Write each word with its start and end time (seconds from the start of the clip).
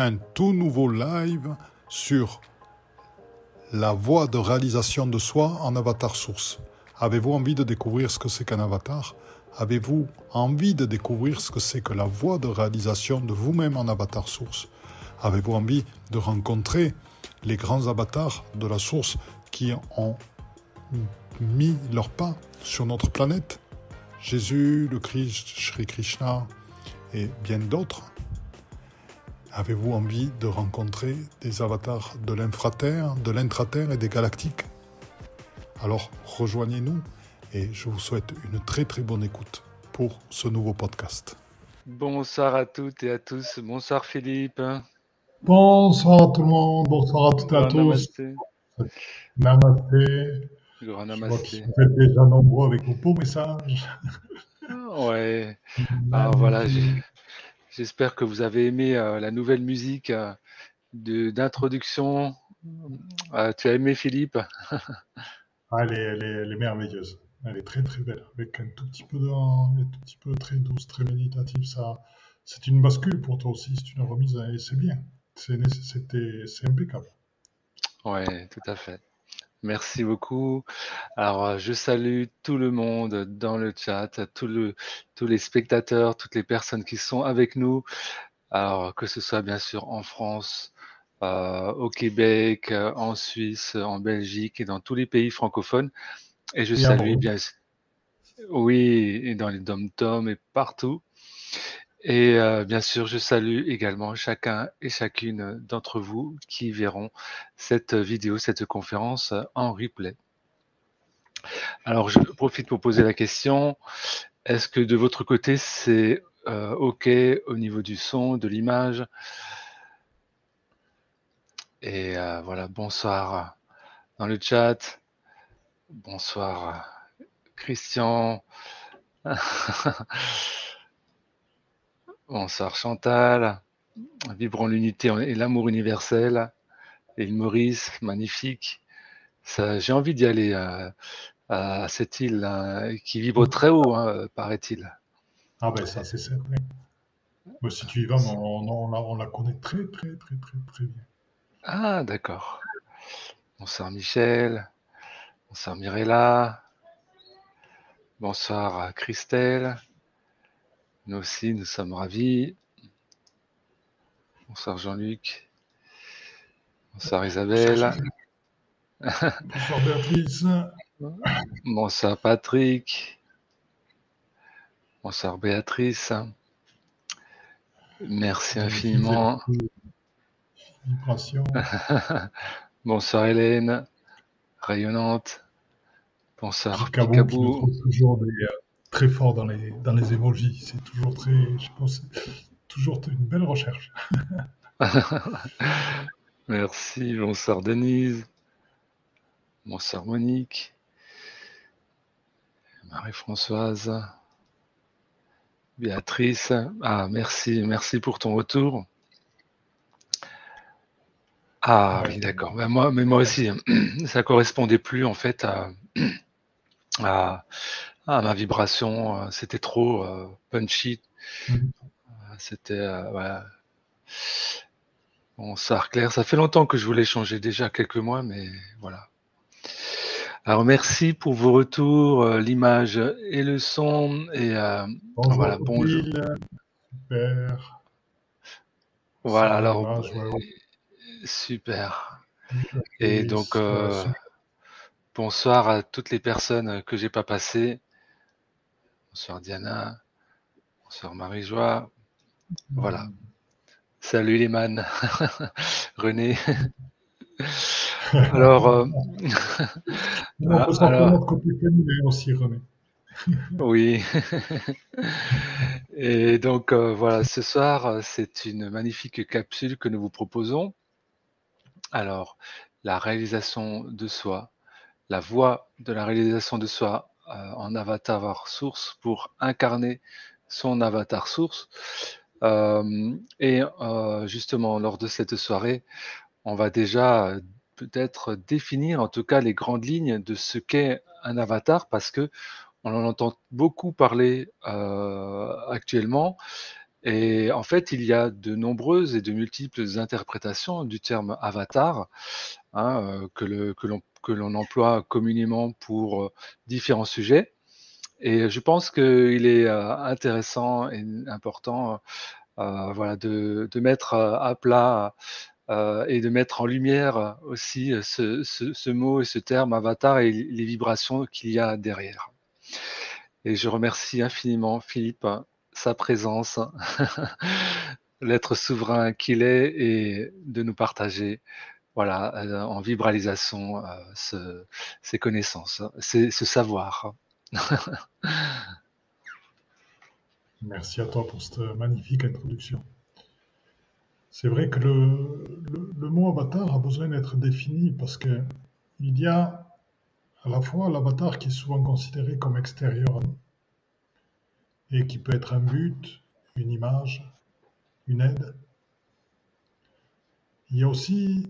un 0.00 0.16
tout 0.16 0.54
nouveau 0.54 0.90
live 0.90 1.54
sur 1.88 2.40
la 3.72 3.92
voie 3.92 4.26
de 4.26 4.38
réalisation 4.38 5.06
de 5.06 5.18
soi 5.18 5.58
en 5.60 5.76
avatar 5.76 6.16
source. 6.16 6.58
Avez-vous 6.98 7.32
envie 7.32 7.54
de 7.54 7.64
découvrir 7.64 8.10
ce 8.10 8.18
que 8.18 8.28
c'est 8.28 8.44
qu'un 8.44 8.60
avatar? 8.60 9.14
Avez-vous 9.58 10.08
envie 10.32 10.74
de 10.74 10.86
découvrir 10.86 11.40
ce 11.40 11.50
que 11.50 11.60
c'est 11.60 11.82
que 11.82 11.92
la 11.92 12.04
voie 12.04 12.38
de 12.38 12.48
réalisation 12.48 13.20
de 13.20 13.34
vous-même 13.34 13.76
en 13.76 13.88
avatar 13.88 14.26
source? 14.26 14.68
Avez-vous 15.22 15.52
envie 15.52 15.84
de 16.10 16.18
rencontrer 16.18 16.94
les 17.44 17.56
grands 17.56 17.86
avatars 17.86 18.44
de 18.54 18.66
la 18.66 18.78
source 18.78 19.18
qui 19.50 19.72
ont 19.98 20.16
mis 21.40 21.76
leurs 21.92 22.08
pas 22.08 22.34
sur 22.62 22.86
notre 22.86 23.10
planète? 23.10 23.60
Jésus, 24.20 24.88
le 24.90 24.98
Christ, 24.98 25.48
Sri 25.48 25.84
Krishna 25.84 26.46
et 27.12 27.28
bien 27.44 27.58
d'autres 27.58 28.10
Avez-vous 29.52 29.92
envie 29.92 30.30
de 30.40 30.46
rencontrer 30.46 31.16
des 31.40 31.60
avatars 31.62 32.14
de 32.26 32.34
l'infraterre, 32.34 33.14
de 33.24 33.30
l'intraterre 33.32 33.90
et 33.90 33.96
des 33.96 34.08
galactiques? 34.08 34.62
Alors 35.82 36.10
rejoignez-nous 36.24 37.00
et 37.52 37.68
je 37.72 37.88
vous 37.88 37.98
souhaite 37.98 38.32
une 38.52 38.60
très 38.60 38.84
très 38.84 39.02
bonne 39.02 39.24
écoute 39.24 39.62
pour 39.92 40.18
ce 40.30 40.46
nouveau 40.48 40.72
podcast. 40.72 41.36
Bonsoir 41.86 42.54
à 42.54 42.64
toutes 42.66 43.02
et 43.02 43.10
à 43.10 43.18
tous. 43.18 43.58
Bonsoir 43.62 44.04
Philippe. 44.04 44.62
Bonsoir 45.42 46.32
tout 46.32 46.42
le 46.42 46.48
monde. 46.48 46.86
Bonsoir 46.88 47.32
à 47.32 47.36
toutes 47.36 47.52
et 47.52 47.56
à 47.56 47.64
tous. 47.66 47.76
Namasté. 47.76 48.34
Namasté. 49.36 50.30
Grand 50.82 50.82
Je 50.82 50.90
vois 50.92 51.06
namasté. 51.06 51.60
que 51.62 51.66
vous 51.66 51.82
êtes 51.82 51.96
déjà 51.96 52.20
nombreux 52.24 52.68
avec 52.68 52.84
vos 52.84 52.94
beaux 52.94 53.14
messages. 53.18 53.88
Ouais. 54.96 55.58
Alors 56.12 56.36
voilà, 56.38 56.66
j'ai- 56.68 57.02
j'espère 57.80 58.14
que 58.14 58.24
vous 58.26 58.42
avez 58.42 58.66
aimé 58.66 58.94
euh, 58.94 59.20
la 59.20 59.30
nouvelle 59.30 59.62
musique 59.62 60.10
euh, 60.10 60.34
de- 60.92 61.30
d'introduction. 61.30 62.34
Euh, 63.32 63.54
tu 63.56 63.68
as 63.68 63.72
aimé 63.72 63.94
Philippe? 63.94 64.36
Ah, 65.70 65.84
elle, 65.84 65.92
est, 65.94 66.02
elle, 66.02 66.22
est, 66.24 66.42
elle 66.42 66.52
est 66.52 66.56
merveilleuse. 66.56 67.18
Elle 67.46 67.56
est 67.56 67.62
très 67.62 67.82
très 67.82 68.02
belle. 68.02 68.22
Avec 68.34 68.60
un 68.60 68.68
tout 68.76 68.86
petit 68.86 69.04
peu 69.04 69.18
de, 69.18 69.28
un 69.28 69.84
tout 69.90 70.00
petit 70.00 70.18
peu 70.18 70.34
très 70.34 70.56
douce, 70.56 70.86
très 70.86 71.04
méditative. 71.04 71.64
Ça, 71.64 71.98
c'est 72.44 72.66
une 72.66 72.82
bascule 72.82 73.18
pour 73.22 73.38
toi 73.38 73.52
aussi. 73.52 73.74
C'est 73.76 73.94
une 73.94 74.02
remise 74.02 74.36
et 74.52 74.58
c'est 74.58 74.76
bien. 74.76 74.98
C'est 75.36 75.54
impeccable. 76.68 77.06
Ouais, 78.04 78.46
tout 78.48 78.60
à 78.66 78.76
fait. 78.76 79.00
Merci 79.62 80.04
beaucoup. 80.04 80.64
Alors, 81.16 81.44
euh, 81.44 81.58
je 81.58 81.74
salue 81.74 82.24
tout 82.42 82.56
le 82.56 82.70
monde 82.70 83.24
dans 83.24 83.58
le 83.58 83.74
chat, 83.76 84.08
tout 84.34 84.46
le, 84.46 84.74
tous 85.14 85.26
les 85.26 85.36
spectateurs, 85.36 86.16
toutes 86.16 86.34
les 86.34 86.42
personnes 86.42 86.82
qui 86.84 86.96
sont 86.96 87.22
avec 87.22 87.56
nous. 87.56 87.84
Alors, 88.50 88.94
que 88.94 89.06
ce 89.06 89.20
soit 89.20 89.42
bien 89.42 89.58
sûr 89.58 89.88
en 89.88 90.02
France, 90.02 90.72
euh, 91.22 91.72
au 91.72 91.90
Québec, 91.90 92.72
euh, 92.72 92.92
en 92.94 93.14
Suisse, 93.14 93.74
en 93.74 94.00
Belgique 94.00 94.60
et 94.60 94.64
dans 94.64 94.80
tous 94.80 94.94
les 94.94 95.06
pays 95.06 95.30
francophones. 95.30 95.90
Et 96.54 96.64
je 96.64 96.74
salue 96.74 97.16
bien, 97.16 97.36
oui, 98.48 99.20
et 99.24 99.34
dans 99.34 99.50
les 99.50 99.60
dom-toms 99.60 100.28
et 100.28 100.36
partout. 100.54 101.02
Et 102.02 102.38
euh, 102.38 102.64
bien 102.64 102.80
sûr, 102.80 103.06
je 103.06 103.18
salue 103.18 103.68
également 103.68 104.14
chacun 104.14 104.70
et 104.80 104.88
chacune 104.88 105.58
d'entre 105.58 106.00
vous 106.00 106.36
qui 106.48 106.72
verront 106.72 107.10
cette 107.56 107.94
vidéo, 107.94 108.38
cette 108.38 108.64
conférence 108.64 109.34
en 109.54 109.74
replay. 109.74 110.16
Alors, 111.84 112.08
je 112.08 112.18
profite 112.18 112.68
pour 112.68 112.80
poser 112.80 113.02
la 113.02 113.12
question, 113.12 113.76
est-ce 114.46 114.68
que 114.68 114.80
de 114.80 114.96
votre 114.96 115.24
côté, 115.24 115.58
c'est 115.58 116.22
euh, 116.46 116.72
OK 116.72 117.08
au 117.46 117.56
niveau 117.56 117.82
du 117.82 117.96
son, 117.96 118.38
de 118.38 118.48
l'image? 118.48 119.04
Et 121.82 122.16
euh, 122.16 122.40
voilà, 122.42 122.66
bonsoir 122.68 123.56
dans 124.18 124.26
le 124.26 124.38
chat. 124.40 125.00
Bonsoir 125.90 127.10
Christian. 127.56 128.42
Bonsoir 132.30 132.76
Chantal. 132.76 133.60
Vibrons 134.38 134.68
l'unité 134.68 135.08
et 135.08 135.34
l'amour 135.34 135.68
universel. 135.68 136.52
Et 137.18 137.26
Maurice, 137.26 137.90
magnifique. 138.02 138.80
J'ai 139.56 139.92
envie 139.92 140.14
d'y 140.14 140.26
aller 140.26 140.54
à, 140.54 140.94
à 141.48 141.88
cette 141.88 142.20
île 142.20 142.44
hein, 142.44 142.94
qui 143.04 143.20
vibre 143.20 143.48
très 143.48 143.68
haut, 143.68 143.96
hein, 143.96 144.28
paraît-il. 144.36 144.96
Ah 145.60 145.72
ben 145.72 145.84
ça 145.86 146.04
c'est 146.04 146.18
certain. 146.18 146.54
Mais 147.62 147.70
si 147.70 147.84
tu 147.86 148.02
y 148.02 148.06
vas, 148.06 148.14
on, 148.14 148.38
on, 148.38 148.68
on 148.68 148.90
la, 148.92 149.00
on 149.00 149.16
la 149.16 149.26
connaît 149.26 149.58
très 149.60 149.84
très 149.88 150.14
très 150.14 150.36
très 150.36 150.58
très 150.72 150.84
bien. 150.84 151.02
Ah, 151.64 152.04
d'accord. 152.04 152.60
Bonsoir 153.58 153.90
Michel. 153.90 154.70
Bonsoir 155.48 155.74
Mirella. 155.74 156.62
Bonsoir 158.20 158.94
Christelle. 158.94 159.76
Nous 161.06 161.16
aussi, 161.16 161.54
nous 161.54 161.64
sommes 161.64 161.92
ravis. 161.92 162.56
Bonsoir 164.48 164.78
Jean-Luc. 164.78 165.48
Bonsoir 166.94 167.24
Isabelle. 167.26 167.92
Bonsoir 169.00 169.80
Béatrice. 169.84 170.44
Bonsoir 171.64 172.18
Patrick. 172.18 173.20
Bonsoir 175.02 175.38
Béatrice. 175.38 176.12
Merci 178.00 178.58
infiniment. 178.58 179.40
Bonsoir 182.84 183.26
Hélène, 183.26 183.86
rayonnante. 184.60 185.44
Bonsoir 186.40 186.90
toujours 186.90 188.18
des, 188.18 188.30
euh, 188.30 188.48
très 188.90 189.08
fort 189.08 189.34
dans 189.34 189.46
les, 189.46 189.70
dans 189.82 189.92
les 189.92 190.12
émojis. 190.12 190.60
C'est 190.64 190.82
toujours 190.84 191.14
très, 191.14 191.32
je 191.58 191.68
pense, 191.78 192.02
toujours 192.68 193.00
une 193.08 193.26
belle 193.26 193.44
recherche. 193.44 193.92
Merci, 196.48 197.16
bonsoir 197.16 197.62
Denise. 197.62 198.26
Bonsoir 199.66 200.04
Monique. 200.04 200.74
Marie-Françoise. 202.90 203.92
Béatrice. 205.78 206.52
Ah, 206.82 207.06
merci, 207.08 207.62
merci 207.64 208.00
pour 208.00 208.18
ton 208.18 208.34
retour. 208.34 208.84
Ah 211.62 212.02
oui, 212.06 212.18
d'accord. 212.18 212.54
Ben, 212.54 212.68
moi, 212.68 212.90
mais 212.90 213.04
moi 213.04 213.18
aussi, 213.18 213.48
ça 214.06 214.22
correspondait 214.22 214.78
plus 214.78 215.04
en 215.04 215.14
fait 215.14 215.44
à, 215.44 215.70
à, 217.02 217.46
à 218.06 218.22
ma 218.22 218.34
vibration. 218.34 219.22
euh, 219.22 219.30
C'était 219.30 219.58
trop 219.58 220.04
euh, 220.04 220.26
punchy. 220.50 221.00
Mhm. 221.48 221.70
C'était 222.38 222.74
euh, 222.78 223.10
voilà. 223.10 223.46
Bonsoir 225.36 225.90
Claire. 225.90 226.12
Ça 226.12 226.24
fait 226.24 226.36
longtemps 226.36 226.66
que 226.66 226.76
je 226.76 226.86
voulais 226.86 227.04
changer 227.04 227.40
déjà 227.40 227.70
quelques 227.70 227.96
mois, 227.96 228.22
mais 228.22 228.48
voilà. 228.80 229.08
Alors 230.44 230.64
merci 230.64 231.12
pour 231.12 231.34
vos 231.34 231.52
retours, 231.52 232.22
euh, 232.22 232.40
l'image 232.40 232.98
et 233.30 233.42
le 233.42 233.58
son 233.58 234.26
et 234.32 234.56
euh, 234.56 234.86
Bonjour, 235.16 235.34
voilà. 235.34 235.58
Bonjour. 235.60 236.02
Super. 236.02 237.80
Voilà. 239.22 239.48
Ça 239.50 239.56
Alors 239.58 240.00
va, 240.00 240.38
super. 241.24 242.20
Et 243.00 243.22
donc 243.24 243.56
bonsoir 245.14 245.68
à 245.68 245.82
toutes 245.82 246.10
les 246.10 246.18
personnes 246.18 246.82
que 246.84 246.96
j'ai 246.96 247.10
pas 247.10 247.22
passées. 247.22 247.80
Bonsoir 249.12 249.40
Diana. 249.40 249.96
Bonsoir 250.84 251.14
Marie-Joie. 251.14 251.90
Voilà. 252.70 253.08
Salut 254.00 254.38
les 254.38 254.48
man. 254.48 254.84
René. 255.96 256.36
Alors, 258.12 258.66
euh, 258.68 258.86
On 260.40 260.64
peut 260.66 260.72
s'en 260.72 260.86
alors- 260.86 261.10
notre 261.12 261.26
côté 261.26 261.48
féminin 261.60 262.04
aussi, 262.04 262.32
René. 262.34 262.58
oui. 263.58 264.02
Et 265.94 266.38
donc 266.38 266.72
euh, 266.72 266.94
voilà, 266.94 267.22
ce 267.24 267.42
soir, 267.42 267.86
euh, 267.86 268.00
c'est 268.02 268.46
une 268.46 268.70
magnifique 268.70 269.26
capsule 269.26 269.76
que 269.76 269.88
nous 269.88 270.00
vous 270.00 270.10
proposons. 270.10 270.74
Alors, 271.92 272.36
la 272.84 272.98
réalisation 272.98 273.84
de 273.84 274.08
soi, 274.08 274.50
la 275.08 275.20
voie 275.20 275.68
de 275.80 275.92
la 275.92 276.04
réalisation 276.04 276.56
de 276.58 276.66
soi 276.66 277.09
en 277.30 277.74
avatar 277.74 278.48
source 278.48 278.98
pour 279.00 279.34
incarner 279.40 280.00
son 280.48 280.80
avatar 280.80 281.28
source. 281.28 281.68
Euh, 282.42 283.16
et 283.38 283.62
euh, 283.80 284.26
justement, 284.26 284.78
lors 284.78 284.98
de 284.98 285.06
cette 285.06 285.36
soirée, 285.36 285.84
on 286.44 286.54
va 286.54 286.70
déjà 286.70 287.28
euh, 287.28 287.40
peut-être 287.76 288.34
définir 288.34 289.00
en 289.00 289.08
tout 289.08 289.24
cas 289.24 289.40
les 289.40 289.54
grandes 289.54 289.84
lignes 289.84 290.22
de 290.22 290.34
ce 290.34 290.58
qu'est 290.58 291.02
un 291.22 291.38
avatar 291.38 291.88
parce 291.88 292.10
que 292.10 292.30
on 292.82 292.94
en 292.94 293.04
entend 293.04 293.34
beaucoup 293.50 293.92
parler 293.92 294.50
euh, 294.66 295.54
actuellement, 295.68 296.38
Et 297.02 297.50
en 297.50 297.62
fait, 297.62 297.92
il 297.92 298.02
y 298.04 298.12
a 298.12 298.30
de 298.30 298.54
nombreuses 298.54 299.16
et 299.16 299.22
de 299.22 299.32
multiples 299.32 299.98
interprétations 299.98 300.84
du 300.84 301.00
terme 301.00 301.36
avatar 301.40 302.08
hein, 302.74 303.02
euh, 303.02 303.28
que 303.34 304.32
l'on 304.32 304.54
emploie 304.54 305.02
communément 305.08 305.72
pour 305.72 306.24
euh, 306.24 306.32
différents 306.66 307.06
sujets. 307.06 307.54
Et 308.20 308.50
je 308.50 308.60
pense 308.60 308.90
qu'il 308.90 309.46
est 309.46 309.64
euh, 309.66 309.96
intéressant 309.96 310.90
et 310.90 311.04
important 311.26 312.00
voilà, 312.56 313.16
de, 313.16 313.68
mettre 313.76 314.14
à 314.14 314.54
plat 314.54 315.14
et 315.70 316.20
de 316.20 316.28
mettre 316.28 316.60
en 316.60 316.66
lumière 316.66 317.38
aussi 317.42 317.94
ce, 318.02 318.42
ce, 318.42 318.90
mot 318.90 319.22
et 319.22 319.24
ce 319.24 319.38
terme 319.38 319.72
avatar 319.72 320.18
et 320.18 320.30
les 320.30 320.64
vibrations 320.64 321.24
qu'il 321.32 321.50
y 321.50 321.58
a 321.58 321.78
derrière. 321.78 322.30
Et 323.46 323.56
je 323.56 323.68
remercie 323.70 324.20
infiniment 324.20 324.80
Philippe 324.80 325.26
sa 325.80 325.94
présence, 325.94 326.60
l'être 328.20 328.54
souverain 328.54 329.12
qu'il 329.12 329.42
est, 329.42 329.72
et 329.76 330.32
de 330.44 330.62
nous 330.62 330.74
partager 330.74 331.40
voilà, 331.94 332.34
euh, 332.36 332.62
en 332.62 332.80
vibralisation 332.80 333.84
euh, 333.84 334.64
ces 335.02 335.18
connaissances, 335.18 335.82
ce 335.98 336.30
savoir. 336.30 337.14
Merci 340.62 341.00
à 341.00 341.06
toi 341.06 341.26
pour 341.26 341.40
cette 341.40 341.58
magnifique 341.76 342.24
introduction. 342.24 342.84
C'est 344.30 344.48
vrai 344.48 344.68
que 344.68 344.78
le, 344.78 345.44
le, 345.98 346.08
mot 346.10 346.28
avatar 346.30 346.72
a 346.72 346.78
besoin 346.78 347.08
d'être 347.08 347.36
défini 347.36 347.90
parce 347.90 348.16
que 348.18 348.42
il 349.00 349.18
y 349.18 349.26
a 349.26 349.66
à 350.44 350.48
la 350.48 350.60
fois 350.60 350.88
l'avatar 350.90 351.38
qui 351.38 351.48
est 351.48 351.50
souvent 351.50 351.82
considéré 351.82 352.38
comme 352.38 352.56
extérieur 352.56 353.20
et 354.90 355.06
qui 355.06 355.18
peut 355.18 355.34
être 355.34 355.54
un 355.54 355.60
but, 355.60 356.22
une 356.56 356.70
image, 356.70 357.24
une 358.06 358.20
aide. 358.20 358.54
Il 360.70 360.78
y 360.78 360.82
a 360.82 360.88
aussi, 360.88 361.46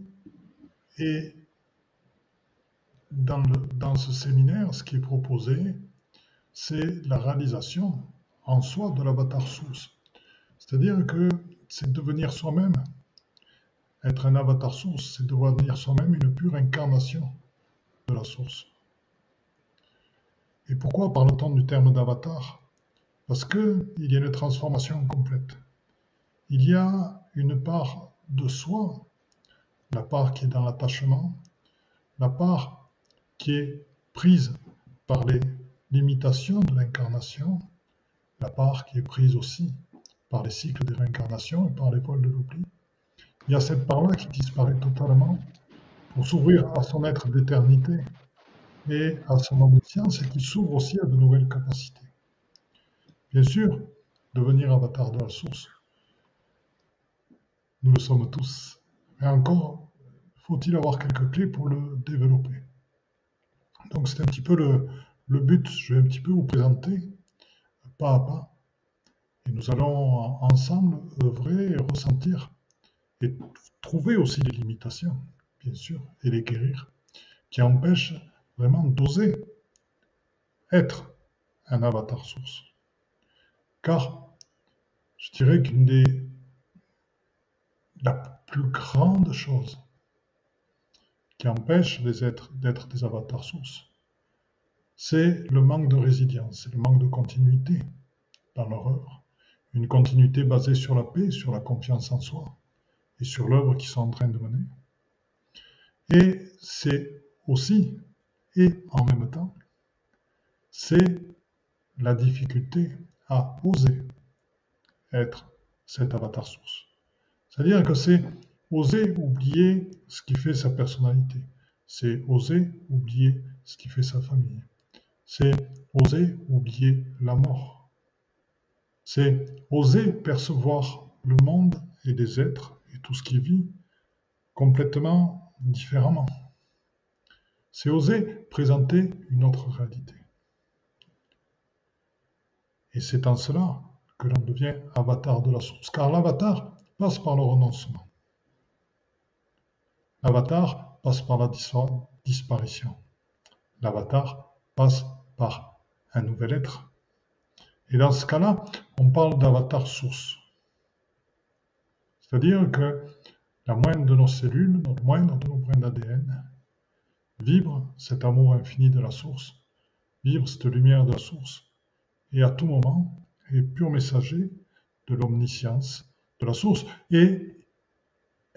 et 0.98 1.34
dans, 3.10 3.94
ce 3.96 4.12
séminaire, 4.12 4.74
ce 4.74 4.84
qui 4.84 4.96
est 4.96 5.00
proposé, 5.00 5.74
c'est 6.52 7.06
la 7.06 7.18
réalisation 7.18 8.02
en 8.44 8.62
soi 8.62 8.90
de 8.90 9.02
l'avatar 9.02 9.46
source. 9.46 9.90
C'est-à-dire 10.58 11.06
que 11.06 11.28
c'est 11.68 11.92
devenir 11.92 12.32
soi-même. 12.32 12.74
Être 14.04 14.26
un 14.26 14.36
avatar 14.36 14.72
source, 14.72 15.16
c'est 15.16 15.26
devenir 15.26 15.76
soi-même 15.76 16.14
une 16.14 16.34
pure 16.34 16.54
incarnation 16.54 17.30
de 18.08 18.14
la 18.14 18.24
source. 18.24 18.66
Et 20.68 20.74
pourquoi 20.74 21.12
parle-t-on 21.12 21.50
du 21.50 21.66
terme 21.66 21.92
d'avatar? 21.92 22.59
Parce 23.30 23.44
qu'il 23.44 23.86
y 23.96 24.16
a 24.16 24.18
une 24.18 24.32
transformation 24.32 25.06
complète. 25.06 25.56
Il 26.48 26.68
y 26.68 26.74
a 26.74 27.22
une 27.36 27.62
part 27.62 28.10
de 28.28 28.48
soi, 28.48 29.06
la 29.94 30.02
part 30.02 30.34
qui 30.34 30.46
est 30.46 30.48
dans 30.48 30.64
l'attachement, 30.64 31.32
la 32.18 32.28
part 32.28 32.90
qui 33.38 33.52
est 33.52 33.86
prise 34.14 34.58
par 35.06 35.24
les 35.26 35.38
limitations 35.92 36.58
de 36.58 36.74
l'incarnation, 36.74 37.60
la 38.40 38.50
part 38.50 38.84
qui 38.86 38.98
est 38.98 39.02
prise 39.02 39.36
aussi 39.36 39.72
par 40.28 40.42
les 40.42 40.50
cycles 40.50 40.84
des 40.84 40.94
réincarnations 40.94 41.68
et 41.68 41.70
par 41.70 41.92
les 41.92 42.00
vols 42.00 42.22
de 42.22 42.30
l'oubli. 42.30 42.64
Il 43.46 43.52
y 43.52 43.54
a 43.54 43.60
cette 43.60 43.86
part-là 43.86 44.16
qui 44.16 44.26
disparaît 44.26 44.74
totalement 44.80 45.38
pour 46.16 46.26
s'ouvrir 46.26 46.68
à 46.76 46.82
son 46.82 47.04
être 47.04 47.28
d'éternité 47.28 47.96
et 48.90 49.18
à 49.28 49.38
son 49.38 49.62
omniscience 49.62 50.20
et 50.20 50.28
qui 50.28 50.40
s'ouvre 50.40 50.74
aussi 50.74 50.98
à 50.98 51.06
de 51.06 51.14
nouvelles 51.14 51.48
capacités. 51.48 52.09
Bien 53.32 53.42
sûr, 53.42 53.80
devenir 54.34 54.72
avatar 54.72 55.12
de 55.12 55.20
la 55.20 55.28
source. 55.28 55.68
Nous 57.82 57.92
le 57.92 58.00
sommes 58.00 58.30
tous. 58.30 58.80
Mais 59.20 59.28
encore, 59.28 59.88
faut-il 60.34 60.74
avoir 60.74 60.98
quelques 60.98 61.30
clés 61.30 61.46
pour 61.46 61.68
le 61.68 61.96
développer? 62.04 62.62
Donc 63.92 64.08
c'est 64.08 64.20
un 64.20 64.26
petit 64.26 64.42
peu 64.42 64.56
le, 64.56 65.40
but. 65.40 65.68
Je 65.68 65.94
vais 65.94 66.00
un 66.00 66.04
petit 66.04 66.20
peu 66.20 66.32
vous 66.32 66.44
présenter 66.44 66.98
pas 67.98 68.14
à 68.14 68.20
pas. 68.20 68.56
Et 69.46 69.52
nous 69.52 69.70
allons 69.70 70.42
ensemble 70.42 70.98
œuvrer, 71.22 71.76
ressentir 71.76 72.50
et 73.20 73.36
trouver 73.82 74.16
aussi 74.16 74.40
les 74.40 74.52
limitations, 74.52 75.16
bien 75.60 75.74
sûr, 75.74 76.02
et 76.24 76.30
les 76.30 76.42
guérir, 76.42 76.90
qui 77.50 77.60
empêchent 77.60 78.14
vraiment 78.56 78.84
d'oser 78.84 79.36
être 80.72 81.12
un 81.66 81.82
avatar 81.82 82.24
source. 82.24 82.69
Car 83.82 84.36
je 85.16 85.30
dirais 85.32 85.62
qu'une 85.62 85.84
des 85.84 86.04
la 88.02 88.12
plus 88.46 88.70
grande 88.70 89.32
chose 89.32 89.78
qui 91.38 91.48
empêche 91.48 92.00
les 92.00 92.24
êtres 92.24 92.52
d'être 92.54 92.88
des 92.88 93.04
avatars 93.04 93.44
sources, 93.44 93.86
c'est 94.96 95.50
le 95.50 95.62
manque 95.62 95.88
de 95.88 95.96
résilience, 95.96 96.62
c'est 96.62 96.74
le 96.74 96.80
manque 96.80 97.00
de 97.00 97.06
continuité 97.06 97.78
dans 98.54 98.68
leur 98.68 98.86
œuvre. 98.86 99.24
Une 99.72 99.88
continuité 99.88 100.44
basée 100.44 100.74
sur 100.74 100.94
la 100.94 101.04
paix, 101.04 101.30
sur 101.30 101.52
la 101.52 101.60
confiance 101.60 102.10
en 102.12 102.20
soi 102.20 102.56
et 103.20 103.24
sur 103.24 103.48
l'œuvre 103.48 103.74
qu'ils 103.76 103.88
sont 103.88 104.00
en 104.00 104.10
train 104.10 104.28
de 104.28 104.38
mener. 104.38 104.64
Et 106.12 106.42
c'est 106.60 107.24
aussi, 107.46 107.98
et 108.56 108.84
en 108.90 109.04
même 109.04 109.30
temps, 109.30 109.54
c'est 110.70 111.22
la 111.98 112.14
difficulté 112.14 112.90
à 113.30 113.56
oser 113.64 114.02
être 115.12 115.50
cet 115.86 116.14
avatar 116.14 116.46
source. 116.46 116.84
C'est-à-dire 117.48 117.82
que 117.82 117.94
c'est 117.94 118.22
oser 118.70 119.12
oublier 119.16 119.90
ce 120.08 120.22
qui 120.22 120.34
fait 120.34 120.54
sa 120.54 120.70
personnalité. 120.70 121.40
C'est 121.86 122.22
oser 122.28 122.70
oublier 122.88 123.42
ce 123.64 123.76
qui 123.76 123.88
fait 123.88 124.02
sa 124.02 124.20
famille. 124.20 124.62
C'est 125.24 125.52
oser 125.94 126.36
oublier 126.48 127.04
la 127.20 127.34
mort. 127.34 127.88
C'est 129.04 129.46
oser 129.70 130.12
percevoir 130.12 131.06
le 131.24 131.36
monde 131.42 131.76
et 132.04 132.12
les 132.12 132.40
êtres 132.40 132.80
et 132.94 132.98
tout 132.98 133.14
ce 133.14 133.22
qui 133.22 133.38
vit 133.38 133.66
complètement 134.54 135.52
différemment. 135.60 136.26
C'est 137.72 137.90
oser 137.90 138.22
présenter 138.50 139.10
une 139.30 139.44
autre 139.44 139.68
réalité. 139.68 140.19
Et 142.92 143.00
c'est 143.00 143.26
en 143.26 143.36
cela 143.36 143.80
que 144.18 144.28
l'on 144.28 144.40
devient 144.40 144.74
avatar 144.94 145.42
de 145.42 145.50
la 145.50 145.60
source, 145.60 145.90
car 145.90 146.10
l'avatar 146.10 146.76
passe 146.98 147.18
par 147.18 147.36
le 147.36 147.42
renoncement. 147.42 148.06
L'avatar 150.22 151.00
passe 151.02 151.22
par 151.22 151.38
la 151.38 151.50
disparition. 152.24 152.96
L'avatar 153.80 154.54
passe 154.74 155.06
par 155.36 155.80
un 156.12 156.22
nouvel 156.22 156.52
être. 156.52 156.90
Et 157.88 157.96
dans 157.96 158.12
ce 158.12 158.26
cas-là, 158.26 158.64
on 158.98 159.10
parle 159.10 159.38
d'avatar 159.38 159.86
source. 159.86 160.36
C'est-à-dire 162.20 162.70
que 162.70 163.04
la 163.66 163.74
moindre 163.74 164.04
de 164.04 164.14
nos 164.14 164.26
cellules, 164.26 164.82
notre 164.84 165.02
moindre 165.02 165.36
de 165.36 165.48
nos 165.48 165.56
brins 165.56 165.78
d'ADN, 165.78 166.44
vibre 167.38 167.86
cet 167.96 168.24
amour 168.24 168.54
infini 168.54 168.90
de 168.90 169.00
la 169.00 169.10
source, 169.10 169.54
vibre 170.22 170.48
cette 170.48 170.66
lumière 170.66 171.04
de 171.04 171.12
la 171.12 171.18
source, 171.18 171.69
et 172.32 172.42
à 172.42 172.50
tout 172.50 172.66
moment 172.66 173.16
est 173.52 173.62
pur 173.62 173.90
messager 173.90 174.50
de 175.08 175.14
l'omniscience, 175.14 176.08
de 176.40 176.46
la 176.46 176.54
source, 176.54 176.86
et 177.10 177.56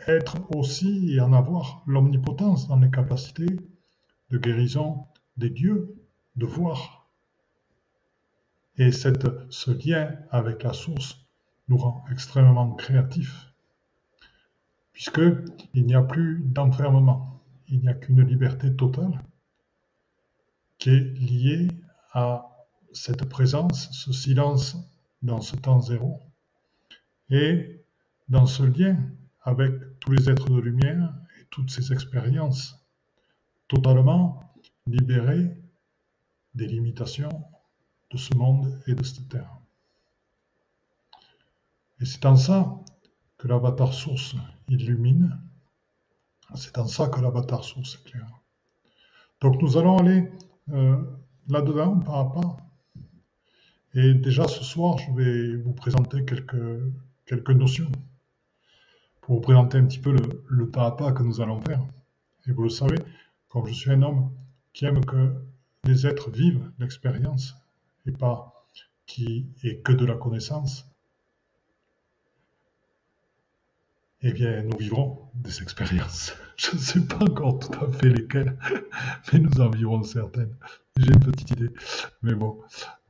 être 0.08 0.38
aussi 0.56 1.14
et 1.14 1.22
en 1.22 1.34
avoir 1.34 1.84
l'omnipotence 1.88 2.68
dans 2.68 2.80
les 2.80 2.92
capacités 2.92 3.58
de 4.30 4.38
guérison 4.38 5.06
des 5.38 5.50
dieux, 5.50 5.96
de 6.36 6.46
voir. 6.46 7.08
Et 8.78 8.92
cette, 8.92 9.28
ce 9.52 9.72
lien 9.72 10.16
avec 10.32 10.64
la 10.64 10.74
source 10.74 11.20
nous 11.68 11.78
rend 11.78 12.04
extrêmement 12.12 12.72
créatifs, 12.72 13.54
puisqu'il 14.92 15.86
n'y 15.86 15.96
a 15.96 16.02
plus 16.02 16.42
d'enfermement, 16.44 17.42
il 17.68 17.82
n'y 17.82 17.90
a 17.90 17.94
qu'une 17.94 18.22
liberté 18.22 18.76
totale 18.76 19.22
qui 20.78 20.90
est 20.90 21.18
liée 21.20 21.68
à 22.12 22.53
cette 22.94 23.26
présence, 23.26 23.90
ce 23.92 24.14
silence 24.14 24.78
dans 25.22 25.42
ce 25.42 25.56
temps 25.56 25.82
zéro, 25.82 26.22
et 27.30 27.84
dans 28.30 28.46
ce 28.46 28.64
lien 28.64 28.98
avec 29.42 29.74
tous 30.00 30.12
les 30.12 30.30
êtres 30.30 30.50
de 30.50 30.60
lumière 30.60 31.14
et 31.40 31.46
toutes 31.50 31.72
ces 31.72 31.92
expériences, 31.92 32.80
totalement 33.68 34.54
libérés 34.86 35.58
des 36.56 36.68
limitations 36.68 37.44
de 38.12 38.18
ce 38.18 38.36
monde 38.36 38.80
et 38.88 38.94
de 38.94 39.04
cette 39.04 39.28
terre. 39.30 39.58
Et 42.00 42.06
c'est 42.06 42.26
en 42.26 42.36
ça 42.36 42.80
que 43.38 43.48
l'avatar 43.48 43.94
source 43.94 44.36
illumine, 44.68 45.40
c'est 46.56 46.78
en 46.78 46.88
ça 46.88 47.08
que 47.08 47.20
l'avatar 47.20 47.64
source 47.64 48.00
éclaire. 48.06 48.30
Donc 49.42 49.62
nous 49.62 49.78
allons 49.78 49.98
aller 49.98 50.32
euh, 50.70 51.02
là-dedans, 51.50 52.00
pas 52.00 52.20
à 52.20 52.26
pas, 52.26 52.43
Et 53.96 54.14
déjà 54.14 54.48
ce 54.48 54.64
soir, 54.64 54.98
je 54.98 55.12
vais 55.12 55.56
vous 55.56 55.74
présenter 55.74 56.26
quelques, 56.26 56.82
quelques 57.26 57.52
notions 57.52 57.92
pour 59.22 59.36
vous 59.36 59.42
présenter 59.42 59.78
un 59.78 59.86
petit 59.86 60.00
peu 60.00 60.12
le, 60.12 60.44
le 60.50 60.70
pas 60.70 60.88
à 60.88 60.92
pas 60.92 61.12
que 61.12 61.24
nous 61.24 61.42
allons 61.42 61.62
faire. 61.62 61.82
Et 62.48 62.52
vous 62.52 62.64
le 62.64 62.70
savez, 62.70 62.98
comme 63.50 63.68
je 63.68 63.74
suis 63.74 63.92
un 63.92 64.02
homme 64.02 64.32
qui 64.74 64.86
aime 64.86 65.06
que 65.06 65.34
les 65.86 66.08
êtres 66.08 66.32
vivent 66.32 66.72
l'expérience 66.80 67.56
et 68.06 68.12
pas 68.12 68.66
qui 69.06 69.48
est 69.64 69.82
que 69.84 69.92
de 69.92 70.06
la 70.06 70.16
connaissance, 70.16 70.90
eh 74.22 74.32
bien, 74.32 74.64
nous 74.64 74.78
vivrons 74.78 75.30
des 75.36 75.62
expériences. 75.62 76.34
Je 76.58 76.76
ne 76.76 76.80
sais 76.80 77.02
pas 77.02 77.18
encore 77.18 77.60
tout 77.60 77.74
à 77.84 77.92
fait 77.92 78.10
lesquelles, 78.10 78.58
mais 79.34 79.40
nous 79.40 79.60
en 79.60 79.70
vivrons 79.70 80.04
certaines. 80.04 80.56
J'ai 80.98 81.12
une 81.12 81.20
petite 81.20 81.52
idée. 81.52 81.70
Mais 82.22 82.34
bon. 82.34 82.62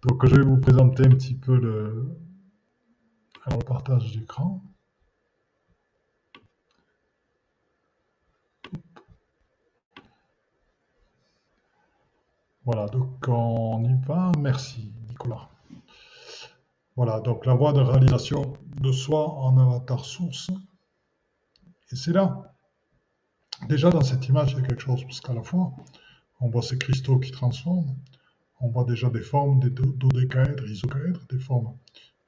Donc, 0.05 0.25
je 0.25 0.36
vais 0.36 0.41
vous 0.41 0.57
présenter 0.57 1.05
un 1.05 1.12
petit 1.12 1.33
peu 1.33 1.57
le, 1.57 2.17
Alors, 3.45 3.60
le 3.60 3.65
partage 3.65 4.12
d'écran. 4.17 4.62
Voilà, 12.65 12.88
donc 12.88 13.27
on 13.29 13.81
y 13.86 14.05
va. 14.05 14.31
Merci, 14.39 14.91
Nicolas. 15.07 15.50
Voilà, 16.98 17.22
donc 17.22 17.45
la 17.45 17.53
voie 17.53 17.72
de 17.72 17.79
réalisation 17.79 18.57
de 18.81 18.91
soi 18.91 19.29
en 19.29 19.57
avatar 19.57 20.03
source. 20.03 20.50
Et 21.91 21.95
c'est 21.95 22.12
là, 22.12 22.53
déjà 23.69 23.89
dans 23.89 24.01
cette 24.01 24.27
image, 24.27 24.51
il 24.51 24.57
y 24.57 24.63
a 24.63 24.67
quelque 24.67 24.81
chose, 24.81 25.03
parce 25.03 25.22
qu'à 25.22 25.33
la 25.33 25.43
fois, 25.43 25.72
on 26.41 26.50
voit 26.50 26.62
ces 26.62 26.77
cristaux 26.77 27.19
qui 27.19 27.31
transforment, 27.31 27.95
on 28.63 28.70
voit 28.70 28.86
déjà 28.86 29.10
des 29.10 29.22
formes, 29.22 29.60
des 29.60 29.70
dodécaèdres, 29.70 30.65
isocaèdres, 30.65 31.25
des 31.29 31.38
formes 31.38 31.74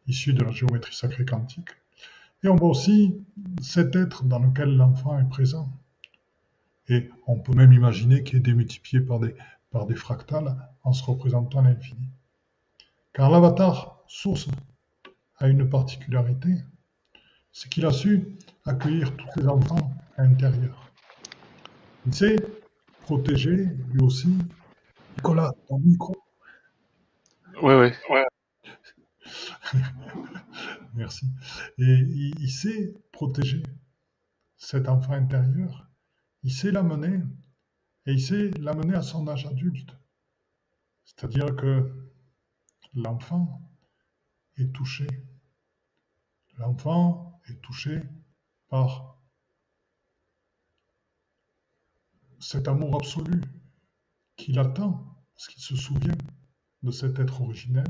issues 0.06 0.34
de 0.34 0.44
la 0.44 0.51
géométrie 0.51 0.94
sacrée 0.94 1.25
quantique. 1.25 1.70
Et 2.44 2.50
on 2.50 2.56
voit 2.56 2.70
aussi 2.70 3.15
cet 3.62 3.96
être 3.96 4.25
dans 4.25 4.39
lequel 4.39 4.75
l'enfant 4.75 5.18
est 5.18 5.30
présent. 5.30 5.70
Et 6.89 7.10
on 7.25 7.39
peut 7.39 7.54
même 7.54 7.72
imaginer 7.72 8.24
qu'il 8.24 8.38
est 8.38 8.42
démultiplié 8.42 9.00
par 9.00 9.20
des, 9.20 9.34
par 9.72 9.86
des 9.86 9.96
fractales 9.96 10.56
en 10.84 10.92
se 10.92 11.04
représentant 11.06 11.62
l'infini. 11.62 12.10
Car 13.13 13.32
l'avatar 13.32 14.04
source 14.08 14.50
a 15.38 15.48
une 15.48 15.70
particularité, 15.70 16.50
c'est 17.54 17.70
qu'il 17.70 17.86
a 17.86 17.94
su 17.94 18.38
accueillir 18.65 19.15
tous 19.15 19.39
les 19.39 19.48
enfants 19.48 19.94
à 20.18 20.24
l'intérieur. 20.24 20.92
Il 22.06 22.13
sait 22.13 22.36
protéger, 23.04 23.70
lui 23.94 24.01
aussi. 24.01 24.38
Nicolas, 25.15 25.54
ton 25.70 25.80
micro. 25.80 26.14
Oui, 27.62 27.74
oui. 27.74 27.90
Ouais. 28.10 28.26
Merci. 30.94 31.26
Et 31.78 31.84
il, 31.84 32.52
sait 32.52 32.94
protéger 33.12 33.64
cet 34.58 34.90
enfant 34.90 35.14
intérieur. 35.14 35.88
Il 36.44 36.52
sait 36.52 36.72
l'amener 36.72 37.22
et 38.06 38.14
il 38.14 38.22
sait 38.22 38.52
l'amener 38.60 38.96
à 38.96 39.02
son 39.02 39.28
âge 39.28 39.46
adulte. 39.46 39.96
C'est-à-dire 41.06 41.56
que 41.56 42.12
l'enfant 42.94 43.62
est 44.58 44.74
touché. 44.74 45.08
L'enfant 46.58 47.42
est 47.48 47.62
touché 47.62 48.02
par 48.70 49.18
cet 52.40 52.68
amour 52.68 52.96
absolu 52.96 53.42
qu'il 54.36 54.60
attend, 54.60 55.18
parce 55.34 55.48
qu'il 55.48 55.64
se 55.64 55.76
souvient 55.76 56.18
de 56.86 56.92
cet 56.92 57.20
être 57.20 57.42
originel 57.42 57.88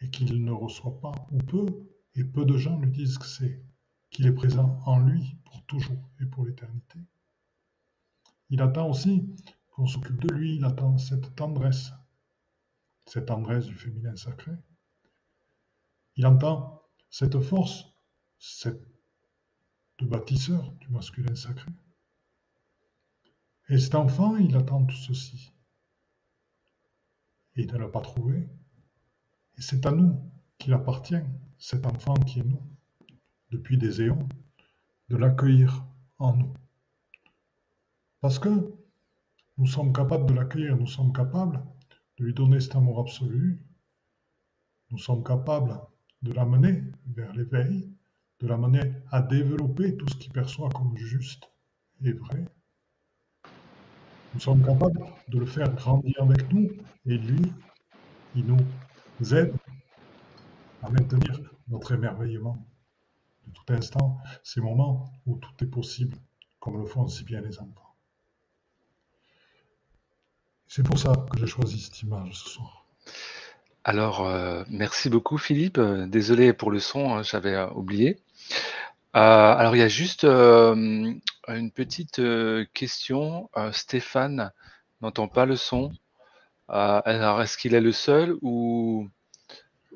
et 0.00 0.08
qu'il 0.10 0.44
ne 0.44 0.52
reçoit 0.52 1.00
pas, 1.00 1.12
ou 1.30 1.38
peu, 1.38 1.66
et 2.14 2.24
peu 2.24 2.44
de 2.44 2.56
gens 2.56 2.78
lui 2.78 2.90
disent 2.90 3.18
que 3.18 3.26
c'est 3.26 3.62
qu'il 4.10 4.26
est 4.26 4.32
présent 4.32 4.80
en 4.86 5.00
lui 5.00 5.36
pour 5.44 5.64
toujours 5.66 6.10
et 6.20 6.26
pour 6.26 6.46
l'éternité. 6.46 6.98
Il 8.50 8.62
attend 8.62 8.88
aussi 8.88 9.34
qu'on 9.70 9.86
s'occupe 9.86 10.20
de 10.20 10.32
lui, 10.32 10.56
il 10.56 10.64
attend 10.64 10.96
cette 10.96 11.34
tendresse, 11.34 11.92
cette 13.04 13.26
tendresse 13.26 13.66
du 13.66 13.74
féminin 13.74 14.16
sacré. 14.16 14.52
Il 16.14 16.26
entend 16.26 16.82
cette 17.10 17.40
force, 17.40 17.84
cette 18.38 18.86
de 19.98 20.06
bâtisseur 20.06 20.72
du 20.72 20.88
masculin 20.88 21.34
sacré. 21.34 21.70
Et 23.68 23.78
cet 23.78 23.94
enfant, 23.94 24.36
il 24.36 24.54
attend 24.56 24.84
tout 24.84 24.96
ceci. 24.96 25.52
Et 27.56 27.62
il 27.62 27.72
ne 27.72 27.86
pas 27.86 28.00
trouvé. 28.00 28.48
Et 29.56 29.62
c'est 29.62 29.86
à 29.86 29.90
nous 29.90 30.20
qu'il 30.58 30.72
appartient, 30.72 31.20
cet 31.58 31.86
enfant 31.86 32.14
qui 32.14 32.40
est 32.40 32.44
nous, 32.44 32.62
depuis 33.50 33.78
des 33.78 34.02
éons, 34.02 34.28
de 35.08 35.16
l'accueillir 35.16 35.84
en 36.18 36.36
nous. 36.36 36.54
Parce 38.20 38.38
que 38.38 38.74
nous 39.58 39.66
sommes 39.66 39.92
capables 39.92 40.26
de 40.26 40.34
l'accueillir, 40.34 40.76
nous 40.76 40.86
sommes 40.86 41.12
capables 41.12 41.62
de 42.18 42.24
lui 42.24 42.34
donner 42.34 42.60
cet 42.60 42.76
amour 42.76 43.00
absolu, 43.00 43.62
nous 44.90 44.98
sommes 44.98 45.24
capables 45.24 45.80
de 46.22 46.32
l'amener 46.32 46.82
vers 47.06 47.32
l'éveil, 47.34 47.90
de 48.40 48.46
l'amener 48.46 48.92
à 49.10 49.22
développer 49.22 49.96
tout 49.96 50.08
ce 50.08 50.16
qu'il 50.16 50.32
perçoit 50.32 50.68
comme 50.70 50.96
juste 50.96 51.50
et 52.02 52.12
vrai. 52.12 52.44
Nous 54.36 54.42
sommes 54.42 54.62
capables 54.62 55.00
de 55.28 55.38
le 55.38 55.46
faire 55.46 55.72
grandir 55.72 56.14
avec 56.20 56.52
nous 56.52 56.68
et 57.06 57.16
lui, 57.16 57.40
il 58.34 58.44
nous 58.44 59.34
aide 59.34 59.54
à 60.82 60.90
maintenir 60.90 61.40
notre 61.68 61.94
émerveillement 61.94 62.58
de 63.46 63.52
tout 63.54 63.72
instant, 63.72 64.18
ces 64.42 64.60
moments 64.60 65.10
où 65.24 65.36
tout 65.36 65.64
est 65.64 65.68
possible, 65.68 66.18
comme 66.60 66.76
le 66.76 66.84
font 66.84 67.08
si 67.08 67.24
bien 67.24 67.40
les 67.40 67.58
enfants. 67.58 67.94
C'est 70.66 70.82
pour 70.82 70.98
ça 70.98 71.14
que 71.32 71.38
j'ai 71.38 71.46
choisi 71.46 71.80
cette 71.80 72.02
image 72.02 72.34
ce 72.34 72.50
soir. 72.50 72.84
Alors, 73.84 74.26
euh, 74.26 74.64
merci 74.68 75.08
beaucoup 75.08 75.38
Philippe. 75.38 75.80
Désolé 75.80 76.52
pour 76.52 76.70
le 76.70 76.78
son, 76.78 77.14
hein, 77.14 77.22
j'avais 77.22 77.54
euh, 77.54 77.70
oublié. 77.70 78.18
Euh, 79.16 79.54
alors, 79.56 79.74
il 79.76 79.78
y 79.78 79.82
a 79.82 79.88
juste 79.88 80.24
euh, 80.24 80.74
une 81.48 81.70
petite 81.70 82.18
euh, 82.18 82.66
question. 82.74 83.48
Stéphane 83.72 84.52
n'entend 85.00 85.26
pas 85.28 85.46
le 85.46 85.56
son. 85.56 85.90
alors, 86.68 87.40
est-ce 87.42 87.56
qu'il 87.56 87.74
est 87.74 87.80
le 87.80 87.92
seul 87.92 88.36
ou, 88.42 89.08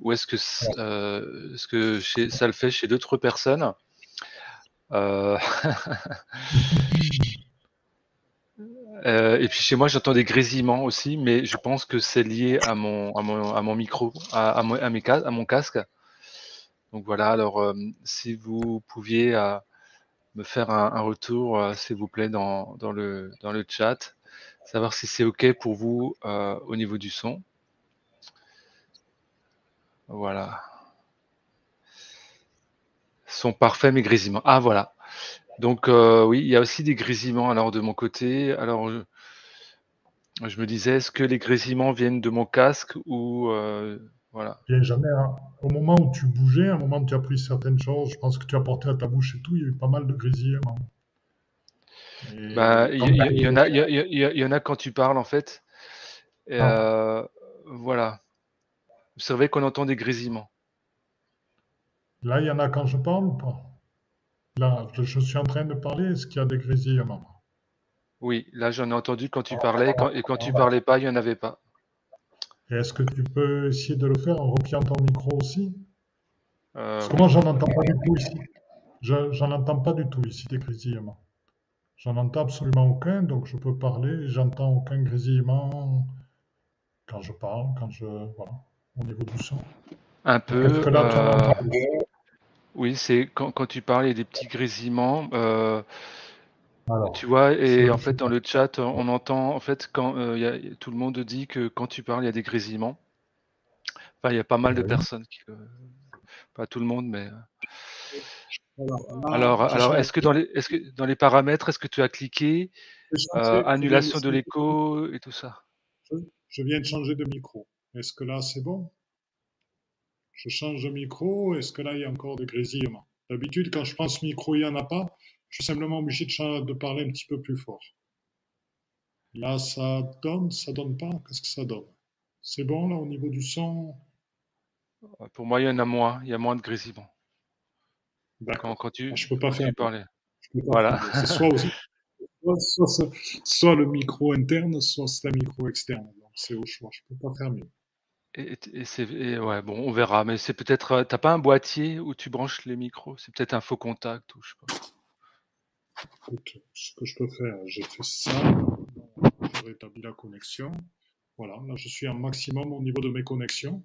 ou 0.00 0.12
est-ce 0.12 0.26
que, 0.26 0.36
est-ce 0.36 1.66
que 1.68 2.00
chez, 2.00 2.30
ça 2.30 2.46
le 2.46 2.54
fait 2.54 2.70
chez 2.70 2.88
d'autres 2.88 3.18
personnes? 3.18 3.74
Et 9.04 9.48
puis 9.48 9.60
chez 9.60 9.76
moi, 9.76 9.88
j'entends 9.88 10.12
des 10.12 10.24
grésillements 10.24 10.84
aussi, 10.84 11.16
mais 11.16 11.44
je 11.44 11.56
pense 11.56 11.84
que 11.84 11.98
c'est 11.98 12.22
lié 12.22 12.58
à 12.66 12.74
mon, 12.74 13.14
à 13.16 13.22
mon, 13.22 13.54
à 13.54 13.62
mon 13.62 13.74
micro, 13.74 14.12
à, 14.32 14.50
à, 14.50 14.60
à, 14.60 14.90
mes, 14.90 15.02
à 15.08 15.30
mon 15.30 15.44
casque. 15.44 15.78
Donc 16.92 17.04
voilà, 17.04 17.30
alors 17.30 17.60
euh, 17.62 17.74
si 18.04 18.34
vous 18.34 18.80
pouviez 18.88 19.34
euh, 19.34 19.58
me 20.34 20.42
faire 20.42 20.70
un, 20.70 21.00
retour, 21.00 21.58
euh, 21.58 21.74
s'il 21.74 21.96
vous 21.96 22.08
plaît, 22.08 22.28
dans, 22.28 22.76
le, 22.80 23.32
chat, 23.68 24.16
savoir 24.64 24.92
si 24.92 25.06
c'est 25.06 25.24
OK 25.24 25.52
pour 25.60 25.74
vous 25.74 26.16
au 26.22 26.76
niveau 26.76 26.98
du 26.98 27.10
son. 27.10 27.42
Voilà. 30.08 30.62
Son 33.26 33.52
parfait, 33.52 33.92
mais 33.92 34.02
grésillements. 34.02 34.42
Ah 34.44 34.58
voilà. 34.58 34.94
Donc 35.60 35.86
oui, 35.88 36.40
il 36.40 36.48
y 36.48 36.56
a 36.56 36.60
aussi 36.60 36.82
des 36.82 36.94
grésillements 36.96 37.50
alors 37.50 37.70
de 37.70 37.80
mon 37.80 37.94
côté. 37.94 38.52
Alors 38.54 38.90
je, 40.44 40.60
me 40.60 40.66
disais, 40.66 40.96
est-ce 40.96 41.12
que 41.12 41.22
les 41.22 41.38
grésillements 41.38 41.92
viennent 41.92 42.20
de 42.20 42.30
mon 42.30 42.46
casque 42.46 42.94
ou 43.06 43.50
voilà. 44.32 44.60
jamais, 44.68 45.08
au 45.62 45.68
moment 45.70 45.96
où 46.00 46.12
tu 46.12 46.26
bougeais, 46.26 46.68
un 46.68 46.78
moment 46.78 46.98
où 46.98 47.06
tu 47.06 47.14
as 47.14 47.18
pris 47.18 47.38
certaines 47.38 47.78
choses, 47.78 48.12
je 48.12 48.18
pense 48.18 48.38
que 48.38 48.46
tu 48.46 48.54
as 48.54 48.60
porté 48.60 48.88
à 48.88 48.94
ta 48.94 49.06
bouche 49.06 49.34
et 49.36 49.42
tout, 49.42 49.56
il 49.56 49.62
y 49.62 49.64
a 49.64 49.68
eu 49.68 49.72
pas 49.72 49.88
mal 49.88 50.06
de 50.06 50.12
grésillements. 50.12 50.78
Il 52.32 52.52
y, 52.52 52.58
en 53.48 53.56
a, 53.56 53.68
il 53.68 54.38
y, 54.38 54.44
en 54.44 54.52
a 54.52 54.60
quand 54.60 54.76
tu 54.76 54.92
parles 54.92 55.18
en 55.18 55.24
fait. 55.24 55.62
Euh, 56.50 57.26
voilà. 57.66 58.20
Vous 59.16 59.22
savez 59.22 59.48
qu'on 59.48 59.62
entend 59.62 59.86
des 59.86 59.96
grésillements. 59.96 60.50
Là, 62.22 62.40
il 62.40 62.46
y 62.46 62.50
en 62.50 62.58
a 62.58 62.68
quand 62.68 62.86
je 62.86 62.98
parle 62.98 63.24
ou 63.24 63.32
pas 63.32 63.62
Là, 64.58 64.86
je, 64.92 65.20
suis 65.20 65.38
en 65.38 65.44
train 65.44 65.64
de 65.64 65.74
parler, 65.74 66.12
est-ce 66.12 66.26
qu'il 66.26 66.36
y 66.36 66.40
a 66.40 66.44
des 66.44 66.58
grésillements 66.58 67.42
Oui, 68.20 68.46
là 68.52 68.70
j'en 68.70 68.90
ai 68.90 68.92
entendu 68.92 69.30
quand 69.30 69.42
tu 69.42 69.56
parlais, 69.56 69.94
et 70.12 70.22
quand 70.22 70.36
tu 70.36 70.52
parlais 70.52 70.82
pas, 70.82 70.98
il 70.98 71.02
n'y 71.02 71.08
en 71.08 71.16
avait 71.16 71.36
pas 71.36 71.60
est-ce 72.70 72.92
que 72.92 73.02
tu 73.02 73.22
peux 73.24 73.68
essayer 73.68 73.96
de 73.96 74.06
le 74.06 74.18
faire 74.18 74.40
en 74.40 74.50
repliant 74.50 74.80
ton 74.80 75.02
micro 75.02 75.36
aussi? 75.40 75.74
Euh, 76.76 76.98
Parce 76.98 77.08
que 77.08 77.16
moi, 77.16 77.28
j'en 77.28 77.42
entends 77.42 77.66
pas 77.66 77.82
du 77.82 77.94
tout 78.04 78.16
ici. 78.16 78.38
J'en 79.00 79.50
entends 79.50 79.80
pas 79.80 79.92
du 79.92 80.08
tout 80.08 80.22
ici 80.26 80.46
des 80.48 80.58
grésillements. 80.58 81.18
J'en 81.96 82.16
entends 82.16 82.42
absolument 82.42 82.86
aucun, 82.86 83.22
donc 83.22 83.46
je 83.46 83.56
peux 83.56 83.76
parler, 83.76 84.28
j'entends 84.28 84.70
aucun 84.72 85.02
grésillement 85.02 86.06
quand 87.06 87.20
je 87.20 87.32
parle, 87.32 87.66
quand 87.78 87.90
je. 87.90 88.06
Voilà. 88.06 88.52
au 88.98 89.04
niveau 89.04 89.24
du 89.24 89.38
son 89.42 89.58
Un 90.24 90.40
peu. 90.40 90.64
Euh, 90.64 91.52
oui, 92.74 92.94
c'est 92.96 93.28
quand, 93.34 93.50
quand, 93.50 93.66
tu 93.66 93.82
parles, 93.82 94.06
il 94.06 94.08
y 94.08 94.12
a 94.12 94.14
des 94.14 94.24
petits 94.24 94.46
grésillements. 94.46 95.28
Euh, 95.32 95.82
tu 97.14 97.26
vois, 97.26 97.52
et 97.52 97.90
en 97.90 97.98
fait, 97.98 98.14
dans 98.14 98.28
le 98.28 98.40
chat, 98.44 98.78
on 98.78 99.08
entend, 99.08 99.54
en 99.54 99.60
fait, 99.60 99.88
quand 99.92 100.16
euh, 100.16 100.38
y 100.38 100.46
a, 100.46 100.58
tout 100.76 100.90
le 100.90 100.96
monde 100.96 101.18
dit 101.20 101.46
que 101.46 101.68
quand 101.68 101.86
tu 101.86 102.02
parles, 102.02 102.22
il 102.22 102.26
y 102.26 102.28
a 102.28 102.32
des 102.32 102.42
grésillements. 102.42 102.98
Enfin, 104.22 104.32
il 104.32 104.36
y 104.36 104.40
a 104.40 104.44
pas 104.44 104.58
mal 104.58 104.74
de 104.74 104.82
personnes 104.82 105.26
qui. 105.26 105.40
pas 106.54 106.66
tout 106.66 106.80
le 106.80 106.86
monde, 106.86 107.06
mais. 107.06 107.28
Alors, 109.26 109.62
alors, 109.62 109.96
est-ce 109.96 110.12
que 110.12 110.20
dans 110.20 110.32
les, 110.32 110.48
est-ce 110.54 110.68
que 110.68 110.90
dans 110.92 111.06
les 111.06 111.16
paramètres, 111.16 111.68
est-ce 111.68 111.78
que 111.78 111.88
tu 111.88 112.02
as 112.02 112.08
cliqué 112.08 112.70
annulation 113.34 114.20
de 114.20 114.28
l'écho 114.28 115.12
et 115.12 115.20
tout 115.20 115.32
ça? 115.32 115.62
Je 116.48 116.62
viens 116.62 116.80
de 116.80 116.84
changer 116.84 117.14
de 117.14 117.24
micro. 117.24 117.68
Est-ce 117.94 118.12
que 118.12 118.24
là, 118.24 118.40
c'est 118.40 118.62
bon? 118.62 118.90
Je 120.32 120.48
change 120.48 120.82
de 120.82 120.90
micro. 120.90 121.54
Est-ce 121.54 121.72
que 121.72 121.82
là, 121.82 121.94
il 121.94 122.00
y 122.00 122.04
a 122.04 122.10
encore 122.10 122.36
des 122.36 122.46
grésillements? 122.46 123.06
D'habitude, 123.28 123.72
quand 123.72 123.84
je 123.84 123.94
prends 123.94 124.08
ce 124.08 124.24
micro, 124.24 124.54
il 124.54 124.60
n'y 124.60 124.64
en 124.64 124.74
a 124.76 124.84
pas. 124.84 125.06
Je 125.50 125.56
suis 125.56 125.64
simplement 125.64 125.98
obligé 125.98 126.24
de, 126.26 126.64
de 126.64 126.72
parler 126.72 127.04
un 127.04 127.10
petit 127.10 127.26
peu 127.26 127.40
plus 127.40 127.56
fort. 127.56 127.82
Là, 129.34 129.58
ça 129.58 130.02
donne, 130.22 130.50
ça 130.50 130.72
donne 130.72 130.96
pas. 130.96 131.10
Qu'est-ce 131.26 131.42
que 131.42 131.48
ça 131.48 131.64
donne? 131.64 131.86
C'est 132.42 132.64
bon, 132.64 132.88
là, 132.88 132.96
au 132.96 133.06
niveau 133.06 133.28
du 133.28 133.42
son? 133.42 133.94
Pour 135.32 135.46
moi, 135.46 135.60
il 135.60 135.64
y 135.64 135.68
en 135.68 135.78
a 135.78 135.84
moins. 135.84 136.20
Il 136.24 136.30
y 136.30 136.34
a 136.34 136.38
moins 136.38 136.56
de 136.56 136.62
grésillements. 136.62 137.12
D'accord. 138.40 138.76
Quand, 138.78 138.90
tu, 138.90 139.12
je 139.14 139.28
peux 139.28 139.38
pas 139.38 139.52
faire. 139.52 139.72
parler. 139.76 140.02
voilà. 140.54 141.00
soit, 141.26 141.48
aussi, 141.48 141.70
soit, 143.44 143.74
le 143.74 143.86
micro 143.86 144.32
interne, 144.32 144.80
soit 144.80 145.06
c'est 145.06 145.28
un 145.28 145.32
micro 145.32 145.68
externe 145.68 146.10
c'est 146.34 146.54
au 146.54 146.64
choix. 146.66 146.90
Je 146.92 147.00
peux 147.08 147.16
pas 147.16 147.34
faire 147.36 147.50
mieux. 147.50 147.68
Et, 148.34 148.84
c'est 148.84 149.38
ouais 149.38 149.60
bon 149.60 149.88
on 149.88 149.90
verra 149.90 150.24
mais 150.24 150.38
c'est 150.38 150.54
peut-être 150.54 150.92
euh, 150.92 151.02
t'as 151.02 151.18
pas 151.18 151.32
un 151.32 151.40
boîtier 151.40 151.98
où 151.98 152.14
tu 152.14 152.30
branches 152.30 152.64
les 152.64 152.76
micros? 152.76 153.16
C'est 153.18 153.34
peut-être 153.34 153.54
un 153.54 153.60
faux 153.60 153.76
contact 153.76 154.36
ou 154.36 154.42
je 154.42 154.50
sais 154.50 154.56
pas. 154.66 154.99
Écoute, 156.04 156.58
ce 156.74 156.94
que 156.94 157.04
je 157.04 157.14
peux 157.16 157.28
faire 157.28 157.56
j'ai 157.66 157.82
fait 157.82 158.02
ça 158.02 158.30
je 159.54 159.64
rétablis 159.64 160.02
la 160.02 160.12
connexion 160.12 160.72
voilà 161.36 161.54
là 161.66 161.74
je 161.76 161.88
suis 161.88 162.06
un 162.06 162.14
maximum 162.14 162.72
au 162.72 162.82
niveau 162.82 163.00
de 163.00 163.08
mes 163.08 163.24
connexions. 163.24 163.84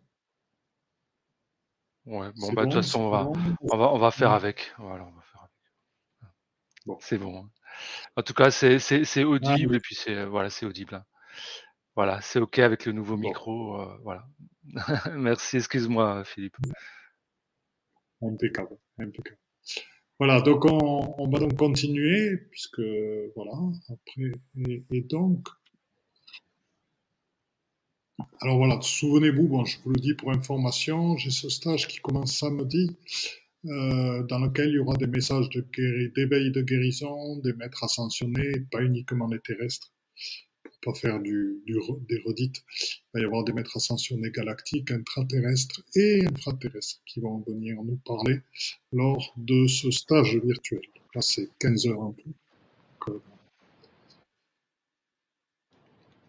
Ouais 2.06 2.30
bon 2.36 2.54
bah 2.54 2.66
de 2.66 2.72
toute 2.72 2.84
façon 2.84 3.02
on 3.02 3.10
va, 3.10 3.32
on 3.62 3.78
va 3.78 3.94
on 3.94 3.98
va 3.98 4.12
faire 4.12 4.32
avec 4.32 4.74
voilà 4.78 5.06
on 5.06 5.12
va 5.12 5.22
faire 5.22 5.42
avec. 5.42 6.32
Bon. 6.86 6.98
C'est 7.02 7.18
bon. 7.18 7.40
Hein. 7.40 7.50
En 8.16 8.22
tout 8.22 8.34
cas 8.34 8.52
c'est 8.52 8.80
c'est 8.80 9.24
audible 9.24 9.76
et 9.76 9.80
puis 9.80 9.96
c'est 9.96 10.26
voilà 10.26 10.50
c'est 10.50 10.66
audible. 10.66 10.96
Hein. 10.96 11.06
Voilà, 11.96 12.20
c'est 12.20 12.40
OK 12.40 12.60
avec 12.60 12.86
le 12.86 12.92
nouveau 12.92 13.16
micro, 13.16 13.80
euh, 13.82 13.98
voilà. 14.04 14.28
Merci, 15.14 15.58
excuse-moi 15.58 16.26
Philippe. 16.26 16.58
Impeccable, 18.22 18.78
impeccable. 19.00 19.40
Voilà, 20.20 20.42
donc 20.42 20.64
on, 20.66 21.28
va 21.30 21.40
donc 21.40 21.56
continuer, 21.58 22.38
puisque 22.50 22.82
voilà, 23.36 23.52
après, 23.90 24.32
et, 24.92 25.02
donc, 25.02 25.48
alors 28.40 28.58
voilà, 28.58 28.80
souvenez-vous, 28.82 29.48
bon, 29.48 29.66
je 29.66 29.78
vous 29.84 29.90
le 29.92 30.00
dis 30.00 30.14
pour 30.14 30.32
information, 30.32 31.18
j'ai 31.18 31.32
ce 31.32 31.50
stage 31.50 31.88
qui 31.88 32.00
commence 32.00 32.38
samedi, 32.38 32.98
euh, 33.66 34.24
dans 34.24 34.40
lequel 34.40 34.70
il 34.70 34.76
y 34.76 34.80
aura 34.80 34.96
des 34.96 35.08
messages 35.08 35.50
d'éveil 35.50 36.52
de, 36.52 36.60
de 36.60 36.62
guérison, 36.62 37.38
des 37.40 37.54
maîtres 37.54 37.84
ascensionnés, 37.84 38.62
pas 38.72 38.82
uniquement 38.82 39.28
les 39.28 39.40
terrestres 39.40 39.92
faire 40.94 41.20
du, 41.20 41.64
des 41.66 42.22
redites. 42.26 42.64
Il 42.70 43.02
va 43.16 43.20
y 43.22 43.26
avoir 43.26 43.44
des 43.44 43.54
maîtres 43.54 43.78
ascensionnés 43.78 44.32
galactiques, 44.32 44.92
intraterrestres 44.92 45.82
et 45.96 46.26
infraterrestres 46.28 47.02
qui 47.06 47.20
vont 47.20 47.40
venir 47.48 47.82
nous 47.84 48.00
parler 48.06 48.42
lors 48.92 49.34
de 49.38 49.68
ce 49.68 49.92
stage 49.92 50.36
virtuel. 50.38 50.82
là, 51.14 51.22
c'est 51.22 51.50
15 51.60 51.88
heures 51.88 52.02
en 52.02 52.14
tout. 52.14 52.34
Euh, 53.10 53.20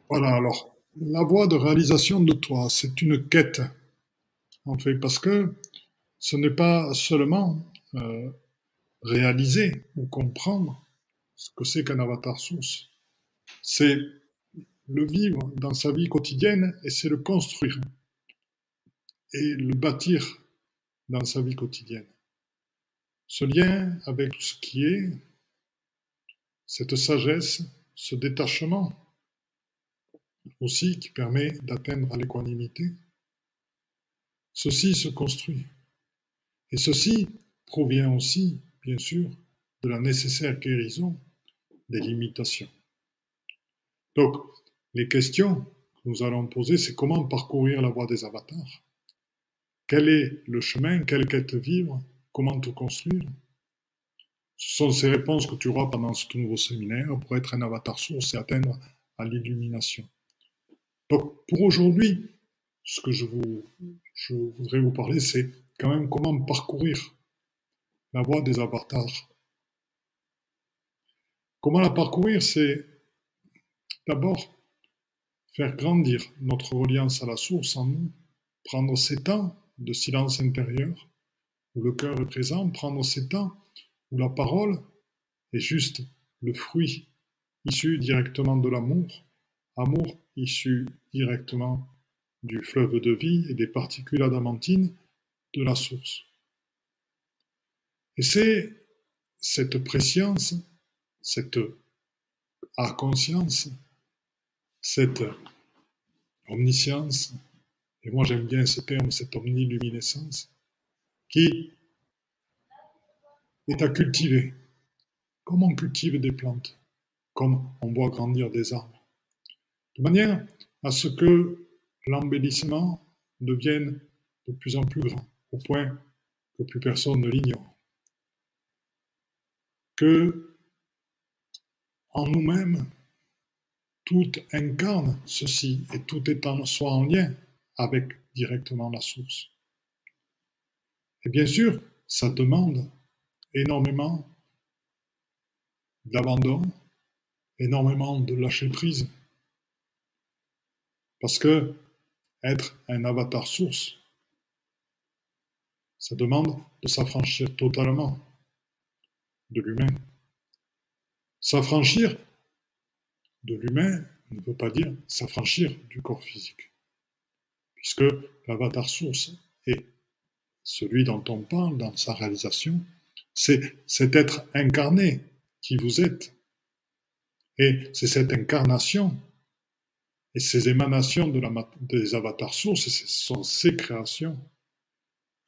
voilà, 0.08 0.34
alors, 0.34 0.76
la 1.00 1.22
voie 1.22 1.46
de 1.46 1.56
réalisation 1.56 2.20
de 2.20 2.32
toi, 2.32 2.68
c'est 2.70 3.02
une 3.02 3.28
quête, 3.28 3.60
en 4.64 4.78
fait, 4.78 4.94
parce 4.96 5.18
que 5.18 5.54
ce 6.18 6.36
n'est 6.36 6.50
pas 6.50 6.94
seulement 6.94 7.70
euh, 7.94 8.30
réaliser 9.02 9.84
ou 9.96 10.06
comprendre 10.06 10.86
ce 11.34 11.50
que 11.54 11.64
c'est 11.64 11.84
qu'un 11.84 12.00
avatar 12.00 12.38
source. 12.40 12.88
C'est 13.62 13.98
le 14.88 15.04
vivre 15.04 15.52
dans 15.56 15.74
sa 15.74 15.92
vie 15.92 16.08
quotidienne 16.08 16.78
et 16.84 16.90
c'est 16.90 17.08
le 17.08 17.18
construire 17.18 17.80
et 19.32 19.54
le 19.54 19.74
bâtir 19.74 20.24
dans 21.08 21.24
sa 21.24 21.42
vie 21.42 21.56
quotidienne. 21.56 22.06
Ce 23.26 23.44
lien 23.44 23.98
avec 24.06 24.32
ce 24.40 24.54
qui 24.60 24.84
est, 24.84 25.10
cette 26.66 26.96
sagesse, 26.96 27.62
ce 27.94 28.14
détachement 28.14 28.92
aussi 30.60 30.98
qui 30.98 31.10
permet 31.10 31.52
d'atteindre 31.62 32.16
l'équanimité, 32.16 32.92
ceci 34.52 34.94
se 34.94 35.08
construit. 35.08 35.66
Et 36.70 36.76
ceci 36.76 37.28
provient 37.66 38.14
aussi, 38.14 38.60
bien 38.82 38.98
sûr, 38.98 39.28
de 39.82 39.88
la 39.88 40.00
nécessaire 40.00 40.58
guérison 40.58 41.20
des 41.88 42.00
limitations. 42.00 42.68
Donc, 44.14 44.34
les 44.96 45.08
questions 45.08 45.56
que 45.96 46.08
nous 46.08 46.22
allons 46.22 46.46
poser, 46.46 46.78
c'est 46.78 46.94
comment 46.94 47.22
parcourir 47.24 47.82
la 47.82 47.90
voie 47.90 48.06
des 48.06 48.24
avatars 48.24 48.82
Quel 49.86 50.08
est 50.08 50.42
le 50.46 50.62
chemin 50.62 51.04
Quelle 51.04 51.26
quête 51.26 51.54
vivre 51.54 52.02
Comment 52.32 52.58
tout 52.58 52.72
construire? 52.72 53.24
Ce 54.56 54.76
sont 54.76 54.90
ces 54.90 55.10
réponses 55.10 55.46
que 55.46 55.54
tu 55.56 55.68
auras 55.68 55.90
pendant 55.90 56.14
ce 56.14 56.26
nouveau 56.38 56.56
séminaire 56.56 57.08
pour 57.20 57.36
être 57.36 57.52
un 57.52 57.60
avatar 57.60 57.98
source 57.98 58.32
et 58.32 58.38
atteindre 58.38 58.80
à 59.18 59.26
l'illumination. 59.26 60.08
Donc, 61.10 61.44
pour 61.46 61.60
aujourd'hui, 61.60 62.30
ce 62.82 63.02
que 63.02 63.12
je 63.12 63.26
voudrais 63.26 64.80
vous 64.80 64.92
parler, 64.92 65.20
c'est 65.20 65.52
quand 65.78 65.90
même 65.90 66.08
comment 66.08 66.40
parcourir 66.40 67.14
la 68.14 68.22
voie 68.22 68.40
des 68.40 68.58
avatars. 68.58 69.28
Comment 71.60 71.80
la 71.80 71.90
parcourir, 71.90 72.42
c'est 72.42 72.86
d'abord 74.08 74.55
faire 75.56 75.74
grandir 75.74 76.22
notre 76.42 76.74
reliance 76.74 77.22
à 77.22 77.26
la 77.26 77.36
source 77.36 77.76
en 77.76 77.86
nous, 77.86 78.12
prendre 78.64 78.94
ces 78.96 79.22
temps 79.22 79.56
de 79.78 79.94
silence 79.94 80.40
intérieur, 80.40 81.08
où 81.74 81.82
le 81.82 81.92
cœur 81.92 82.20
est 82.20 82.26
présent, 82.26 82.68
prendre 82.70 83.02
ces 83.02 83.28
temps 83.28 83.56
où 84.10 84.18
la 84.18 84.28
parole 84.28 84.78
est 85.54 85.60
juste 85.60 86.02
le 86.42 86.52
fruit 86.52 87.08
issu 87.64 87.98
directement 87.98 88.56
de 88.56 88.68
l'amour, 88.68 89.24
amour 89.76 90.18
issu 90.36 90.86
directement 91.14 91.88
du 92.42 92.62
fleuve 92.62 93.00
de 93.00 93.12
vie 93.12 93.46
et 93.48 93.54
des 93.54 93.66
particules 93.66 94.22
adamantines 94.22 94.94
de 95.54 95.62
la 95.62 95.74
source. 95.74 96.22
Et 98.18 98.22
c'est 98.22 98.72
cette 99.38 99.82
préscience, 99.82 100.54
cette 101.22 101.58
à 102.76 102.92
cette 104.88 105.24
omniscience, 106.48 107.34
et 108.04 108.10
moi 108.12 108.24
j'aime 108.24 108.46
bien 108.46 108.64
ce 108.64 108.80
terme, 108.80 109.10
cette 109.10 109.34
omniluminescence, 109.34 110.48
qui 111.28 111.72
est 113.66 113.82
à 113.82 113.88
cultiver, 113.88 114.54
comme 115.42 115.64
on 115.64 115.74
cultive 115.74 116.20
des 116.20 116.30
plantes, 116.30 116.78
comme 117.34 117.68
on 117.80 117.92
voit 117.92 118.10
grandir 118.10 118.48
des 118.48 118.72
arbres, 118.72 119.04
de 119.98 120.04
manière 120.04 120.46
à 120.84 120.92
ce 120.92 121.08
que 121.08 121.66
l'embellissement 122.06 123.04
devienne 123.40 124.00
de 124.46 124.52
plus 124.52 124.76
en 124.76 124.84
plus 124.84 125.00
grand, 125.00 125.26
au 125.50 125.58
point 125.58 126.00
que 126.56 126.62
plus 126.62 126.78
personne 126.78 127.22
ne 127.22 127.28
l'ignore. 127.28 127.74
Que 129.96 130.56
en 132.10 132.28
nous-mêmes, 132.28 132.88
tout 134.06 134.32
incarne 134.52 135.20
ceci 135.26 135.84
et 135.92 136.02
tout 136.04 136.30
est 136.30 136.46
en 136.46 136.64
soi 136.64 136.92
en 136.92 137.04
lien 137.04 137.34
avec 137.76 138.12
directement 138.34 138.88
la 138.88 139.00
source. 139.00 139.50
Et 141.24 141.28
bien 141.28 141.44
sûr, 141.44 141.82
ça 142.06 142.30
demande 142.30 142.88
énormément 143.52 144.30
d'abandon, 146.04 146.62
énormément 147.58 148.20
de 148.20 148.34
lâcher 148.34 148.68
prise. 148.68 149.10
Parce 151.20 151.38
que 151.38 151.74
être 152.44 152.78
un 152.88 153.04
avatar 153.04 153.46
source, 153.46 153.96
ça 155.98 156.14
demande 156.14 156.62
de 156.82 156.88
s'affranchir 156.88 157.56
totalement 157.56 158.20
de 159.50 159.62
l'humain. 159.62 159.92
S'affranchir 161.40 162.16
de 163.46 163.56
l'humain 163.56 164.04
ne 164.30 164.40
veut 164.40 164.56
pas 164.56 164.70
dire 164.70 164.92
s'affranchir 165.06 165.74
du 165.88 166.02
corps 166.02 166.22
physique. 166.22 166.72
puisque 167.74 168.04
l'avatar 168.48 168.88
source 168.88 169.30
est 169.66 169.86
celui 170.64 171.04
dont 171.04 171.22
on 171.28 171.42
parle 171.42 171.78
dans 171.78 171.96
sa 171.96 172.14
réalisation, 172.14 172.84
c'est 173.32 173.76
cet 173.86 174.16
être 174.16 174.44
incarné 174.54 175.20
qui 175.60 175.76
vous 175.76 176.00
êtes. 176.00 176.34
Et 177.58 177.88
c'est 177.94 178.08
cette 178.08 178.32
incarnation 178.32 179.16
et 180.34 180.40
ces 180.40 180.68
émanations 180.68 181.28
des 181.80 182.14
avatars 182.14 182.52
sources, 182.52 182.88
ce 182.88 183.06
sont 183.06 183.42
ces 183.42 183.74
créations 183.74 184.36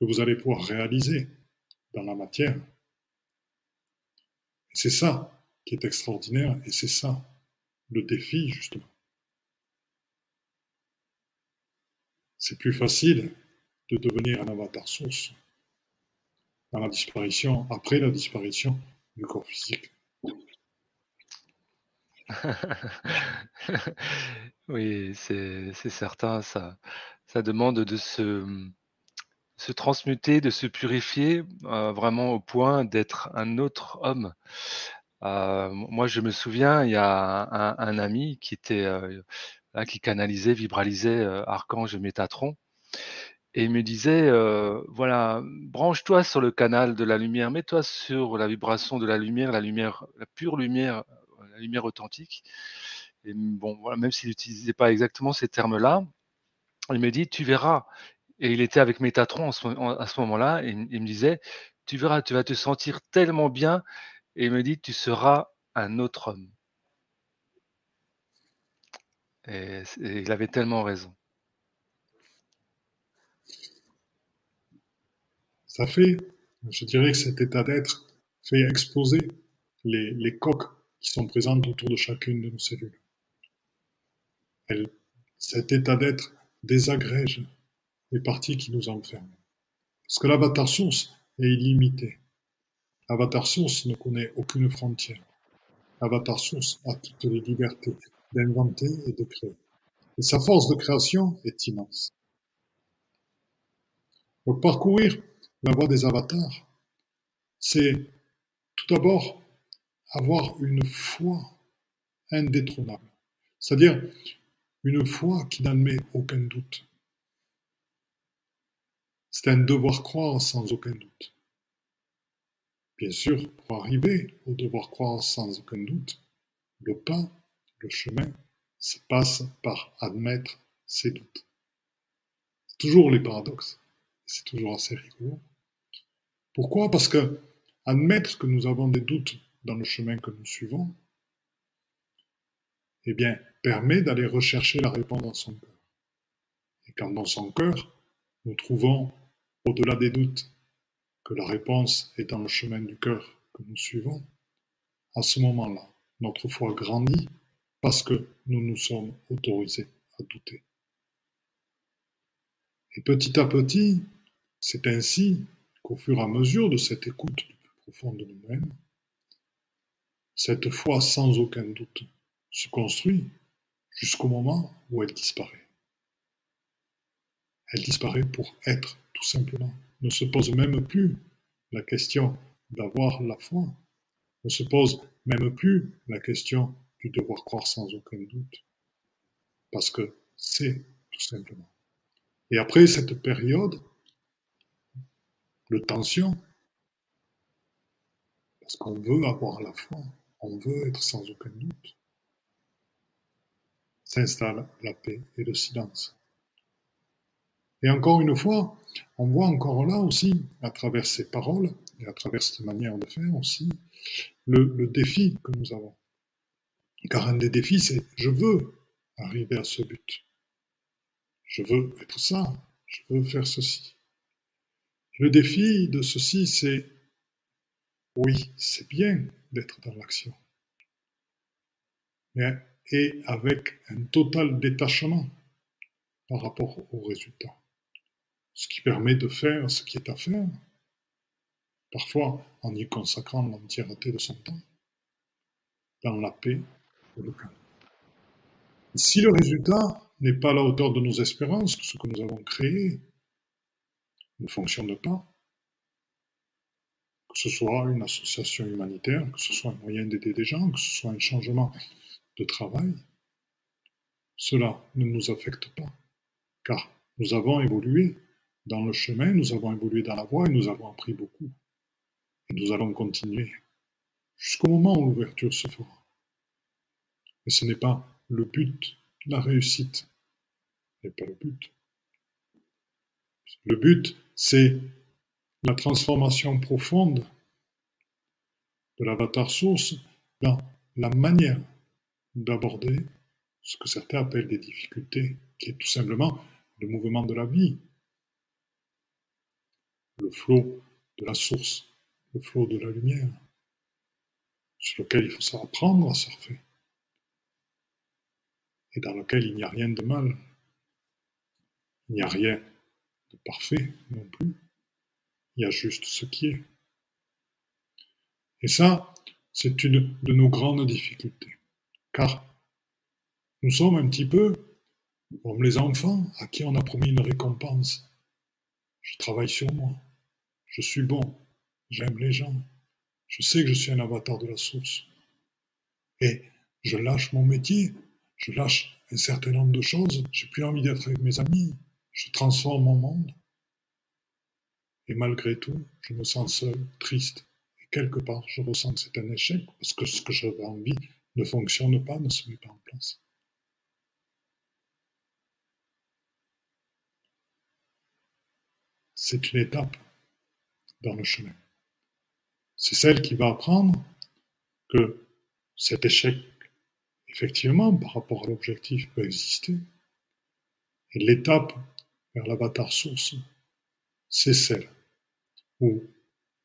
que 0.00 0.06
vous 0.06 0.20
allez 0.20 0.36
pouvoir 0.36 0.64
réaliser 0.64 1.28
dans 1.92 2.04
la 2.04 2.14
matière. 2.14 2.58
C'est 4.72 4.90
ça 4.90 5.44
qui 5.66 5.74
est 5.74 5.84
extraordinaire 5.84 6.58
et 6.64 6.70
c'est 6.70 6.88
ça 6.88 7.22
le 7.90 8.02
défi, 8.02 8.48
justement. 8.50 8.88
C'est 12.38 12.58
plus 12.58 12.72
facile 12.72 13.32
de 13.90 13.96
devenir 13.96 14.40
un 14.42 14.48
avatar 14.48 14.86
source 14.86 15.32
dans 16.72 16.80
la 16.80 16.88
disparition, 16.88 17.66
après 17.70 17.98
la 17.98 18.10
disparition 18.10 18.78
du 19.16 19.24
corps 19.24 19.46
physique. 19.46 19.92
oui, 24.68 25.14
c'est 25.14 25.72
certain, 25.72 26.42
ça, 26.42 26.76
demande 27.36 27.80
de 27.80 27.96
se, 27.96 28.46
se 29.56 29.72
transmuter, 29.72 30.40
de 30.40 30.50
se 30.50 30.66
purifier, 30.66 31.42
euh, 31.64 31.92
vraiment 31.92 32.32
au 32.34 32.40
point 32.40 32.84
d'être 32.84 33.30
un 33.34 33.58
autre 33.58 33.98
homme. 34.02 34.34
Moi, 35.20 36.06
je 36.06 36.20
me 36.20 36.30
souviens, 36.30 36.84
il 36.84 36.90
y 36.90 36.96
a 36.96 37.74
un, 37.78 37.98
ami 37.98 38.38
qui 38.38 38.54
était 38.54 38.84
là, 39.74 39.84
qui 39.86 40.00
canalisait, 40.00 40.54
vibralisait 40.54 41.24
Archange 41.46 41.96
Métatron, 41.96 42.56
et 43.54 43.64
il 43.64 43.70
me 43.70 43.82
disait, 43.82 44.30
voilà, 44.88 45.42
branche-toi 45.44 46.22
sur 46.22 46.40
le 46.40 46.50
canal 46.50 46.94
de 46.94 47.04
la 47.04 47.18
lumière, 47.18 47.50
mets-toi 47.50 47.82
sur 47.82 48.38
la 48.38 48.46
vibration 48.46 48.98
de 48.98 49.06
la 49.06 49.18
lumière, 49.18 49.52
la 49.52 49.60
lumière, 49.60 50.06
la 50.18 50.26
pure 50.26 50.56
lumière, 50.56 51.02
la 51.52 51.58
lumière 51.58 51.84
authentique. 51.84 52.44
Et 53.24 53.32
bon, 53.34 53.76
voilà, 53.80 53.96
même 53.96 54.12
s'il 54.12 54.28
n'utilisait 54.28 54.72
pas 54.72 54.92
exactement 54.92 55.32
ces 55.32 55.48
termes-là, 55.48 56.04
il 56.90 57.00
me 57.00 57.10
dit, 57.10 57.28
tu 57.28 57.44
verras. 57.44 57.86
Et 58.38 58.52
il 58.52 58.60
était 58.60 58.80
avec 58.80 59.00
Métatron 59.00 59.50
à 59.50 60.06
ce 60.06 60.20
moment-là, 60.20 60.62
et 60.62 60.70
il 60.70 61.02
me 61.02 61.06
disait, 61.06 61.40
tu 61.86 61.96
verras, 61.96 62.22
tu 62.22 62.34
vas 62.34 62.44
te 62.44 62.54
sentir 62.54 63.00
tellement 63.10 63.48
bien 63.48 63.82
et 64.38 64.44
il 64.44 64.52
me 64.52 64.62
dit, 64.62 64.78
tu 64.78 64.92
seras 64.92 65.48
un 65.74 65.98
autre 65.98 66.28
homme. 66.28 66.48
Et, 69.48 69.82
il 69.98 70.30
avait 70.30 70.46
tellement 70.46 70.84
raison. 70.84 71.12
Ça 75.66 75.88
fait, 75.88 76.16
je 76.70 76.84
dirais 76.84 77.10
que 77.12 77.18
cet 77.18 77.40
état 77.40 77.64
d'être 77.64 78.06
fait 78.44 78.60
exploser 78.60 79.18
les, 79.82 80.38
coques 80.38 80.70
qui 81.00 81.10
sont 81.10 81.26
présentes 81.26 81.66
autour 81.66 81.88
de 81.88 81.96
chacune 81.96 82.40
de 82.40 82.50
nos 82.50 82.58
cellules. 82.58 83.00
cet 85.38 85.72
état 85.72 85.96
d'être 85.96 86.32
désagrège 86.62 87.42
les 88.12 88.20
parties 88.20 88.56
qui 88.56 88.70
nous 88.70 88.88
enferment. 88.88 89.36
Parce 90.04 90.20
que 90.20 90.28
l'avatar 90.28 90.68
source 90.68 91.12
est 91.40 91.48
illimité. 91.48 92.18
Avatar 93.08 93.46
Source 93.46 93.86
ne 93.86 93.94
connaît 93.94 94.32
aucune 94.36 94.70
frontière. 94.70 95.22
Avatar 96.00 96.38
Source 96.38 96.80
a 96.84 96.94
toutes 96.94 97.24
les 97.24 97.40
libertés 97.40 97.96
d'inventer 98.32 98.88
et 99.06 99.12
de 99.12 99.24
créer. 99.24 99.56
Et 100.18 100.22
sa 100.22 100.38
force 100.38 100.68
de 100.68 100.74
création 100.74 101.40
est 101.44 101.66
immense. 101.66 102.12
Pour 104.44 104.60
parcourir 104.60 105.16
la 105.62 105.72
voie 105.72 105.88
des 105.88 106.04
avatars, 106.04 106.66
c'est 107.58 107.94
tout 108.76 108.94
d'abord 108.94 109.42
avoir 110.10 110.62
une 110.62 110.84
foi 110.84 111.38
indétrônable. 112.30 113.08
C'est-à-dire 113.58 114.02
une 114.84 115.06
foi 115.06 115.46
qui 115.50 115.62
n'admet 115.62 115.96
aucun 116.12 116.38
doute. 116.38 116.86
C'est 119.30 119.50
un 119.50 119.58
devoir 119.58 120.02
croire 120.02 120.40
sans 120.40 120.72
aucun 120.72 120.92
doute. 120.92 121.34
Bien 122.98 123.12
sûr, 123.12 123.48
pour 123.52 123.84
arriver 123.84 124.34
au 124.46 124.54
devoir 124.54 124.90
croire 124.90 125.22
sans 125.22 125.60
aucun 125.60 125.78
doute, 125.78 126.20
le 126.80 126.98
pas, 126.98 127.30
le 127.78 127.88
chemin, 127.88 128.32
se 128.78 128.98
passe 129.08 129.44
par 129.62 129.96
admettre 130.00 130.60
ses 130.84 131.12
doutes. 131.12 131.46
C'est 132.66 132.78
toujours 132.78 133.10
les 133.12 133.20
paradoxes. 133.20 133.80
C'est 134.26 134.44
toujours 134.44 134.74
assez 134.74 134.96
rigolo. 134.96 135.40
Pourquoi? 136.54 136.90
Parce 136.90 137.06
que 137.06 137.40
admettre 137.84 138.36
que 138.36 138.48
nous 138.48 138.66
avons 138.66 138.88
des 138.88 139.00
doutes 139.00 139.38
dans 139.62 139.76
le 139.76 139.84
chemin 139.84 140.18
que 140.18 140.32
nous 140.32 140.44
suivons, 140.44 140.92
eh 143.04 143.14
bien, 143.14 143.38
permet 143.62 144.02
d'aller 144.02 144.26
rechercher 144.26 144.80
la 144.80 144.90
réponse 144.90 145.22
dans 145.22 145.34
son 145.34 145.54
cœur. 145.54 145.74
Et 146.88 146.92
quand 146.92 147.10
dans 147.10 147.24
son 147.24 147.52
cœur, 147.52 147.94
nous 148.44 148.54
trouvons, 148.54 149.12
au-delà 149.64 149.94
des 149.94 150.10
doutes, 150.10 150.50
que 151.28 151.34
la 151.34 151.46
réponse 151.46 152.10
est 152.16 152.24
dans 152.24 152.38
le 152.38 152.48
chemin 152.48 152.80
du 152.80 152.96
cœur 152.96 153.38
que 153.52 153.62
nous 153.62 153.76
suivons, 153.76 154.24
à 155.14 155.20
ce 155.20 155.40
moment-là, 155.40 155.86
notre 156.20 156.48
foi 156.48 156.72
grandit 156.72 157.28
parce 157.82 158.02
que 158.02 158.26
nous 158.46 158.62
nous 158.62 158.78
sommes 158.78 159.12
autorisés 159.28 159.88
à 160.18 160.22
douter. 160.22 160.62
Et 162.96 163.02
petit 163.02 163.38
à 163.38 163.44
petit, 163.44 164.00
c'est 164.58 164.86
ainsi 164.86 165.44
qu'au 165.82 165.96
fur 165.96 166.16
et 166.16 166.22
à 166.22 166.26
mesure 166.26 166.70
de 166.70 166.78
cette 166.78 167.06
écoute 167.06 167.36
du 167.36 167.54
plus 167.56 167.82
profond 167.82 168.14
de 168.14 168.24
nous-mêmes, 168.24 168.72
cette 170.34 170.70
foi 170.70 171.02
sans 171.02 171.38
aucun 171.38 171.64
doute 171.64 172.04
se 172.50 172.70
construit 172.70 173.28
jusqu'au 173.90 174.28
moment 174.28 174.72
où 174.90 175.02
elle 175.02 175.12
disparaît. 175.12 175.68
Elle 177.70 177.82
disparaît 177.82 178.24
pour 178.24 178.56
être, 178.64 178.96
tout 179.12 179.24
simplement 179.24 179.74
ne 180.00 180.10
se 180.10 180.24
pose 180.24 180.54
même 180.54 180.86
plus 180.86 181.16
la 181.72 181.82
question 181.82 182.36
d'avoir 182.70 183.22
la 183.22 183.36
foi, 183.38 183.66
ne 184.44 184.48
se 184.48 184.62
pose 184.62 185.02
même 185.26 185.54
plus 185.54 185.92
la 186.06 186.20
question 186.20 186.74
du 187.00 187.10
devoir 187.10 187.44
croire 187.44 187.66
sans 187.66 187.92
aucun 187.94 188.18
doute, 188.18 188.64
parce 189.72 189.90
que 189.90 190.16
c'est 190.36 190.84
tout 191.10 191.20
simplement. 191.20 191.68
Et 192.50 192.58
après 192.58 192.86
cette 192.86 193.20
période 193.22 193.80
de 195.70 195.78
tension, 195.78 196.36
parce 198.60 198.76
qu'on 198.76 198.98
veut 198.98 199.24
avoir 199.26 199.60
la 199.60 199.72
foi, 199.72 199.98
on 200.40 200.58
veut 200.58 200.88
être 200.88 201.02
sans 201.02 201.28
aucun 201.30 201.50
doute, 201.50 201.98
s'installe 204.04 204.66
la 204.82 204.94
paix 204.94 205.20
et 205.36 205.44
le 205.44 205.54
silence. 205.54 206.17
Et 207.82 207.90
encore 207.90 208.20
une 208.20 208.36
fois, 208.36 208.76
on 209.18 209.26
voit 209.26 209.46
encore 209.46 209.86
là 209.86 209.98
aussi, 209.98 210.46
à 210.62 210.70
travers 210.70 211.06
ces 211.06 211.30
paroles 211.30 211.70
et 212.00 212.06
à 212.06 212.12
travers 212.12 212.42
cette 212.42 212.60
manière 212.60 212.98
de 212.98 213.06
faire 213.06 213.34
aussi, 213.36 213.68
le, 214.46 214.86
défi 214.86 215.36
que 215.42 215.52
nous 215.56 215.72
avons. 215.72 215.94
Car 217.10 217.28
un 217.28 217.36
des 217.36 217.50
défis, 217.50 217.80
c'est 217.80 218.04
je 218.16 218.30
veux 218.30 218.72
arriver 219.16 219.56
à 219.56 219.64
ce 219.64 219.82
but. 219.82 220.24
Je 221.44 221.62
veux 221.62 221.94
être 222.02 222.18
ça, 222.18 222.52
je 222.86 223.02
veux 223.10 223.22
faire 223.22 223.46
ceci. 223.46 223.96
Le 225.18 225.30
défi 225.30 225.88
de 225.88 226.02
ceci, 226.02 226.46
c'est 226.46 226.86
oui, 228.16 228.52
c'est 228.56 228.88
bien 228.88 229.24
d'être 229.52 229.80
dans 229.80 229.94
l'action, 229.94 230.34
et 232.90 233.22
avec 233.26 233.80
un 233.90 234.04
total 234.04 234.58
détachement 234.60 235.26
par 236.28 236.42
rapport 236.42 236.78
au 236.92 237.00
résultat 237.02 237.56
ce 238.58 238.66
qui 238.66 238.80
permet 238.80 239.14
de 239.14 239.28
faire 239.28 239.70
ce 239.70 239.84
qui 239.84 239.98
est 239.98 240.08
à 240.08 240.16
faire, 240.16 240.48
parfois 241.92 242.44
en 242.62 242.74
y 242.74 242.88
consacrant 242.88 243.46
l'entièreté 243.46 244.10
de 244.10 244.18
son 244.18 244.34
temps, 244.34 244.60
dans 246.02 246.16
la 246.20 246.32
paix 246.32 246.60
et 247.16 247.22
le 247.22 247.30
calme. 247.30 247.52
Si 248.96 249.20
le 249.20 249.30
résultat 249.30 250.02
n'est 250.18 250.40
pas 250.40 250.50
à 250.50 250.54
la 250.54 250.64
hauteur 250.64 250.92
de 250.92 250.98
nos 250.98 251.12
espérances, 251.12 251.76
que 251.76 251.84
ce 251.84 251.98
que 251.98 252.08
nous 252.08 252.20
avons 252.20 252.42
créé 252.42 253.00
ne 254.40 254.48
fonctionne 254.48 254.98
pas, 254.98 255.24
que 257.28 257.38
ce 257.38 257.50
soit 257.50 257.84
une 257.84 258.02
association 258.02 258.66
humanitaire, 258.66 259.30
que 259.30 259.40
ce 259.40 259.52
soit 259.52 259.70
un 259.70 259.76
moyen 259.76 260.04
d'aider 260.04 260.32
des 260.32 260.44
gens, 260.44 260.68
que 260.72 260.80
ce 260.80 260.90
soit 260.90 261.12
un 261.12 261.18
changement 261.20 261.72
de 262.36 262.44
travail, 262.44 262.92
cela 264.34 264.84
ne 264.96 265.04
nous 265.04 265.30
affecte 265.30 265.68
pas, 265.76 265.92
car 266.64 266.90
nous 267.18 267.34
avons 267.34 267.60
évolué 267.60 268.16
dans 268.68 268.84
le 268.84 268.92
chemin, 268.92 269.32
nous 269.32 269.52
avons 269.52 269.72
évolué 269.72 270.02
dans 270.02 270.14
la 270.14 270.24
voie 270.24 270.46
et 270.46 270.50
nous 270.50 270.68
avons 270.68 270.90
appris 270.90 271.14
beaucoup. 271.14 271.50
Et 272.50 272.54
nous 272.54 272.72
allons 272.72 272.92
continuer 272.92 273.50
jusqu'au 274.36 274.68
moment 274.68 274.96
où 274.98 275.06
l'ouverture 275.06 275.52
se 275.52 275.68
fera. 275.68 276.06
Mais 277.44 277.50
ce 277.50 277.64
n'est 277.64 277.76
pas 277.76 278.06
le 278.28 278.44
but, 278.44 278.98
la 279.26 279.40
réussite 279.40 280.08
n'est 281.02 281.10
pas 281.10 281.24
le 281.26 281.34
but. 281.34 281.72
Le 283.64 283.76
but, 283.76 284.16
c'est 284.34 284.78
la 285.62 285.74
transformation 285.74 286.60
profonde 286.60 287.26
de 288.98 289.04
l'avatar 289.04 289.50
source 289.50 289.94
dans 290.40 290.58
la 290.96 291.08
manière 291.10 291.60
d'aborder 292.34 292.98
ce 293.62 293.76
que 293.76 293.88
certains 293.88 294.20
appellent 294.20 294.48
des 294.48 294.58
difficultés, 294.58 295.36
qui 295.58 295.70
est 295.70 295.78
tout 295.78 295.88
simplement 295.88 296.38
le 296.80 296.88
mouvement 296.88 297.24
de 297.24 297.34
la 297.34 297.44
vie, 297.44 297.78
le 300.20 300.30
flot 300.30 300.82
de 301.18 301.24
la 301.24 301.34
source, 301.34 301.86
le 302.34 302.40
flot 302.40 302.66
de 302.66 302.78
la 302.78 302.90
lumière, 302.90 303.28
sur 304.78 305.04
lequel 305.04 305.24
il 305.24 305.30
faut 305.30 305.56
apprendre 305.56 306.10
à 306.10 306.14
surfer, 306.14 306.58
et 308.94 309.00
dans 309.00 309.14
lequel 309.14 309.44
il 309.44 309.56
n'y 309.56 309.64
a 309.64 309.68
rien 309.68 309.88
de 309.88 310.02
mal, 310.02 310.36
il 312.08 312.16
n'y 312.16 312.22
a 312.22 312.28
rien 312.28 312.56
de 313.30 313.38
parfait 313.44 313.92
non 314.10 314.24
plus, 314.30 314.54
il 315.56 315.62
y 315.62 315.66
a 315.66 315.70
juste 315.70 316.04
ce 316.04 316.24
qui 316.26 316.48
est. 316.48 316.64
Et 318.62 318.68
ça, 318.68 319.14
c'est 319.52 319.84
une 319.84 320.16
de 320.22 320.32
nos 320.32 320.48
grandes 320.48 320.86
difficultés, 320.86 321.56
car 322.12 322.44
nous 323.62 323.70
sommes 323.70 323.96
un 323.96 324.08
petit 324.08 324.26
peu 324.26 324.54
comme 325.42 325.62
les 325.62 325.78
enfants 325.78 326.30
à 326.38 326.46
qui 326.46 326.64
on 326.64 326.74
a 326.74 326.82
promis 326.82 327.10
une 327.10 327.20
récompense. 327.20 328.10
Je 329.02 329.18
travaille 329.18 329.48
sur 329.48 329.72
moi, 329.72 329.90
je 330.78 330.82
suis 330.86 331.02
bon, 331.02 331.20
j'aime 331.90 332.16
les 332.18 332.30
gens, 332.30 332.54
je 333.26 333.42
sais 333.42 333.62
que 333.62 333.68
je 333.68 333.74
suis 333.74 333.90
un 333.90 333.98
avatar 333.98 334.38
de 334.38 334.46
la 334.46 334.56
source. 334.56 335.02
Et 336.20 336.44
je 336.84 336.96
lâche 336.96 337.32
mon 337.32 337.44
métier, 337.44 337.92
je 338.36 338.52
lâche 338.52 339.02
un 339.10 339.16
certain 339.16 339.50
nombre 339.50 339.72
de 339.72 339.80
choses, 339.80 340.24
j'ai 340.30 340.46
plus 340.46 340.62
envie 340.62 340.82
d'être 340.82 341.08
avec 341.08 341.18
mes 341.20 341.40
amis, 341.40 341.74
je 342.12 342.30
transforme 342.30 342.84
mon 342.84 342.94
monde. 342.94 343.34
Et 345.08 345.14
malgré 345.14 345.58
tout, 345.58 345.84
je 346.00 346.14
me 346.14 346.22
sens 346.22 346.54
seul, 346.54 346.86
triste. 347.00 347.44
Et 347.80 347.88
quelque 347.90 348.20
part, 348.20 348.44
je 348.46 348.62
ressens 348.62 348.94
que 348.94 349.00
c'est 349.00 349.18
un 349.18 349.28
échec 349.32 349.66
parce 349.80 349.94
que 349.94 350.06
ce 350.06 350.22
que 350.22 350.32
j'avais 350.32 350.64
envie 350.64 350.94
ne 351.34 351.42
fonctionne 351.44 352.04
pas, 352.04 352.20
ne 352.20 352.28
se 352.28 352.48
met 352.48 352.56
pas 352.56 352.70
en 352.70 352.80
place. 352.84 353.20
C'est 359.16 359.52
une 359.52 359.60
étape 359.60 359.96
dans 361.02 361.14
le 361.14 361.24
chemin. 361.24 361.54
C'est 362.76 362.94
celle 362.94 363.22
qui 363.22 363.34
va 363.34 363.48
apprendre 363.48 364.04
que 364.88 365.26
cet 365.76 366.04
échec, 366.04 366.36
effectivement, 367.28 367.94
par 367.94 368.14
rapport 368.14 368.44
à 368.44 368.46
l'objectif, 368.48 369.08
peut 369.14 369.24
exister. 369.24 369.76
Et 371.12 371.18
l'étape 371.18 371.72
vers 372.34 372.46
l'avatar 372.46 372.92
source, 372.92 373.34
c'est 374.28 374.54
celle 374.54 374.88
où, 375.80 376.02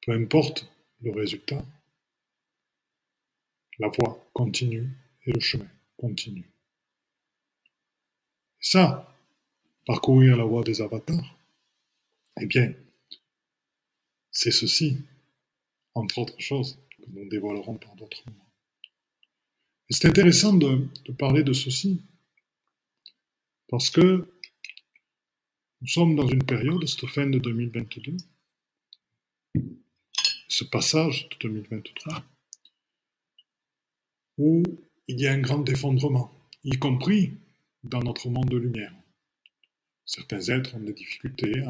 peu 0.06 0.12
importe 0.14 0.70
le 1.02 1.12
résultat, 1.12 1.64
la 3.80 3.88
voie 3.88 4.30
continue 4.34 4.90
et 5.26 5.32
le 5.32 5.40
chemin 5.40 5.70
continue. 5.98 6.50
Ça, 8.60 9.14
parcourir 9.86 10.38
la 10.38 10.46
voie 10.46 10.64
des 10.64 10.82
avatars, 10.82 11.38
eh 12.40 12.46
bien, 12.46 12.74
c'est 14.34 14.52
ceci, 14.52 14.98
entre 15.94 16.18
autres 16.18 16.40
choses, 16.40 16.78
que 16.98 17.04
nous 17.12 17.30
dévoilerons 17.30 17.78
par 17.78 17.96
d'autres 17.96 18.24
mots. 18.28 18.34
c'est 19.90 20.08
intéressant 20.08 20.54
de, 20.54 20.88
de 21.06 21.12
parler 21.14 21.44
de 21.44 21.54
ceci, 21.54 22.02
parce 23.70 23.90
que 23.90 24.28
nous 25.82 25.88
sommes 25.88 26.16
dans 26.16 26.28
une 26.28 26.44
période, 26.44 26.86
cette 26.88 27.06
fin 27.08 27.28
de 27.28 27.38
2022, 27.38 28.18
ce 30.48 30.64
passage 30.64 31.30
de 31.30 31.38
2023, 31.50 32.24
où 34.40 34.64
il 35.08 35.20
y 35.20 35.28
a 35.28 35.34
un 35.34 35.42
grand 35.42 35.68
effondrement, 35.70 36.32
y 36.64 36.78
compris 36.80 37.34
dans 37.84 38.02
notre 38.02 38.30
monde 38.30 38.50
de 38.50 38.58
lumière. 38.58 38.94
Certains 40.06 40.42
êtres 40.50 40.76
ont 40.76 40.80
des 40.80 40.94
difficultés 40.94 41.64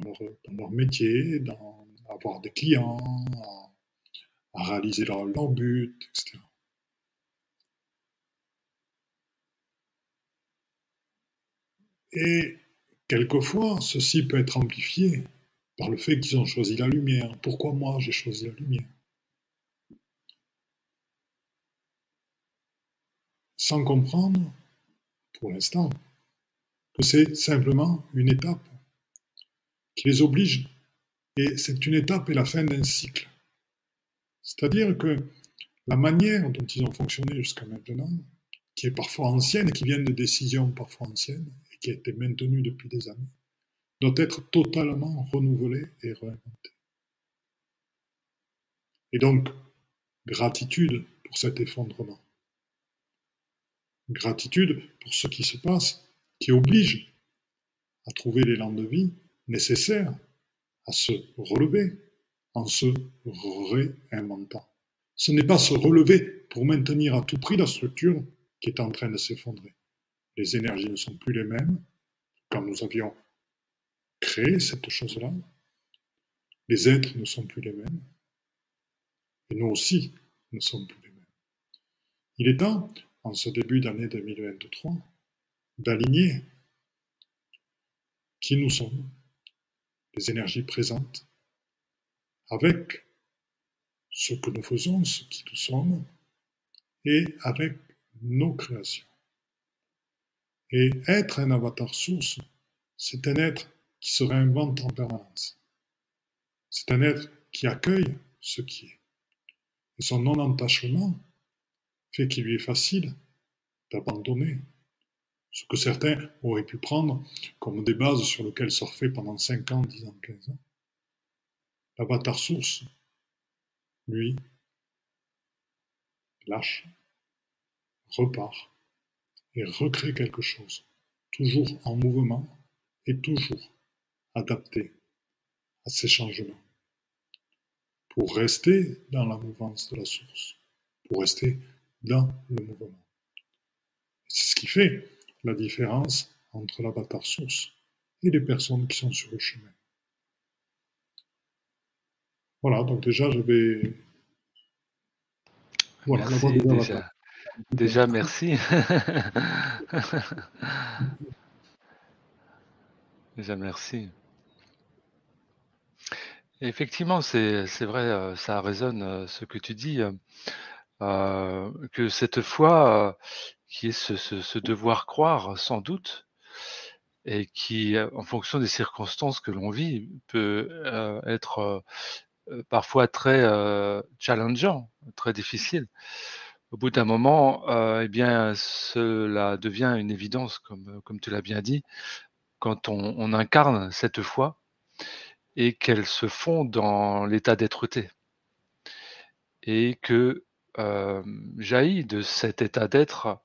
dans, 0.00 0.56
leur, 0.56 0.70
métier, 0.70 1.40
dans 1.40 1.86
avoir 2.08 2.40
des 2.40 2.50
clients, 2.50 2.98
à, 4.52 4.64
réaliser 4.64 5.04
leur, 5.04 5.24
leur 5.24 5.48
but, 5.48 5.96
etc. 6.10 6.38
Et 12.12 12.58
Quelquefois, 13.08 13.80
ceci 13.80 14.26
peut 14.26 14.38
être 14.38 14.56
amplifié 14.56 15.24
par 15.76 15.90
le 15.90 15.96
fait 15.96 16.18
qu'ils 16.18 16.38
ont 16.38 16.46
choisi 16.46 16.76
la 16.76 16.88
lumière. 16.88 17.36
Pourquoi 17.42 17.72
moi 17.72 17.98
j'ai 18.00 18.12
choisi 18.12 18.46
la 18.46 18.52
lumière? 18.52 18.88
Sans 23.56 23.84
comprendre, 23.84 24.40
pour 25.38 25.50
l'instant, 25.50 25.90
que 26.94 27.02
c'est 27.02 27.34
simplement 27.34 28.04
une 28.14 28.30
étape 28.30 28.62
qui 29.94 30.08
les 30.08 30.22
oblige. 30.22 30.68
Et 31.36 31.56
c'est 31.56 31.84
une 31.86 31.94
étape 31.94 32.30
et 32.30 32.34
la 32.34 32.44
fin 32.44 32.64
d'un 32.64 32.82
cycle. 32.84 33.28
C'est-à-dire 34.42 34.96
que 34.96 35.24
la 35.86 35.96
manière 35.96 36.50
dont 36.50 36.66
ils 36.66 36.84
ont 36.84 36.92
fonctionné 36.92 37.34
jusqu'à 37.36 37.66
maintenant, 37.66 38.10
qui 38.74 38.86
est 38.86 38.90
parfois 38.90 39.28
ancienne 39.28 39.68
et 39.68 39.72
qui 39.72 39.84
vient 39.84 39.98
de 39.98 40.12
décisions 40.12 40.70
parfois 40.70 41.08
anciennes, 41.08 41.52
qui 41.80 41.90
a 41.90 41.94
été 41.94 42.12
maintenu 42.12 42.62
depuis 42.62 42.88
des 42.88 43.08
années, 43.08 43.28
doit 44.00 44.14
être 44.16 44.48
totalement 44.50 45.24
renouvelé 45.32 45.86
et 46.02 46.12
réinventé. 46.12 46.70
Et 49.12 49.18
donc, 49.18 49.48
gratitude 50.26 51.04
pour 51.24 51.38
cet 51.38 51.60
effondrement. 51.60 52.20
Gratitude 54.10 54.82
pour 55.00 55.14
ce 55.14 55.28
qui 55.28 55.44
se 55.44 55.56
passe, 55.56 56.04
qui 56.40 56.52
oblige 56.52 57.14
à 58.06 58.12
trouver 58.12 58.42
l'élan 58.42 58.72
de 58.72 58.84
vie 58.84 59.12
nécessaire 59.48 60.12
à 60.86 60.92
se 60.92 61.12
relever 61.36 61.92
en 62.54 62.66
se 62.66 62.86
réinventant. 63.24 64.68
Ce 65.16 65.32
n'est 65.32 65.46
pas 65.46 65.58
se 65.58 65.74
relever 65.74 66.20
pour 66.50 66.64
maintenir 66.64 67.14
à 67.14 67.22
tout 67.22 67.38
prix 67.38 67.56
la 67.56 67.66
structure 67.66 68.22
qui 68.60 68.70
est 68.70 68.80
en 68.80 68.90
train 68.90 69.08
de 69.08 69.16
s'effondrer. 69.16 69.74
Les 70.36 70.56
énergies 70.56 70.90
ne 70.90 70.96
sont 70.96 71.16
plus 71.16 71.32
les 71.32 71.44
mêmes. 71.44 71.82
Quand 72.48 72.62
nous 72.62 72.82
avions 72.82 73.14
créé 74.20 74.58
cette 74.60 74.88
chose-là, 74.88 75.32
les 76.68 76.88
êtres 76.88 77.16
ne 77.18 77.24
sont 77.24 77.46
plus 77.46 77.60
les 77.60 77.72
mêmes. 77.72 78.00
Et 79.50 79.56
nous 79.56 79.66
aussi 79.66 80.14
ne 80.52 80.60
sommes 80.60 80.86
plus 80.86 81.00
les 81.02 81.08
mêmes. 81.08 81.26
Il 82.38 82.48
est 82.48 82.56
temps, 82.56 82.92
en 83.22 83.34
ce 83.34 83.50
début 83.50 83.80
d'année 83.80 84.08
2023, 84.08 84.96
d'aligner 85.78 86.42
qui 88.40 88.56
nous 88.56 88.70
sommes, 88.70 89.08
les 90.16 90.30
énergies 90.30 90.62
présentes, 90.62 91.26
avec 92.50 93.04
ce 94.10 94.34
que 94.34 94.50
nous 94.50 94.62
faisons, 94.62 95.04
ce 95.04 95.24
qui 95.24 95.44
nous 95.50 95.56
sommes, 95.56 96.04
et 97.04 97.36
avec 97.42 97.76
nos 98.22 98.54
créations. 98.54 99.06
Et 100.70 100.90
être 101.06 101.40
un 101.40 101.50
avatar 101.50 101.94
source, 101.94 102.38
c'est 102.96 103.26
un 103.26 103.36
être 103.36 103.70
qui 104.00 104.12
se 104.12 104.24
réinvente 104.24 104.80
en 104.82 104.88
permanence. 104.88 105.58
C'est 106.70 106.90
un 106.92 107.02
être 107.02 107.30
qui 107.52 107.66
accueille 107.66 108.16
ce 108.40 108.62
qui 108.62 108.86
est. 108.86 108.98
Et 109.98 110.02
son 110.02 110.20
non-entachement 110.20 111.18
fait 112.12 112.28
qu'il 112.28 112.44
lui 112.44 112.56
est 112.56 112.58
facile 112.58 113.14
d'abandonner 113.92 114.58
ce 115.54 115.64
que 115.66 115.76
certains 115.76 116.18
auraient 116.42 116.66
pu 116.66 116.78
prendre 116.78 117.24
comme 117.60 117.84
des 117.84 117.94
bases 117.94 118.24
sur 118.24 118.44
lesquelles 118.44 118.72
surfer 118.72 119.08
pendant 119.08 119.38
5 119.38 119.70
ans, 119.70 119.82
10 119.82 120.06
ans, 120.06 120.16
15 120.20 120.48
ans. 120.48 120.58
L'avatar 121.96 122.36
source, 122.36 122.82
lui, 124.08 124.36
lâche, 126.48 126.88
repart, 128.08 128.54
et 129.54 129.64
recréer 129.64 130.12
quelque 130.12 130.42
chose, 130.42 130.84
toujours 131.30 131.80
en 131.86 131.94
mouvement 131.94 132.58
et 133.06 133.20
toujours 133.20 133.72
adapté 134.34 134.92
à 135.86 135.90
ces 135.90 136.08
changements, 136.08 136.60
pour 138.08 138.34
rester 138.34 139.06
dans 139.10 139.24
la 139.24 139.36
mouvance 139.36 139.88
de 139.90 139.98
la 139.98 140.04
source, 140.04 140.56
pour 141.04 141.20
rester 141.20 141.60
dans 142.02 142.28
le 142.50 142.64
mouvement. 142.64 142.98
C'est 144.26 144.48
ce 144.48 144.56
qui 144.56 144.66
fait 144.66 145.13
la 145.44 145.54
différence 145.54 146.34
entre 146.52 146.82
l'avatar 146.82 147.24
source 147.24 147.70
et 148.22 148.30
les 148.30 148.40
personnes 148.40 148.86
qui 148.86 148.98
sont 148.98 149.12
sur 149.12 149.30
le 149.30 149.38
chemin. 149.38 149.70
Voilà, 152.62 152.82
donc 152.84 153.00
déjà 153.00 153.30
je 153.30 153.40
vais... 153.40 153.94
Voilà, 156.06 156.26
déjà. 156.28 157.14
Déjà, 157.72 158.06
merci. 158.06 158.56
Déjà, 163.36 163.56
merci. 163.56 164.08
Effectivement, 166.60 167.20
c'est 167.20 167.66
c'est 167.66 167.84
vrai, 167.84 168.02
euh, 168.02 168.36
ça 168.36 168.60
résonne 168.60 169.02
euh, 169.02 169.26
ce 169.26 169.44
que 169.44 169.58
tu 169.58 169.74
dis, 169.74 170.00
euh, 171.02 171.70
que 171.92 172.08
cette 172.08 172.40
foi 172.42 173.18
qui 173.74 173.88
est 173.88 173.92
ce, 173.92 174.58
devoir 174.60 175.04
croire, 175.04 175.58
sans 175.58 175.80
doute, 175.80 176.28
et 177.24 177.46
qui, 177.46 177.96
en 178.14 178.22
fonction 178.22 178.60
des 178.60 178.68
circonstances 178.68 179.40
que 179.40 179.50
l'on 179.50 179.70
vit, 179.70 180.10
peut 180.28 180.68
être 181.26 181.82
parfois 182.68 183.08
très 183.08 183.42
challengeant, 184.18 184.90
très 185.16 185.32
difficile. 185.32 185.88
Au 186.70 186.76
bout 186.76 186.90
d'un 186.90 187.04
moment, 187.04 187.64
eh 188.00 188.08
bien, 188.08 188.54
cela 188.54 189.56
devient 189.56 189.96
une 189.98 190.12
évidence, 190.12 190.60
comme, 190.60 191.00
comme 191.02 191.18
tu 191.18 191.30
l'as 191.30 191.42
bien 191.42 191.60
dit, 191.60 191.82
quand 192.60 192.88
on, 192.88 193.32
incarne 193.32 193.90
cette 193.90 194.22
foi 194.22 194.60
et 195.56 195.74
qu'elle 195.74 196.06
se 196.06 196.28
fond 196.28 196.64
dans 196.64 197.26
l'état 197.26 197.56
d'être-té. 197.56 198.08
Et 199.62 199.98
que 200.00 200.44
euh, 200.78 201.22
jaillit 201.58 202.04
de 202.04 202.20
cet 202.20 202.62
état 202.62 202.88
d'être 202.88 203.43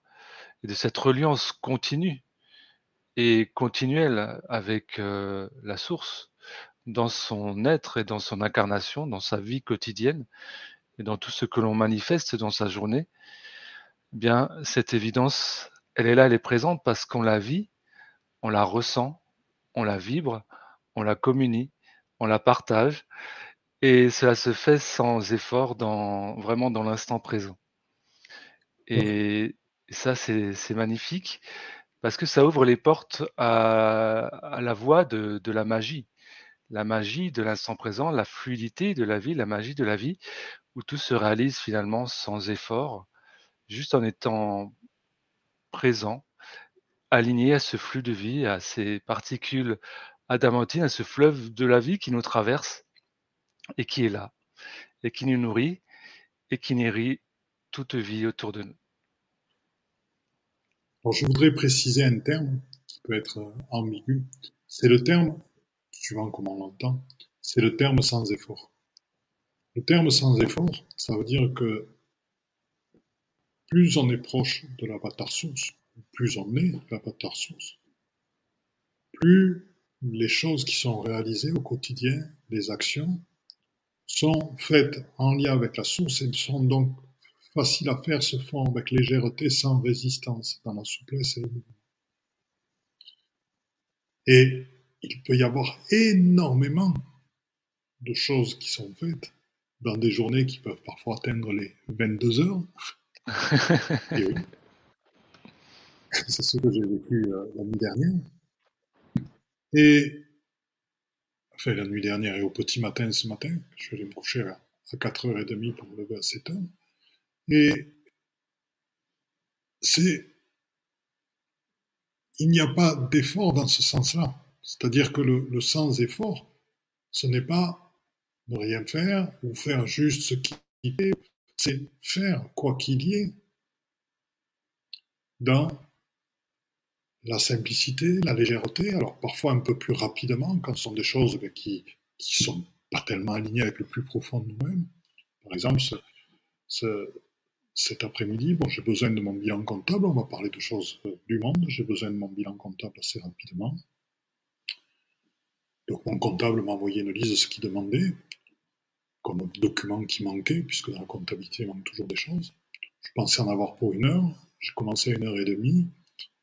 et 0.63 0.67
de 0.67 0.73
cette 0.73 0.97
reliance 0.97 1.51
continue 1.51 2.23
et 3.15 3.51
continuelle 3.53 4.41
avec 4.49 4.99
euh, 4.99 5.49
la 5.63 5.77
source 5.77 6.31
dans 6.85 7.09
son 7.09 7.65
être 7.65 7.97
et 7.97 8.03
dans 8.03 8.19
son 8.19 8.41
incarnation, 8.41 9.07
dans 9.07 9.19
sa 9.19 9.37
vie 9.37 9.61
quotidienne 9.61 10.25
et 10.97 11.03
dans 11.03 11.17
tout 11.17 11.31
ce 11.31 11.45
que 11.45 11.59
l'on 11.59 11.75
manifeste 11.75 12.35
dans 12.35 12.51
sa 12.51 12.67
journée, 12.67 13.07
eh 14.13 14.17
bien 14.17 14.49
cette 14.63 14.93
évidence, 14.93 15.69
elle 15.95 16.07
est 16.07 16.15
là, 16.15 16.25
elle 16.25 16.33
est 16.33 16.39
présente 16.39 16.83
parce 16.83 17.05
qu'on 17.05 17.21
la 17.21 17.39
vit, 17.39 17.69
on 18.41 18.49
la 18.49 18.63
ressent, 18.63 19.21
on 19.75 19.83
la 19.83 19.97
vibre, 19.97 20.43
on 20.95 21.03
la 21.03 21.15
communie 21.15 21.71
on 22.19 22.25
la 22.25 22.39
partage 22.39 23.05
et 23.81 24.09
cela 24.09 24.35
se 24.35 24.53
fait 24.53 24.77
sans 24.77 25.31
effort 25.31 25.75
dans 25.75 26.35
vraiment 26.39 26.69
dans 26.69 26.83
l'instant 26.83 27.19
présent. 27.19 27.57
Et 28.87 29.55
ça, 29.91 30.15
c'est 30.15 30.73
magnifique 30.73 31.41
parce 32.01 32.17
que 32.17 32.25
ça 32.25 32.45
ouvre 32.45 32.65
les 32.65 32.77
portes 32.77 33.23
à, 33.37 34.59
la 34.61 34.73
voie 34.73 35.05
de, 35.05 35.51
la 35.51 35.65
magie. 35.65 36.07
La 36.69 36.83
magie 36.83 37.31
de 37.31 37.41
l'instant 37.41 37.75
présent, 37.75 38.11
la 38.11 38.25
fluidité 38.25 38.93
de 38.93 39.03
la 39.03 39.19
vie, 39.19 39.33
la 39.33 39.45
magie 39.45 39.75
de 39.75 39.83
la 39.83 39.95
vie, 39.95 40.19
où 40.75 40.83
tout 40.83 40.97
se 40.97 41.13
réalise 41.13 41.57
finalement 41.57 42.05
sans 42.05 42.49
effort, 42.49 43.07
juste 43.67 43.95
en 43.95 44.03
étant 44.03 44.73
présent, 45.71 46.25
aligné 47.11 47.53
à 47.53 47.59
ce 47.59 47.77
flux 47.77 48.03
de 48.03 48.11
vie, 48.11 48.45
à 48.45 48.59
ces 48.59 48.99
particules 48.99 49.79
adamantine, 50.29 50.83
à 50.83 50.89
ce 50.89 51.03
fleuve 51.03 51.53
de 51.53 51.65
la 51.65 51.79
vie 51.79 51.97
qui 51.97 52.11
nous 52.11 52.21
traverse 52.21 52.85
et 53.77 53.85
qui 53.85 54.05
est 54.05 54.09
là, 54.09 54.31
et 55.03 55.11
qui 55.11 55.25
nous 55.25 55.37
nourrit 55.37 55.81
et 56.51 56.57
qui 56.57 56.75
nourrit 56.75 57.21
toute 57.71 57.95
vie 57.95 58.25
autour 58.25 58.51
de 58.51 58.63
nous. 58.63 58.75
Je 61.05 61.25
voudrais 61.25 61.53
préciser 61.53 62.03
un 62.03 62.19
terme 62.19 62.61
qui 62.87 62.99
peut 63.01 63.13
être 63.13 63.53
ambigu. 63.69 64.23
C'est 64.67 64.87
le 64.87 65.03
terme, 65.03 65.39
suivant 65.91 66.29
comment 66.29 66.55
on 66.55 66.59
l'entend, 66.59 67.03
c'est 67.41 67.61
le 67.61 67.75
terme 67.75 68.01
sans 68.01 68.31
effort. 68.31 68.71
Le 69.75 69.83
terme 69.83 70.09
sans 70.09 70.39
effort, 70.39 70.85
ça 70.97 71.17
veut 71.17 71.23
dire 71.23 71.51
que 71.53 71.87
plus 73.67 73.97
on 73.97 74.09
est 74.09 74.17
proche 74.17 74.65
de 74.77 74.85
l'avatar 74.85 75.31
source, 75.31 75.73
plus 76.11 76.37
on 76.37 76.55
est 76.55 76.73
l'avatar 76.91 77.35
source, 77.35 77.77
plus 79.13 79.69
les 80.01 80.27
choses 80.27 80.65
qui 80.65 80.75
sont 80.75 81.01
réalisées 81.01 81.51
au 81.51 81.61
quotidien, 81.61 82.19
les 82.49 82.71
actions, 82.71 83.21
sont 84.05 84.55
faites 84.57 85.05
en 85.17 85.33
lien 85.35 85.53
avec 85.53 85.77
la 85.77 85.83
source 85.83 86.21
et 86.21 86.31
sont 86.33 86.63
donc 86.63 86.95
faciles 87.53 87.89
à 87.89 88.01
faire, 88.03 88.21
se 88.23 88.37
font 88.37 88.65
avec 88.65 88.91
légèreté, 88.91 89.49
sans 89.49 89.79
résistance, 89.81 90.61
dans 90.63 90.73
la 90.73 90.83
souplesse 90.83 91.37
et 91.37 91.41
le 91.41 91.47
mouvement. 91.47 91.75
Et 94.27 94.67
il 95.01 95.23
peut 95.23 95.35
y 95.35 95.43
avoir 95.43 95.79
énormément 95.91 96.93
de 98.01 98.13
choses 98.13 98.57
qui 98.59 98.69
sont 98.69 98.93
faites 98.95 99.33
dans 99.81 99.97
des 99.97 100.11
journées 100.11 100.45
qui 100.45 100.59
peuvent 100.59 100.81
parfois 100.85 101.15
atteindre 101.15 101.51
les 101.53 101.75
22 101.87 102.41
heures. 102.41 102.63
C'est 106.11 106.43
ce 106.43 106.57
que 106.57 106.71
j'ai 106.71 106.81
vécu 106.81 107.25
euh, 107.31 107.45
la 107.55 107.63
nuit 107.63 107.77
dernière. 107.77 108.13
Et, 109.73 110.25
enfin, 111.53 111.73
la 111.73 111.85
nuit 111.85 112.01
dernière 112.01 112.35
et 112.35 112.41
au 112.41 112.49
petit 112.49 112.79
matin 112.79 113.11
ce 113.11 113.27
matin, 113.27 113.55
je 113.77 113.95
vais 113.95 114.03
me 114.03 114.13
coucher 114.13 114.41
à, 114.41 114.59
4h30 114.91 115.75
pour 115.75 115.87
me 115.87 115.97
lever 115.97 116.15
à 116.15 116.19
7h. 116.19 116.59
Et 117.49 117.87
c'est, 119.81 120.25
il 122.37 122.49
n'y 122.49 122.59
a 122.59 122.67
pas 122.67 122.95
d'effort 123.11 123.53
dans 123.53 123.67
ce 123.67 123.81
sens-là. 123.81 124.35
C'est-à-dire 124.61 125.11
que 125.11 125.21
le, 125.21 125.61
sans 125.61 125.99
effort, 125.99 126.45
ce 127.11 127.27
n'est 127.27 127.41
pas 127.41 127.93
ne 128.47 128.57
rien 128.57 128.85
faire 128.85 129.31
ou 129.43 129.55
faire 129.55 129.87
juste 129.87 130.21
ce 130.21 130.35
qui 130.35 130.55
est, 130.83 131.13
c'est 131.57 131.81
faire 132.01 132.43
quoi 132.55 132.77
qu'il 132.77 133.01
y 133.01 133.15
ait 133.15 133.33
dans 135.39 135.69
la 137.23 137.39
simplicité, 137.39 138.19
la 138.23 138.33
légèreté, 138.33 138.93
alors 138.93 139.19
parfois 139.19 139.51
un 139.51 139.59
peu 139.59 139.77
plus 139.77 139.93
rapidement 139.93 140.57
quand 140.59 140.75
ce 140.75 140.83
sont 140.83 140.93
des 140.93 141.03
choses 141.03 141.37
ben, 141.39 141.51
qui 141.51 141.83
ne 141.85 142.43
sont 142.45 142.65
pas 142.91 143.01
tellement 143.01 143.33
alignées 143.33 143.61
avec 143.61 143.79
le 143.79 143.85
plus 143.85 144.03
profond 144.03 144.39
de 144.39 144.51
nous-mêmes. 144.51 144.85
Par 145.43 145.53
exemple, 145.53 145.79
cet 147.79 148.03
après-midi, 148.03 148.55
bon, 148.55 148.67
j'ai 148.67 148.81
besoin 148.81 149.09
de 149.09 149.21
mon 149.21 149.31
bilan 149.31 149.63
comptable, 149.63 150.05
on 150.05 150.11
va 150.11 150.25
parler 150.25 150.49
de 150.49 150.59
choses 150.59 150.99
euh, 151.05 151.15
du 151.29 151.39
monde, 151.39 151.63
j'ai 151.69 151.85
besoin 151.85 152.11
de 152.11 152.17
mon 152.17 152.27
bilan 152.27 152.57
comptable 152.57 152.99
assez 152.99 153.21
rapidement. 153.21 153.73
Donc 155.87 156.05
mon 156.05 156.19
comptable 156.19 156.61
m'a 156.61 156.73
envoyé 156.73 157.03
une 157.03 157.11
liste 157.13 157.31
de 157.31 157.35
ce 157.37 157.47
qu'il 157.47 157.63
demandait, 157.63 158.13
comme 159.21 159.49
document 159.61 160.03
qui 160.03 160.25
manquait, 160.25 160.61
puisque 160.61 160.91
dans 160.91 160.99
la 160.99 161.05
comptabilité, 161.05 161.63
il 161.63 161.67
manque 161.67 161.85
toujours 161.85 162.07
des 162.07 162.17
choses. 162.17 162.53
Je 163.01 163.11
pensais 163.15 163.41
en 163.41 163.49
avoir 163.49 163.77
pour 163.77 163.93
une 163.93 164.03
heure, 164.03 164.49
j'ai 164.59 164.73
commencé 164.75 165.13
à 165.13 165.15
une 165.15 165.23
heure 165.23 165.39
et 165.39 165.45
demie, 165.45 165.87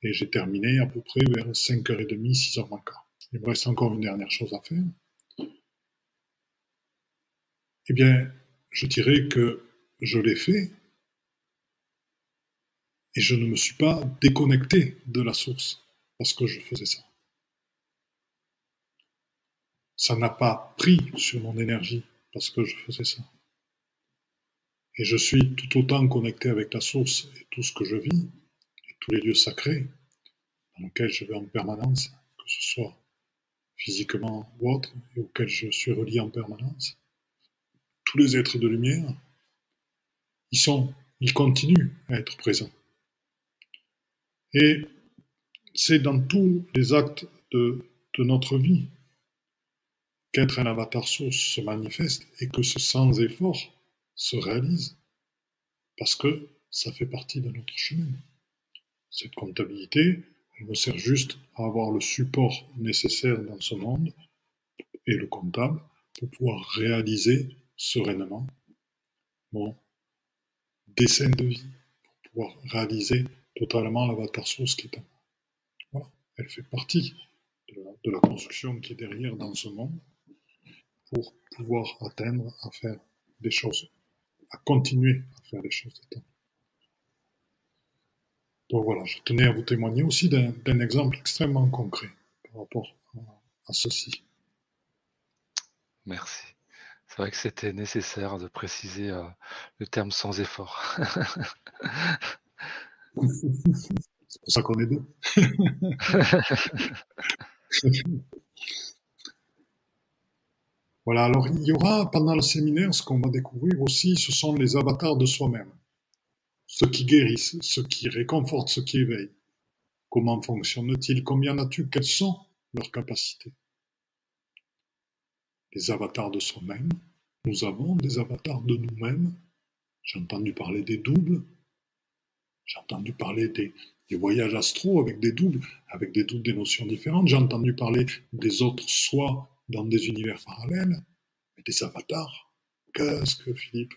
et 0.03 0.15
j'ai 0.15 0.31
terminé 0.31 0.79
à 0.79 0.87
peu 0.87 1.03
près 1.03 1.21
vers 1.29 1.51
5h30, 1.51 2.33
6h 2.33 2.67
moins 2.71 2.81
quart. 2.81 3.07
Il 3.35 3.41
me 3.41 3.47
reste 3.47 3.67
encore 3.67 3.93
une 3.93 4.01
dernière 4.01 4.31
chose 4.31 4.55
à 4.55 4.63
faire. 4.63 4.85
Eh 7.89 7.93
bien, 7.93 8.33
je 8.71 8.87
dirais 8.87 9.29
que 9.29 9.69
je 10.01 10.19
l'ai 10.19 10.35
fait 10.35 10.73
et 13.17 13.21
je 13.21 13.35
ne 13.35 13.47
me 13.47 13.57
suis 13.57 13.75
pas 13.75 14.05
déconnecté 14.21 14.99
de 15.07 15.23
la 15.23 15.33
source 15.33 15.83
parce 16.19 16.35
que 16.35 16.47
je 16.47 16.61
faisais 16.61 16.87
ça. 16.87 17.03
Ça 19.97 20.15
n'a 20.15 20.29
pas 20.29 20.75
pris 20.79 21.01
sur 21.17 21.41
mon 21.41 21.57
énergie 21.59 22.05
parce 22.33 22.51
que 22.51 22.65
je 22.65 22.77
faisais 22.77 23.05
ça. 23.05 23.23
Et 24.99 25.05
je 25.05 25.17
suis 25.17 25.55
tout 25.55 25.79
autant 25.79 26.07
connecté 26.07 26.51
avec 26.51 26.73
la 26.75 26.81
source 26.81 27.29
et 27.41 27.47
tout 27.51 27.63
ce 27.63 27.73
que 27.73 27.85
je 27.85 27.97
vis 27.97 28.29
tous 29.01 29.13
les 29.13 29.21
lieux 29.21 29.35
sacrés 29.35 29.87
dans 30.77 30.85
lesquels 30.85 31.11
je 31.11 31.25
vais 31.25 31.35
en 31.35 31.45
permanence, 31.45 32.09
que 32.09 32.45
ce 32.47 32.75
soit 32.75 32.97
physiquement 33.77 34.51
ou 34.59 34.73
autre, 34.73 34.93
et 35.15 35.21
auxquels 35.21 35.49
je 35.49 35.71
suis 35.71 35.93
relié 35.93 36.21
en 36.21 36.31
permanence, 36.31 36.99
tous 38.05 38.19
les 38.19 38.37
êtres 38.37 38.59
de 38.59 38.69
lumière, 38.69 39.15
ils 40.51 40.59
sont, 40.59 40.93
ils 41.21 41.33
continuent 41.33 41.93
à 42.09 42.15
être 42.15 42.37
présents. 42.37 42.71
Et 44.59 44.87
c'est 45.75 45.99
dans 45.99 46.19
tous 46.19 46.67
les 46.75 46.95
actes 46.95 47.27
de, 47.53 47.85
notre 48.19 48.57
vie 48.57 48.87
qu'être 50.33 50.59
un 50.59 50.65
avatar 50.65 51.07
source 51.07 51.37
se 51.37 51.61
manifeste 51.61 52.27
et 52.41 52.49
que 52.49 52.63
ce 52.63 52.79
sans 52.79 53.21
effort 53.21 53.61
se 54.15 54.37
réalise, 54.37 54.97
parce 55.99 56.15
que 56.15 56.49
ça 56.71 56.91
fait 56.93 57.05
partie 57.05 57.43
de 57.43 57.51
notre 57.51 57.77
chemin. 57.77 58.09
Cette 59.11 59.35
comptabilité, 59.35 60.23
elle 60.59 60.67
me 60.67 60.75
sert 60.75 60.97
juste 60.97 61.37
à 61.57 61.67
avoir 61.67 61.91
le 61.91 62.01
support 62.01 62.67
nécessaire 62.79 63.39
dans 63.43 63.61
ce 63.61 63.75
monde 63.75 64.15
et 65.07 65.13
le 65.13 65.27
comptable 65.27 65.83
pour 66.19 66.31
pouvoir 66.31 66.67
réaliser 66.71 67.55
sereinement 67.77 68.47
mon 69.53 69.77
dessin 70.87 71.29
de 71.29 71.45
vie, 71.45 71.67
pour 72.23 72.31
pouvoir 72.33 72.57
réaliser 72.71 73.27
totalement 73.57 74.07
l'avatar 74.07 74.47
source 74.47 74.75
qui 74.75 74.87
est. 74.87 75.03
Voilà, 75.93 76.07
elle 76.37 76.49
fait 76.49 76.63
partie 76.63 77.15
de 78.05 78.11
la, 78.11 78.21
construction 78.21 78.79
qui 78.81 78.93
est 78.93 78.97
derrière 78.97 79.37
dans 79.37 79.55
ce 79.55 79.69
monde 79.69 79.99
pour 81.11 81.35
pouvoir 81.57 81.97
atteindre 82.01 82.55
à 82.63 82.71
faire 82.71 82.99
des 83.41 83.51
choses, 83.51 83.91
à 84.51 84.59
continuer 84.59 85.23
à 85.39 85.49
faire 85.49 85.63
des 85.63 85.71
choses. 85.71 86.01
Donc 88.71 88.85
voilà, 88.85 89.05
je 89.05 89.19
tenais 89.25 89.45
à 89.45 89.53
vous 89.53 89.63
témoigner 89.63 90.03
aussi 90.03 90.29
d'un 90.29 90.81
exemple 90.81 91.17
extrêmement 91.19 91.69
concret 91.69 92.11
par 92.45 92.63
rapport 92.63 92.95
à 93.67 93.73
ceci. 93.73 94.25
Merci. 96.05 96.45
C'est 97.09 97.19
vrai 97.19 97.31
que 97.31 97.37
c'était 97.37 97.73
nécessaire 97.73 98.39
de 98.39 98.49
préciser 98.49 99.11
euh, 99.11 99.25
le 99.79 99.87
terme 99.87 100.11
sans 100.11 100.41
effort. 100.41 100.97
C'est 104.29 104.41
pour 104.41 104.53
ça 104.53 104.63
qu'on 104.63 104.79
est 104.81 104.87
deux. 104.87 105.05
voilà, 111.05 111.25
alors 111.25 111.47
il 111.49 111.65
y 111.65 111.73
aura 111.73 112.11
pendant 112.11 112.35
le 112.35 112.43
séminaire, 112.43 112.93
ce 112.93 113.03
qu'on 113.03 113.21
va 113.21 113.31
découvrir 113.31 113.81
aussi, 113.81 114.17
ce 114.17 114.33
sont 114.33 114.55
les 114.55 114.77
avatars 114.77 115.17
de 115.17 115.27
soi-même. 115.27 115.71
Ceux 116.67 116.91
qui 116.91 117.05
guérissent, 117.05 117.57
ceux 117.61 117.85
qui 117.85 118.09
réconfortent, 118.09 118.69
ceux 118.69 118.85
qui 118.85 118.99
éveillent. 118.99 119.33
Comment 120.11 120.43
fonctionnent-ils? 120.43 121.25
Combien 121.25 121.59
as-tu? 121.59 121.89
Quelles 121.89 122.05
sont 122.05 122.37
leurs 122.75 122.91
capacités? 122.91 123.53
Les 125.73 125.91
avatars 125.91 126.31
de 126.31 126.41
soi-même. 126.41 126.89
Nous 127.45 127.65
avons 127.65 127.97
des 127.97 128.19
avatars 128.19 128.63
de 128.63 128.77
nous-mêmes. 128.77 129.35
J'ai 130.03 130.21
entendu 130.21 130.53
parler 130.53 130.83
des 130.83 130.99
doubles. 130.99 131.43
J'ai 132.67 132.79
entendu 132.79 133.13
parler 133.13 133.49
des, 133.49 133.73
des 134.11 134.17
voyages 134.17 134.55
astraux 134.55 135.01
avec 135.01 135.21
des 135.21 135.33
doubles, 135.33 135.65
avec 135.89 136.13
des 136.13 136.25
doubles 136.25 136.43
des 136.43 136.53
notions 136.53 136.87
différentes. 136.87 137.29
J'ai 137.29 137.37
entendu 137.37 137.75
parler 137.75 138.07
des 138.33 138.63
autres 138.63 138.89
soi 138.89 139.49
dans 139.69 139.85
des 139.85 140.07
univers 140.09 140.39
parallèles, 140.45 141.03
mais 141.57 141.63
des 141.65 141.83
avatars. 141.83 142.51
Qu'est-ce 142.95 143.37
que 143.37 143.55
Philippe 143.55 143.95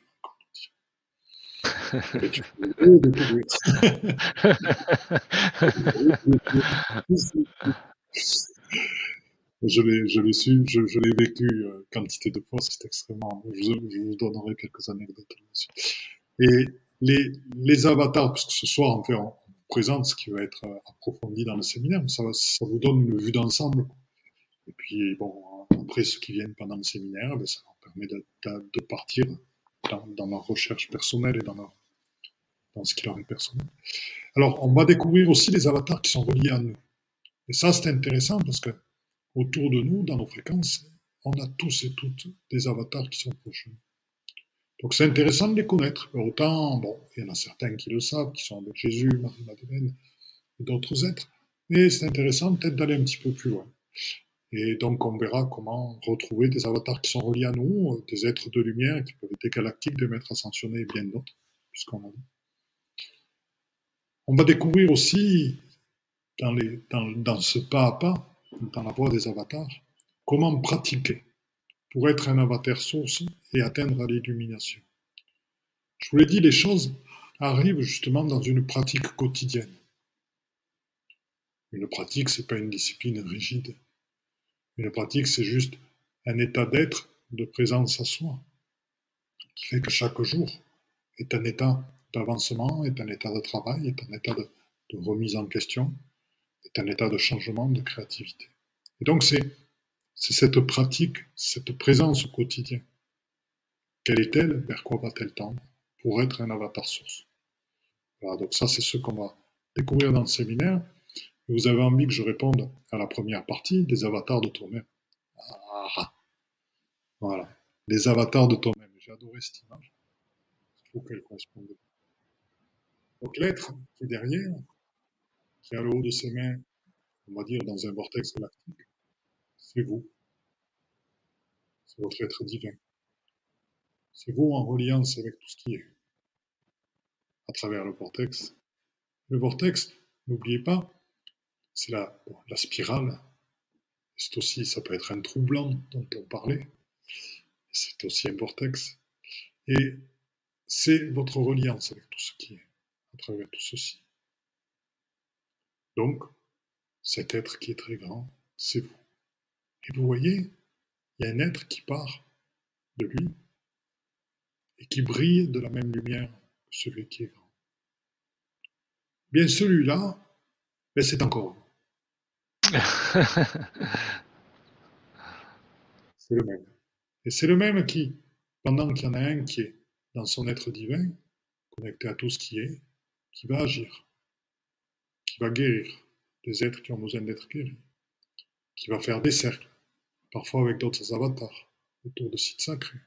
je 9.62 9.82
l'ai, 9.82 10.08
je 10.08 10.22
l'ai 10.22 10.34
su, 10.34 10.64
je, 10.68 10.88
je 10.88 11.00
l'ai 11.00 11.14
vécu 11.18 11.46
euh, 11.46 11.86
quantité 11.92 12.32
de 12.32 12.40
fois, 12.50 12.60
c'est 12.62 12.86
extrêmement. 12.86 13.44
Je, 13.54 13.62
je, 13.62 14.00
vous 14.02 14.16
donnerai 14.16 14.56
quelques 14.56 14.88
anecdotes 14.88 15.36
là-dessus. 15.38 15.68
Et 16.40 16.68
les, 17.02 17.32
les 17.56 17.86
avatars, 17.86 18.34
puisque 18.34 18.52
ce 18.52 18.68
soir, 18.68 18.98
en 18.98 19.04
fait, 19.04 19.16
on, 19.16 19.34
présente 19.70 20.06
ce 20.08 20.16
qui 20.16 20.32
va 20.32 20.42
être 20.42 20.64
euh, 20.64 20.76
approfondi 20.90 21.46
dans 21.46 21.56
le 21.56 21.62
séminaire, 21.62 22.02
ça, 22.10 22.24
ça 22.34 22.66
vous 22.66 22.80
donne 22.80 23.08
une 23.08 23.18
vue 23.18 23.32
d'ensemble. 23.32 23.86
Et 24.68 24.72
puis, 24.72 25.16
bon, 25.16 25.68
après, 25.72 26.04
ceux 26.04 26.20
qui 26.20 26.34
viennent 26.34 26.56
pendant 26.56 26.76
le 26.76 26.84
séminaire, 26.84 27.38
ben, 27.38 27.46
ça 27.46 27.60
permet 27.82 28.08
de, 28.08 28.26
de, 28.46 28.82
partir 28.82 29.26
dans, 29.90 30.06
dans, 30.08 30.28
leur 30.28 30.46
recherche 30.46 30.90
personnelle 30.90 31.38
et 31.38 31.46
dans, 31.46 31.54
leur, 31.54 31.72
dans 32.76 32.84
ce 32.84 32.96
qui 32.96 33.06
leur 33.06 33.18
est 33.20 33.24
personnel. 33.24 33.68
Alors, 34.36 34.64
on 34.64 34.74
va 34.74 34.86
découvrir 34.86 35.30
aussi 35.30 35.52
les 35.52 35.68
avatars 35.68 36.02
qui 36.02 36.12
sont 36.12 36.24
reliés 36.24 36.50
à 36.50 36.60
nous. 36.60 36.76
Et 37.48 37.54
ça, 37.54 37.72
c'est 37.72 37.90
intéressant 37.90 38.40
parce 38.40 38.60
que 38.60 38.72
autour 39.36 39.70
de 39.70 39.82
nous, 39.82 40.04
dans 40.04 40.18
nos 40.18 40.28
fréquences, 40.28 40.92
on 41.26 41.32
a 41.34 41.48
tous 41.58 41.84
et 41.84 41.94
toutes 41.94 42.28
des 42.52 42.68
avatars 42.68 43.10
qui 43.10 43.20
sont 43.20 43.32
proches 43.44 43.68
de. 43.68 43.74
Donc 44.82 44.94
c'est 44.94 45.06
intéressant 45.06 45.50
de 45.50 45.56
les 45.56 45.68
connaître. 45.68 46.10
Autant, 46.14 46.78
bon, 46.78 47.00
il 47.16 47.24
y 47.24 47.28
en 47.28 47.32
a 47.32 47.36
certains 47.36 47.76
qui 47.76 47.90
le 47.90 48.00
savent, 48.00 48.32
qui 48.32 48.46
sont 48.46 48.60
avec 48.60 48.76
Jésus, 48.76 49.10
Marie-Madeleine 49.10 49.94
et 50.60 50.64
d'autres 50.64 51.06
êtres, 51.06 51.30
mais 51.70 51.90
c'est 51.90 52.06
intéressant 52.06 52.56
peut-être 52.56 52.76
d'aller 52.76 52.96
un 52.96 53.04
petit 53.04 53.18
peu 53.18 53.32
plus 53.32 53.52
loin. 53.52 53.68
Et 54.52 54.76
donc 54.76 55.06
on 55.06 55.18
verra 55.18 55.46
comment 55.52 56.00
retrouver 56.06 56.50
des 56.50 56.66
avatars 56.66 57.02
qui 57.02 57.12
sont 57.12 57.20
reliés 57.20 57.46
à 57.46 57.52
nous, 57.52 58.04
des 58.08 58.26
êtres 58.26 58.50
de 58.50 58.62
lumière 58.62 59.04
qui 59.04 59.14
peuvent 59.14 59.30
être 59.32 59.54
galactiques, 59.54 59.98
des 59.98 60.08
maîtres 60.08 60.32
ascensionnés 60.32 60.82
et 60.82 60.86
bien 60.86 61.04
d'autres, 61.04 61.34
puisqu'on 61.72 62.00
a 62.08 62.12
dit. 62.12 62.24
On 64.28 64.36
va 64.36 64.44
découvrir 64.44 64.92
aussi, 64.92 65.60
dans, 66.40 66.56
dans, 66.90 67.12
dans 67.12 67.40
ce 67.42 67.60
pas 67.60 67.88
à 67.88 67.92
pas, 67.94 68.40
dans 68.74 68.84
la 68.84 68.92
voie 68.92 69.10
des 69.10 69.28
avatars, 69.28 69.70
comment 70.26 70.60
pratiquer 70.62 71.24
pour 71.92 72.10
être 72.10 72.30
un 72.30 72.38
avatar 72.38 72.80
source 72.80 73.24
et 73.54 73.62
atteindre 73.62 74.06
l'illumination. 74.06 74.82
Je 76.00 76.10
vous 76.12 76.18
l'ai 76.18 76.26
dit, 76.26 76.40
les 76.40 76.52
choses 76.52 76.94
arrivent 77.40 77.82
justement 77.82 78.24
dans 78.24 78.42
une 78.42 78.66
pratique 78.66 79.08
quotidienne. 79.16 79.74
Une 81.72 81.88
pratique, 81.88 82.30
c'est 82.30 82.48
pas 82.48 82.58
une 82.58 82.70
discipline 82.70 83.20
rigide. 83.20 83.76
Une 84.78 84.92
pratique, 84.92 85.28
c'est 85.28 85.44
juste 85.44 85.76
un 86.26 86.38
état 86.40 86.66
d'être, 86.66 87.10
de 87.32 87.46
présence 87.46 88.00
à 88.00 88.06
soi, 88.06 88.40
qui 89.56 89.68
fait 89.68 89.82
que 89.82 89.92
chaque 89.92 90.22
jour 90.22 90.50
est 91.18 91.34
un 91.34 91.44
état 91.44 91.84
d'avancement, 92.14 92.84
est 92.86 93.00
un 93.00 93.08
état 93.08 93.34
de 93.34 93.40
travail, 93.42 93.88
est 93.88 94.04
un 94.04 94.14
état 94.14 94.34
de, 94.34 94.48
de 94.92 94.98
remise 94.98 95.36
en 95.36 95.46
question, 95.46 95.94
est 96.66 96.80
un 96.80 96.88
état 96.88 97.10
de 97.10 97.18
changement, 97.18 97.70
de 97.70 97.82
créativité. 97.82 98.48
Et 99.02 99.06
donc 99.06 99.24
c'est 99.24 99.44
c'est 100.20 100.34
cette 100.34 100.60
pratique, 100.60 101.18
cette 101.36 101.78
présence 101.78 102.26
au 102.26 102.30
quotidien. 102.30 102.82
Quelle 104.04 104.20
est-elle? 104.20 104.58
Vers 104.68 104.84
quoi 104.84 104.98
va-t-elle 105.02 105.34
tendre? 105.34 105.64
Pour 106.02 106.22
être 106.22 106.42
un 106.42 106.52
avatar 106.52 106.86
source. 106.86 107.26
Voilà, 108.22 108.38
donc 108.38 108.54
ça, 108.54 108.68
c'est 108.68 108.82
ce 108.82 108.98
qu'on 108.98 109.14
va 109.14 109.36
découvrir 109.76 110.12
dans 110.12 110.22
le 110.22 110.28
séminaire. 110.28 110.84
Vous 111.48 111.68
avez 111.68 111.82
envie 111.82 112.06
que 112.06 112.12
je 112.12 112.22
réponde 112.22 112.70
à 112.92 112.98
la 112.98 113.08
première 113.08 113.46
partie, 113.46 113.86
des 113.86 114.04
avatars 114.04 114.42
de 114.42 114.50
toi-même. 114.50 114.86
Ah, 115.38 116.14
voilà, 117.22 117.50
les 117.88 118.08
avatars 118.08 118.50
de 118.50 118.56
toi-même. 118.56 118.92
J'ai 119.00 119.14
adoré 119.14 119.40
cette 119.40 119.62
image. 119.64 119.94
Il 120.86 120.90
faut 120.92 121.02
qu'elle 121.02 121.24
corresponde. 121.24 121.68
Donc 123.22 123.38
l'être 123.38 123.74
qui 123.98 124.04
est 124.04 124.08
derrière, 124.08 124.54
qui 125.62 125.76
à 125.76 125.82
le 125.82 125.90
haut 125.90 126.02
de 126.02 126.12
ses 126.12 126.32
mains, 126.32 126.58
on 127.30 127.36
va 127.36 127.44
dire 127.46 127.62
dans 127.64 127.88
un 127.88 127.92
vortex 127.94 128.34
galactique, 128.34 128.89
c'est 129.74 129.82
vous. 129.82 130.10
C'est 131.86 132.02
votre 132.02 132.22
être 132.24 132.44
divin. 132.44 132.74
C'est 134.14 134.32
vous 134.32 134.52
en 134.52 134.66
reliance 134.66 135.18
avec 135.20 135.38
tout 135.38 135.48
ce 135.48 135.58
qui 135.58 135.76
est. 135.76 135.86
À 137.48 137.54
travers 137.54 137.86
le 137.86 137.92
vortex. 137.92 138.56
Le 139.30 139.38
vortex, 139.38 139.92
n'oubliez 140.28 140.60
pas, 140.60 140.92
c'est 141.74 141.92
la, 141.92 142.20
spirale. 142.56 143.20
C'est 144.18 144.38
aussi, 144.38 144.66
ça 144.66 144.82
peut 144.82 144.96
être 144.96 145.12
un 145.12 145.22
trou 145.22 145.42
blanc 145.42 145.70
dont 145.92 146.08
on 146.16 146.24
parlait. 146.24 146.68
C'est 147.72 148.04
aussi 148.04 148.28
un 148.28 148.36
vortex. 148.36 148.98
Et 149.68 149.96
c'est 150.66 151.10
votre 151.12 151.38
reliance 151.38 151.92
avec 151.92 152.10
tout 152.10 152.20
ce 152.20 152.34
qui 152.38 152.56
est, 152.56 152.68
à 153.14 153.18
travers 153.18 153.50
tout 153.52 153.62
ceci. 153.62 154.02
Donc, 155.96 156.24
cet 157.04 157.36
être 157.36 157.60
qui 157.60 157.72
est 157.72 157.80
très 157.80 157.98
grand, 157.98 158.28
c'est 158.58 158.80
vous. 158.80 159.00
Et 159.90 159.98
vous 159.98 160.06
voyez, 160.06 160.52
il 161.18 161.26
y 161.26 161.30
a 161.30 161.32
un 161.34 161.40
être 161.40 161.68
qui 161.68 161.82
part 161.82 162.30
de 162.98 163.08
lui 163.08 163.28
et 164.78 164.86
qui 164.86 165.02
brille 165.02 165.50
de 165.50 165.60
la 165.60 165.70
même 165.70 165.92
lumière 165.92 166.30
que 166.30 166.78
celui 166.78 167.08
qui 167.08 167.24
est 167.24 167.28
grand. 167.28 167.52
Bien 169.32 169.48
celui-là, 169.48 170.18
ben 170.96 171.04
c'est 171.04 171.24
encore 171.24 171.54
vous. 171.54 171.66
c'est 176.18 176.36
le 176.36 176.44
même. 176.44 176.66
Et 177.26 177.32
c'est 177.32 177.48
le 177.48 177.58
même 177.58 177.86
qui, 177.86 178.16
pendant 178.64 178.94
qu'il 178.94 179.06
y 179.06 179.10
en 179.10 179.14
a 179.14 179.20
un 179.20 179.44
qui 179.44 179.62
est 179.62 179.76
dans 180.14 180.26
son 180.26 180.48
être 180.48 180.72
divin, 180.72 181.12
connecté 181.72 182.08
à 182.08 182.14
tout 182.14 182.30
ce 182.30 182.38
qui 182.38 182.60
est, 182.60 182.82
qui 183.32 183.48
va 183.48 183.62
agir, 183.62 184.06
qui 185.26 185.40
va 185.40 185.50
guérir 185.50 185.88
des 186.44 186.64
êtres 186.64 186.82
qui 186.82 186.92
ont 186.92 187.00
besoin 187.00 187.22
d'être 187.22 187.48
guéris, 187.50 187.78
qui 188.76 188.90
va 188.90 189.00
faire 189.00 189.22
des 189.22 189.32
cercles, 189.32 189.69
parfois 190.32 190.62
avec 190.62 190.78
d'autres 190.78 191.14
avatars, 191.14 191.70
autour 192.06 192.30
de 192.30 192.38
sites 192.38 192.62
sacrés, 192.62 193.00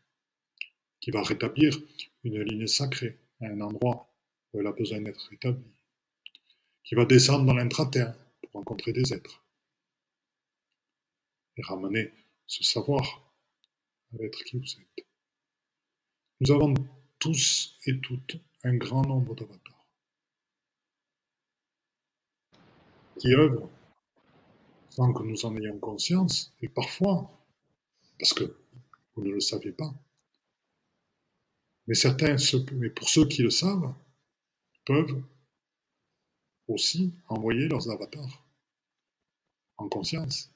qui 1.01 1.11
va 1.11 1.23
rétablir 1.23 1.77
une 2.25 2.43
ligne 2.43 2.67
sacrée 2.67 3.19
à 3.41 3.47
un 3.47 3.61
endroit 3.61 4.09
où 4.53 4.61
elle 4.61 4.67
a 4.67 4.73
besoin 4.73 5.01
d'être 5.01 5.29
rétablie, 5.31 5.73
qui 6.85 6.95
va 6.95 7.05
descendre 7.05 7.45
dans 7.45 7.55
l'intraterre 7.55 8.15
pour 8.43 8.53
rencontrer 8.53 8.93
des 8.93 9.13
êtres 9.13 9.45
et 11.57 11.63
ramener 11.63 12.13
ce 12.47 12.65
savoir 12.65 13.35
à 14.13 14.17
l'être 14.19 14.43
qui 14.45 14.59
vous 14.59 14.65
êtes. 14.65 15.07
Nous 16.41 16.51
avons 16.51 16.75
tous 17.19 17.79
et 17.87 17.99
toutes 18.01 18.37
un 18.65 18.77
grand 18.77 19.03
nombre 19.07 19.35
d'avatars 19.35 19.87
qui 23.19 23.35
œuvrent 23.35 23.69
sans 24.95 25.13
que 25.15 25.23
nous 25.23 25.47
en 25.47 25.57
ayons 25.57 25.79
conscience, 25.79 26.53
et 26.61 26.69
parfois, 26.69 27.31
parce 28.19 28.35
que 28.35 28.45
vous 29.15 29.25
ne 29.25 29.31
le 29.31 29.41
savez 29.41 29.73
pas, 29.73 29.95
mais 31.87 31.95
certains, 31.95 32.37
mais 32.75 32.91
pour 32.91 33.09
ceux 33.09 33.27
qui 33.27 33.43
le 33.43 33.49
savent, 33.49 33.95
peuvent 34.85 35.23
aussi 36.69 37.15
envoyer 37.29 37.69
leurs 37.69 37.89
avatars 37.91 38.45
en 39.79 39.89
conscience, 39.89 40.51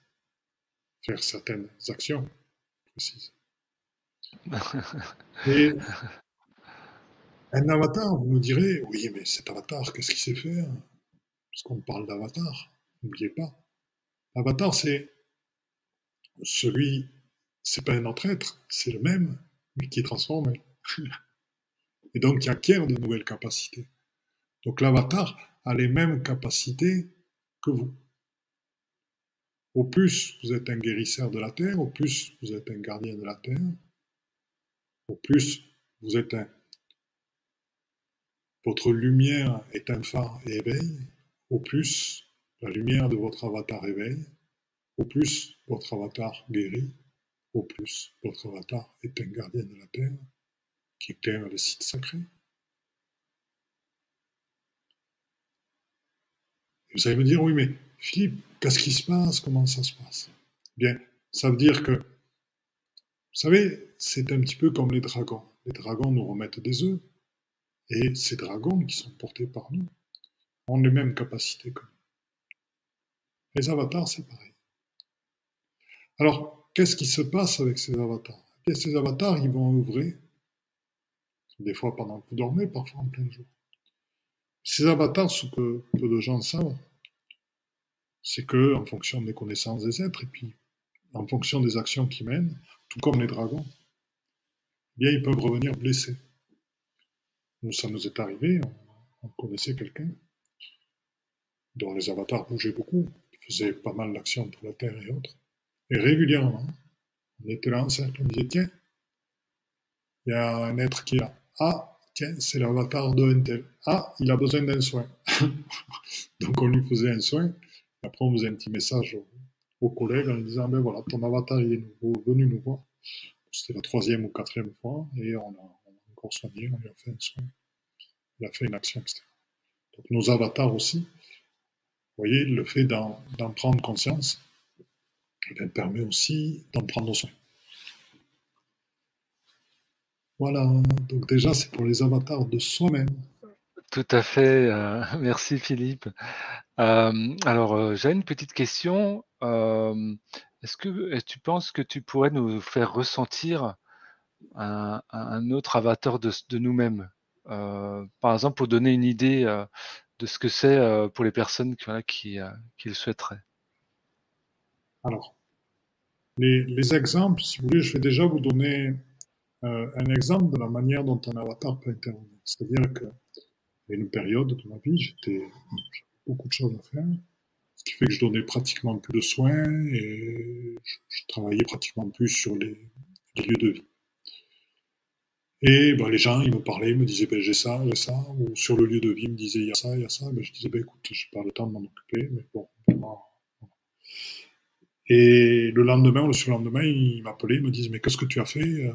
faire 1.01 1.23
certaines 1.25 1.69
actions 1.89 2.29
précises. 2.93 3.33
Et 5.47 5.73
un 7.53 7.69
avatar, 7.71 8.17
vous 8.17 8.33
me 8.33 8.39
direz, 8.39 8.83
oui, 8.83 9.09
mais 9.15 9.25
cet 9.25 9.49
avatar, 9.49 9.93
qu'est-ce 9.95 10.11
qu'il 10.11 10.19
sait 10.19 10.41
faire? 10.41 10.69
Parce 11.51 11.63
qu'on 11.63 11.81
parle 11.81 12.07
d'avatar, 12.07 12.71
n'oubliez 13.03 13.31
pas. 13.31 13.66
L'avatar, 14.37 14.75
c'est 14.75 15.11
celui, 16.43 17.09
c'est 17.63 17.83
pas 17.83 17.95
un 17.95 18.05
autre 18.05 18.27
être, 18.27 18.63
c'est 18.69 18.93
le 18.93 19.01
même, 19.01 19.39
mais 19.77 19.89
qui 19.89 20.01
est 20.01 20.03
transformé. 20.03 20.61
Et 22.15 22.21
donc 22.21 22.41
qui 22.41 22.51
acquiert 22.51 22.87
de 22.87 22.95
nouvelles 23.01 23.25
capacités. 23.25 23.89
Donc 24.65 24.83
l'avatar 24.83 25.39
a 25.65 25.75
les 25.75 25.89
mêmes 25.89 26.23
capacités 26.23 27.09
que 27.63 27.71
vous. 27.71 27.95
Au 29.73 29.85
plus 29.85 30.39
vous 30.43 30.53
êtes 30.53 30.69
un 30.69 30.79
guérisseur 30.79 31.31
de 31.31 31.39
la 31.39 31.51
terre, 31.51 31.81
au 31.81 31.89
plus 31.89 32.37
vous 32.43 32.53
êtes 32.53 32.71
un 32.71 32.79
gardien 32.79 33.17
de 33.17 33.25
la 33.25 33.37
terre, 33.37 33.59
au 35.09 35.17
plus 35.17 35.63
vous 36.03 36.17
êtes 36.17 36.35
un. 36.35 36.49
Votre 38.67 38.93
lumière 38.93 39.65
est 39.73 39.89
un 39.89 40.03
phare 40.03 40.41
et 40.47 40.57
éveille, 40.57 41.01
au 41.49 41.59
plus 41.59 42.26
la 42.63 42.71
lumière 42.71 43.09
de 43.09 43.17
votre 43.17 43.45
avatar 43.45 43.85
éveille, 43.87 44.25
au 44.97 45.05
plus 45.05 45.59
votre 45.67 45.93
avatar 45.95 46.47
guérit, 46.51 46.91
au 47.53 47.63
plus 47.63 48.15
votre 48.23 48.49
avatar 48.49 48.97
est 49.03 49.21
un 49.21 49.27
gardien 49.27 49.65
de 49.65 49.77
la 49.77 49.87
terre 49.87 50.13
qui 50.99 51.13
éclaire 51.13 51.49
le 51.49 51.57
site 51.57 51.83
sacré. 51.83 52.19
vous 56.97 57.07
allez 57.09 57.17
me 57.17 57.25
dire, 57.25 57.43
oui, 57.43 57.53
mais 57.53 57.69
Philippe, 57.99 58.43
qu'est-ce 58.59 58.79
qui 58.79 58.91
se 58.91 59.05
passe? 59.05 59.41
Comment 59.41 59.67
ça 59.67 59.83
se 59.83 59.93
passe? 59.95 60.31
Bien, 60.77 60.99
ça 61.31 61.51
veut 61.51 61.57
dire 61.57 61.83
que, 61.83 61.93
vous 61.93 62.05
savez, 63.35 63.95
c'est 63.99 64.33
un 64.33 64.41
petit 64.41 64.57
peu 64.57 64.71
comme 64.71 64.93
les 64.93 65.03
dragons. 65.03 65.43
Les 65.67 65.73
dragons 65.73 66.11
nous 66.11 66.25
remettent 66.27 66.61
des 66.61 66.85
œufs, 66.85 66.99
et 67.91 68.15
ces 68.15 68.37
dragons 68.37 68.81
qui 68.87 68.97
sont 68.97 69.11
portés 69.11 69.47
par 69.47 69.71
nous 69.73 69.87
ont 70.69 70.81
les 70.81 70.91
mêmes 70.91 71.15
capacités 71.15 71.71
que 71.71 71.83
nous. 71.83 71.96
Les 73.57 73.71
avatars, 73.71 74.07
c'est 74.07 74.27
pareil. 74.29 74.53
Alors, 76.19 76.71
qu'est-ce 76.75 76.95
qui 76.95 77.07
se 77.07 77.23
passe 77.23 77.61
avec 77.61 77.79
ces 77.79 77.95
avatars? 77.95 78.45
Eh 78.69 78.75
Ces 78.75 78.95
avatars, 78.95 79.39
ils 79.39 79.51
vont 79.51 79.79
œuvrer, 79.79 80.19
des 81.59 81.73
fois 81.73 81.97
pendant 81.97 82.21
que 82.21 82.31
vous 82.31 82.37
dormez, 82.37 82.67
parfois 82.67 83.01
en 83.01 83.07
plein 83.07 83.31
jour. 83.31 83.47
Ces 84.63 84.87
avatars, 84.87 85.31
ce 85.31 85.47
que 85.47 85.83
peu 85.99 86.09
de 86.09 86.21
gens 86.21 86.43
savent, 86.43 86.77
c'est 88.23 88.45
que, 88.45 88.75
en 88.75 88.85
fonction 88.85 89.23
des 89.23 89.33
connaissances 89.33 89.85
des 89.85 90.03
êtres, 90.03 90.25
et 90.25 90.27
puis 90.27 90.55
en 91.15 91.27
fonction 91.27 91.61
des 91.61 91.77
actions 91.79 92.07
qu'ils 92.07 92.27
mènent, 92.27 92.61
tout 92.89 92.99
comme 93.01 93.21
les 93.21 93.27
dragons, 93.27 93.65
eh 93.65 94.99
bien, 94.99 95.11
ils 95.13 95.23
peuvent 95.23 95.39
revenir 95.39 95.73
blessés. 95.77 96.17
Nous, 97.63 97.73
ça 97.73 97.89
nous 97.89 98.07
est 98.07 98.21
arrivé, 98.21 98.61
on, 99.23 99.29
connaissait 99.29 99.75
quelqu'un 99.75 100.11
dont 101.77 101.95
les 101.95 102.11
avatars 102.11 102.47
bougeaient 102.47 102.73
beaucoup, 102.73 103.09
faisait 103.47 103.73
pas 103.73 103.93
mal 103.93 104.13
d'actions 104.13 104.49
pour 104.49 104.65
la 104.65 104.73
Terre 104.73 104.97
et 105.01 105.11
autres. 105.11 105.37
Et 105.91 105.99
régulièrement, 105.99 106.67
on 107.45 107.49
était 107.49 107.71
là 107.71 107.85
en 107.85 107.89
cercle, 107.89 108.23
on 108.23 108.27
disait, 108.27 108.49
tiens, 108.49 108.71
il 110.27 110.31
y 110.31 110.35
a 110.35 110.57
un 110.57 110.79
être 110.79 111.05
qui 111.05 111.17
est 111.17 111.21
là. 111.21 111.35
Ah, 111.61 111.97
tiens, 112.15 112.35
c'est 112.41 112.59
l'avatar 112.59 113.15
de 113.15 113.25
Intel. 113.25 113.65
Ah, 113.87 114.15
il 114.21 114.31
a 114.31 114.37
besoin 114.37 114.63
d'un 114.63 114.81
soin. 114.81 115.09
Donc 116.41 116.61
on 116.61 116.67
lui 116.67 116.87
faisait 116.89 117.11
un 117.11 117.21
soin, 117.21 117.53
après, 118.07 118.25
on 118.25 118.33
faisait 118.33 118.49
un 118.49 118.55
petit 118.55 118.71
message 118.71 119.17
aux, 119.81 119.91
collègues 119.91 120.29
en 120.29 120.35
lui 120.35 120.45
disant, 120.45 120.69
ben 120.69 120.81
voilà, 120.81 121.03
ton 121.09 121.23
avatar 121.23 121.59
est 121.61 121.83
venu 122.27 122.47
nous 122.47 122.61
voir. 122.61 122.81
C'était 123.53 123.75
la 123.75 123.81
troisième 123.81 124.25
ou 124.25 124.29
quatrième 124.29 124.73
fois, 124.81 125.09
et 125.17 125.37
on 125.37 125.51
a, 125.51 125.81
encore 126.13 126.33
soigné, 126.33 126.71
on 126.73 126.79
lui 126.79 126.89
a 126.89 126.95
fait 126.95 127.11
un 127.11 127.17
soin. 127.19 127.45
Il 128.39 128.47
a 128.47 128.53
fait 128.53 128.67
une 128.67 128.75
action, 128.75 129.01
etc. 129.01 129.23
Donc 129.97 130.11
nos 130.11 130.31
avatars 130.31 130.75
aussi, 130.75 131.07
voyez, 132.19 132.45
le 132.45 132.65
fait 132.65 132.85
d'en 132.85 133.21
prendre 133.57 133.81
conscience, 133.83 134.41
eh 135.51 135.67
permet 135.67 136.01
aussi 136.01 136.65
d'en 136.73 136.83
prendre 136.83 137.15
soin. 137.15 137.31
Voilà, 140.39 140.67
donc 141.09 141.29
déjà 141.29 141.55
c'est 141.55 141.71
pour 141.71 141.85
les 141.85 142.03
avatars 142.03 142.45
de 142.45 142.59
soi-même. 142.59 143.09
Tout 143.91 144.07
à 144.11 144.23
fait, 144.23 144.67
euh, 144.67 145.03
merci 145.19 145.59
Philippe. 145.59 146.09
Euh, 146.79 147.37
alors, 147.47 147.75
euh, 147.75 147.95
j'ai 147.95 148.11
une 148.11 148.25
petite 148.25 148.53
question. 148.53 149.25
est-ce 149.43 150.77
que 150.77 151.19
tu 151.21 151.39
penses 151.39 151.73
que 151.73 151.83
tu 151.83 152.03
pourrais 152.03 152.31
nous 152.31 152.61
faire 152.61 152.93
ressentir 152.93 153.77
un, 154.55 155.51
autre 155.51 155.77
avatar 155.77 156.19
de, 156.19 156.59
nous-mêmes? 156.59 157.09
par 157.45 158.35
exemple, 158.35 158.57
pour 158.57 158.69
donner 158.69 158.93
une 158.93 159.05
idée 159.05 159.47
de 160.19 160.27
ce 160.27 160.39
que 160.39 160.49
c'est 160.49 160.79
pour 161.15 161.25
les 161.25 161.33
personnes 161.33 161.77
qui, 161.77 162.39
qui, 162.79 162.89
le 162.89 162.95
souhaiteraient. 162.95 163.43
Alors, 165.05 165.37
les, 166.39 166.65
les, 166.65 166.95
exemples, 166.95 167.43
si 167.43 167.59
vous 167.59 167.69
voulez, 167.69 167.83
je 167.83 167.93
vais 167.93 168.01
déjà 168.01 168.27
vous 168.27 168.41
donner 168.41 168.95
un 169.63 170.07
exemple 170.07 170.53
de 170.53 170.59
la 170.59 170.69
manière 170.69 171.05
dont 171.05 171.21
un 171.27 171.37
avatar 171.37 171.79
peut 171.81 171.91
intervenir. 171.91 172.41
C'est-à-dire 172.45 172.93
que 172.93 173.05
y 173.89 173.93
a 173.93 173.97
une 173.97 174.11
période 174.11 174.49
de 174.49 174.69
ma 174.69 174.79
vie, 174.79 174.99
j'étais 174.99 175.43
beaucoup 176.27 176.49
de 176.49 176.53
choses 176.53 176.77
à 176.77 176.83
faire, 176.83 177.07
ce 177.77 177.85
qui 177.85 177.93
fait 177.93 178.07
que 178.07 178.13
je 178.13 178.21
donnais 178.21 178.43
pratiquement 178.43 178.99
plus 178.99 179.19
de 179.19 179.21
soins 179.21 179.87
et 179.93 180.77
je, 181.09 181.27
travaillais 181.29 181.65
pratiquement 181.65 182.09
plus 182.11 182.29
sur 182.29 182.57
les, 182.57 182.77
lieux 183.37 183.57
de 183.59 183.69
vie. 183.69 183.85
Et 185.63 185.95
ben, 185.95 186.09
les 186.09 186.19
gens, 186.19 186.41
ils 186.43 186.55
me 186.55 186.61
parlaient, 186.63 186.91
ils 186.91 186.99
me 186.99 187.05
disaient 187.05 187.27
ben, 187.27 187.41
j'ai 187.41 187.55
ça, 187.55 187.83
j'ai 187.87 187.97
ça, 187.97 188.15
ou 188.39 188.55
sur 188.57 188.77
le 188.77 188.87
lieu 188.87 189.01
de 189.01 189.11
vie, 189.11 189.25
ils 189.25 189.31
me 189.31 189.37
disaient 189.37 189.61
il 189.61 189.69
y 189.69 189.73
a 189.73 189.75
ça, 189.75 189.95
il 189.97 190.03
y 190.03 190.05
a 190.05 190.09
ça. 190.09 190.31
Ben, 190.33 190.45
je 190.45 190.53
disais 190.53 190.69
ben, 190.69 190.81
écoute, 190.83 191.01
j'ai 191.11 191.29
pas 191.33 191.43
le 191.45 191.53
temps 191.53 191.67
de 191.67 191.73
m'en 191.73 191.81
occuper, 191.83 192.29
mais 192.33 192.45
bon, 192.55 192.69
Et 195.09 195.71
le 195.75 195.83
lendemain 195.83 196.23
ou 196.23 196.29
le 196.29 196.33
surlendemain, 196.33 196.83
ils 196.83 197.23
m'appelaient, 197.23 197.57
ils 197.57 197.63
me 197.63 197.71
disent 197.71 197.91
mais 197.91 198.01
qu'est-ce 198.01 198.17
que 198.17 198.27
tu 198.27 198.41
as 198.41 198.45
fait 198.45 198.91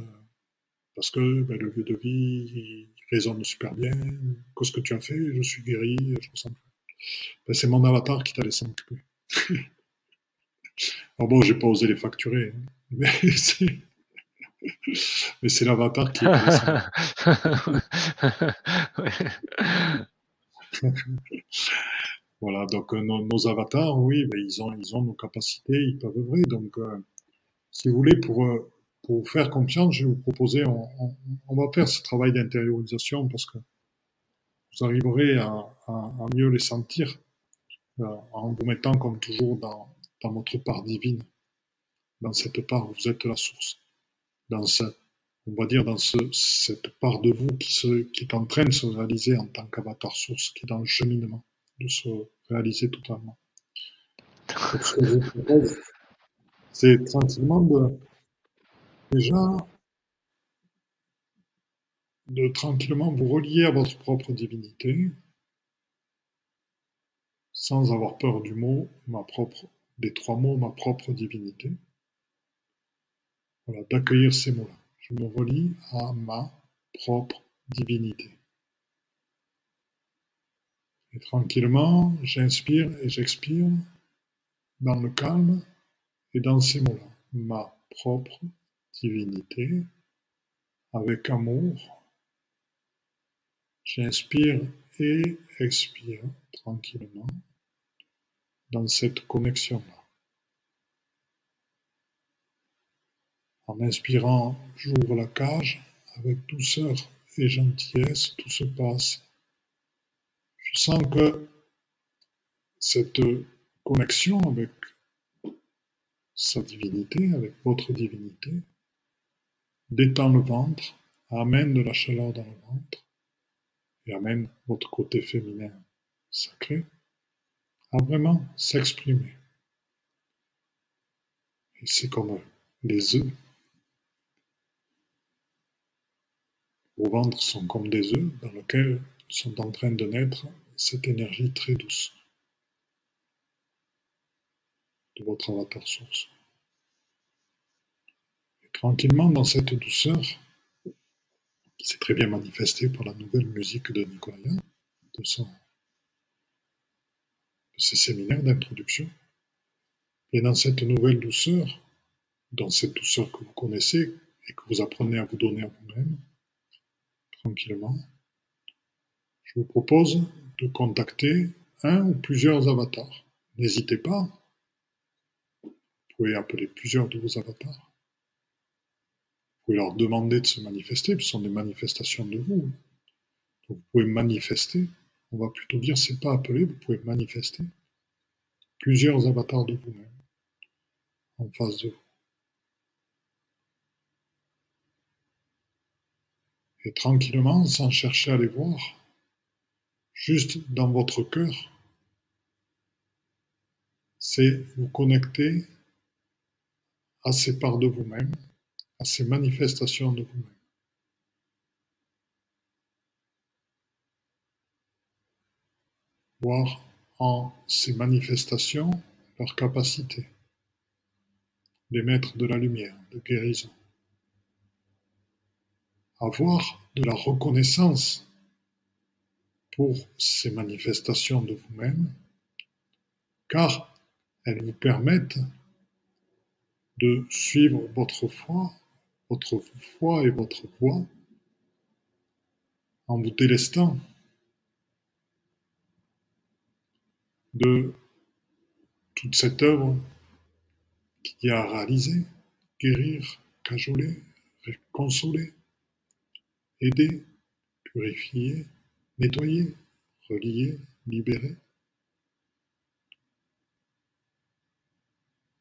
Parce 0.95 1.12
que 1.12 1.41
ben, 1.43 1.57
le 1.57 1.70
lieu 1.70 1.84
de 1.84 1.95
vie, 1.95 2.88
résonne 3.12 3.43
super 3.43 3.74
bien. 3.76 3.91
Qu'est-ce 4.57 4.72
que 4.72 4.82
tu 4.82 4.93
as 4.93 5.01
fait 5.01 5.20
Je 5.36 5.41
suis 5.41 5.64
guéri, 5.64 5.97
je 6.22 6.30
ressens 6.32 6.51
ben, 7.47 7.53
c'est 7.53 7.68
mon 7.68 7.84
avatar 7.84 8.24
qui 8.24 8.34
t'a 8.34 8.43
laissé 8.43 8.66
m'occuper. 8.66 9.01
Alors 11.18 11.30
bon, 11.30 11.41
j'ai 11.41 11.55
pas 11.55 11.68
osé 11.68 11.88
les 11.88 11.95
facturer, 11.95 12.53
hein. 12.55 12.66
mais 12.91 13.12
c'est. 13.38 13.80
Mais 15.41 15.49
c'est 15.49 15.66
l'avatar 15.66 16.14
qui 16.14 16.26
est 16.26 16.30
voilà, 22.41 22.66
donc 22.68 22.93
euh, 22.93 23.01
nos, 23.01 23.47
avatars, 23.47 23.97
oui, 23.99 24.26
ben, 24.26 24.39
ils, 24.39 24.62
ont, 24.62 24.74
ils 24.74 24.95
ont 24.95 25.01
nos 25.01 25.14
capacités, 25.14 25.74
ils 25.74 25.97
peuvent 25.99 26.18
œuvrer. 26.18 26.41
Donc, 26.43 26.78
euh, 26.78 27.03
si 27.72 27.89
vous 27.89 27.95
voulez, 27.95 28.20
pour, 28.20 28.45
euh, 28.45 28.72
pour 29.03 29.20
vous 29.20 29.26
faire 29.26 29.49
confiance, 29.49 29.95
je 29.95 30.05
vais 30.05 30.14
vous 30.14 30.22
proposer, 30.22 30.64
on, 30.66 31.55
va 31.55 31.72
faire 31.74 31.88
ce 31.88 32.01
travail 32.01 32.34
d'intériorisation 32.34 33.28
parce 33.28 33.45
que 33.45 33.57
vous 33.57 34.86
arriverez 34.86 35.38
à, 35.38 35.68
mieux 36.36 36.49
les 36.49 36.59
sentir 36.59 37.18
en 37.99 38.53
vous 38.53 38.66
mettant 38.66 38.93
comme 38.93 39.20
toujours 39.20 39.57
dans, 39.57 39.93
dans 40.24 40.32
votre 40.32 40.57
part 40.59 40.84
divine, 40.84 41.24
dans 42.22 42.34
cette 42.34 42.66
part 42.68 42.89
où 42.89 42.93
vous 42.93 43.09
êtes 43.09 43.24
la 43.26 43.36
source, 43.36 43.80
dans 44.51 44.65
ce, 44.65 44.83
on 45.47 45.53
va 45.53 45.65
dire 45.65 45.83
dans 45.83 45.97
ce, 45.97 46.17
cette 46.31 46.89
part 46.99 47.21
de 47.21 47.31
vous 47.31 47.47
qui, 47.57 47.73
se, 47.73 48.03
qui 48.03 48.25
est 48.25 48.33
en 48.35 48.45
train 48.45 48.65
de 48.65 48.71
se 48.71 48.85
réaliser 48.85 49.37
en 49.37 49.47
tant 49.47 49.65
qu'avatar 49.65 50.15
source, 50.15 50.49
qui 50.49 50.65
est 50.65 50.67
dans 50.67 50.79
le 50.79 50.85
cheminement 50.85 51.43
de 51.79 51.87
se 51.87 52.09
réaliser 52.49 52.91
totalement. 52.91 53.37
C'est 56.73 57.03
tranquillement 57.05 57.61
de, 57.61 57.97
déjà 59.11 59.57
de 62.27 62.47
tranquillement 62.49 63.11
vous 63.11 63.29
relier 63.29 63.65
à 63.65 63.71
votre 63.71 63.97
propre 63.97 64.33
divinité 64.33 65.11
sans 67.53 67.93
avoir 67.93 68.17
peur 68.17 68.41
du 68.41 68.53
mot, 68.55 68.89
ma 69.07 69.23
propre, 69.23 69.67
des 69.99 70.13
trois 70.13 70.35
mots, 70.35 70.57
ma 70.57 70.71
propre 70.71 71.11
divinité. 71.13 71.71
D'accueillir 73.89 74.34
ces 74.34 74.51
mots-là. 74.51 74.78
Je 74.99 75.13
me 75.13 75.26
relie 75.28 75.74
à 75.91 76.13
ma 76.13 76.51
propre 76.93 77.43
divinité. 77.69 78.38
Et 81.13 81.19
tranquillement, 81.19 82.13
j'inspire 82.24 82.89
et 83.01 83.09
j'expire 83.09 83.69
dans 84.80 84.99
le 84.99 85.09
calme 85.09 85.61
et 86.34 86.39
dans 86.39 86.59
ces 86.59 86.82
mots-là. 86.82 87.07
Ma 87.34 87.78
propre 87.89 88.39
divinité, 89.01 89.84
avec 90.93 91.30
amour, 91.30 92.03
j'inspire 93.84 94.61
et 94.99 95.38
expire 95.59 96.24
tranquillement 96.53 97.28
dans 98.72 98.88
cette 98.88 99.28
connexion-là. 99.28 100.00
En 103.72 103.80
inspirant, 103.80 104.57
j'ouvre 104.76 105.15
la 105.15 105.28
cage 105.28 105.82
avec 106.17 106.45
douceur 106.47 106.93
et 107.38 107.47
gentillesse, 107.47 108.36
tout 108.36 108.49
se 108.49 108.65
passe. 108.65 109.24
Je 110.57 110.78
sens 110.78 111.01
que 111.03 111.47
cette 112.80 113.22
connexion 113.86 114.39
avec 114.41 114.72
sa 116.36 116.61
divinité, 116.61 117.34
avec 117.34 117.53
votre 117.63 117.93
divinité, 117.93 118.51
détend 119.89 120.28
le 120.34 120.41
ventre, 120.41 120.93
amène 121.30 121.74
de 121.74 121.82
la 121.82 121.93
chaleur 121.93 122.34
dans 122.34 122.43
le 122.43 122.57
ventre 122.67 123.05
et 124.05 124.13
amène 124.13 124.49
votre 124.67 124.89
côté 124.89 125.22
féminin 125.22 125.72
sacré 126.30 126.86
à 127.93 128.03
vraiment 128.03 128.45
s'exprimer. 128.57 129.34
Et 131.82 131.88
c'est 131.88 132.09
comme 132.09 132.38
les 132.84 133.15
œufs. 133.15 133.32
Vos 137.01 137.09
ventres 137.09 137.41
sont 137.41 137.65
comme 137.65 137.89
des 137.89 138.15
œufs 138.15 138.31
dans 138.43 138.51
lesquels 138.51 139.01
sont 139.27 139.59
en 139.59 139.71
train 139.71 139.91
de 139.91 140.05
naître 140.05 140.45
cette 140.77 141.07
énergie 141.07 141.51
très 141.51 141.73
douce 141.73 142.13
de 145.17 145.23
votre 145.23 145.49
avatar 145.49 145.87
source. 145.87 146.27
Et 148.61 148.69
tranquillement, 148.71 149.31
dans 149.31 149.43
cette 149.43 149.73
douceur, 149.73 150.21
qui 151.79 151.87
s'est 151.87 151.97
très 151.97 152.13
bien 152.13 152.27
manifestée 152.27 152.87
par 152.87 153.03
la 153.03 153.15
nouvelle 153.15 153.47
musique 153.47 153.91
de 153.91 154.03
Nicolas, 154.03 154.61
de, 155.17 155.23
son, 155.23 155.45
de 155.45 155.49
ses 157.79 157.95
séminaires 157.95 158.43
d'introduction, 158.43 159.09
et 160.33 160.41
dans 160.41 160.53
cette 160.53 160.83
nouvelle 160.83 161.19
douceur, 161.19 161.65
dans 162.51 162.69
cette 162.69 162.93
douceur 162.93 163.31
que 163.31 163.43
vous 163.43 163.53
connaissez 163.53 164.15
et 164.47 164.53
que 164.53 164.61
vous 164.67 164.81
apprenez 164.81 165.17
à 165.17 165.25
vous 165.25 165.37
donner 165.37 165.63
à 165.63 165.67
vous-même, 165.67 166.19
tranquillement, 167.41 167.95
je 169.43 169.59
vous 169.59 169.65
propose 169.65 170.23
de 170.59 170.67
contacter 170.67 171.49
un 171.83 172.05
ou 172.05 172.13
plusieurs 172.13 172.67
avatars. 172.67 173.25
N'hésitez 173.57 173.97
pas. 173.97 174.29
Vous 175.63 175.73
pouvez 176.17 176.35
appeler 176.35 176.67
plusieurs 176.67 177.09
de 177.09 177.19
vos 177.19 177.37
avatars. 177.37 177.91
Vous 179.57 179.65
pouvez 179.65 179.77
leur 179.77 179.93
demander 179.95 180.39
de 180.41 180.47
se 180.47 180.61
manifester, 180.61 181.13
ce 181.19 181.27
sont 181.27 181.41
des 181.41 181.49
manifestations 181.49 182.25
de 182.25 182.37
vous. 182.37 182.71
Vous 183.67 183.81
pouvez 183.91 184.05
manifester. 184.05 184.87
On 185.31 185.37
va 185.37 185.49
plutôt 185.49 185.79
dire 185.79 185.97
c'est 185.97 186.19
pas 186.19 186.33
appeler, 186.33 186.65
vous 186.65 186.77
pouvez 186.85 186.99
manifester 187.03 187.63
plusieurs 188.79 189.27
avatars 189.27 189.65
de 189.65 189.75
vous-même 189.75 190.09
en 191.37 191.49
face 191.51 191.77
de 191.77 191.89
vous. 191.89 192.11
Et 196.84 196.93
tranquillement, 196.93 197.65
sans 197.65 197.89
chercher 197.89 198.32
à 198.32 198.38
les 198.38 198.47
voir, 198.47 198.79
juste 200.13 200.57
dans 200.71 200.91
votre 200.91 201.23
cœur, 201.23 201.53
c'est 204.17 204.63
vous 204.75 204.88
connecter 204.88 205.67
à 207.23 207.32
ces 207.32 207.59
parts 207.59 207.77
de 207.77 207.88
vous-même, 207.88 208.32
à 208.99 209.05
ces 209.05 209.23
manifestations 209.25 210.11
de 210.11 210.23
vous-même. 210.23 210.55
Voir 216.39 216.84
en 217.19 217.53
ces 217.67 217.93
manifestations 217.93 218.89
leur 219.38 219.55
capacité 219.55 220.25
les 221.91 222.01
maîtres 222.01 222.38
de 222.38 222.45
la 222.45 222.57
lumière, 222.57 222.95
de 223.11 223.19
guérison. 223.19 223.69
Avoir 226.22 226.80
de 226.95 227.03
la 227.03 227.13
reconnaissance 227.13 228.32
pour 229.76 229.97
ces 230.17 230.51
manifestations 230.51 231.41
de 231.41 231.55
vous-même, 231.55 232.13
car 233.49 233.93
elles 234.45 234.63
vous 234.63 234.74
permettent 234.74 235.39
de 236.97 237.26
suivre 237.30 237.82
votre 237.95 238.28
foi, 238.28 238.72
votre 239.30 239.59
foi 239.99 240.24
et 240.24 240.30
votre 240.30 240.67
voix 240.80 241.03
en 243.07 243.22
vous 243.22 243.32
délestant 243.32 243.97
de 247.53 247.93
toute 249.15 249.36
cette 249.36 249.61
œuvre 249.61 249.97
qui 251.24 251.49
a 251.49 251.67
réalisé, 251.67 252.24
guérir, 252.80 253.41
cajoler, 253.63 254.22
consoler, 254.91 255.53
aider, 256.82 257.23
purifier, 257.84 258.65
nettoyer, 259.19 259.75
relier, 260.29 260.79
libérer. 261.07 261.55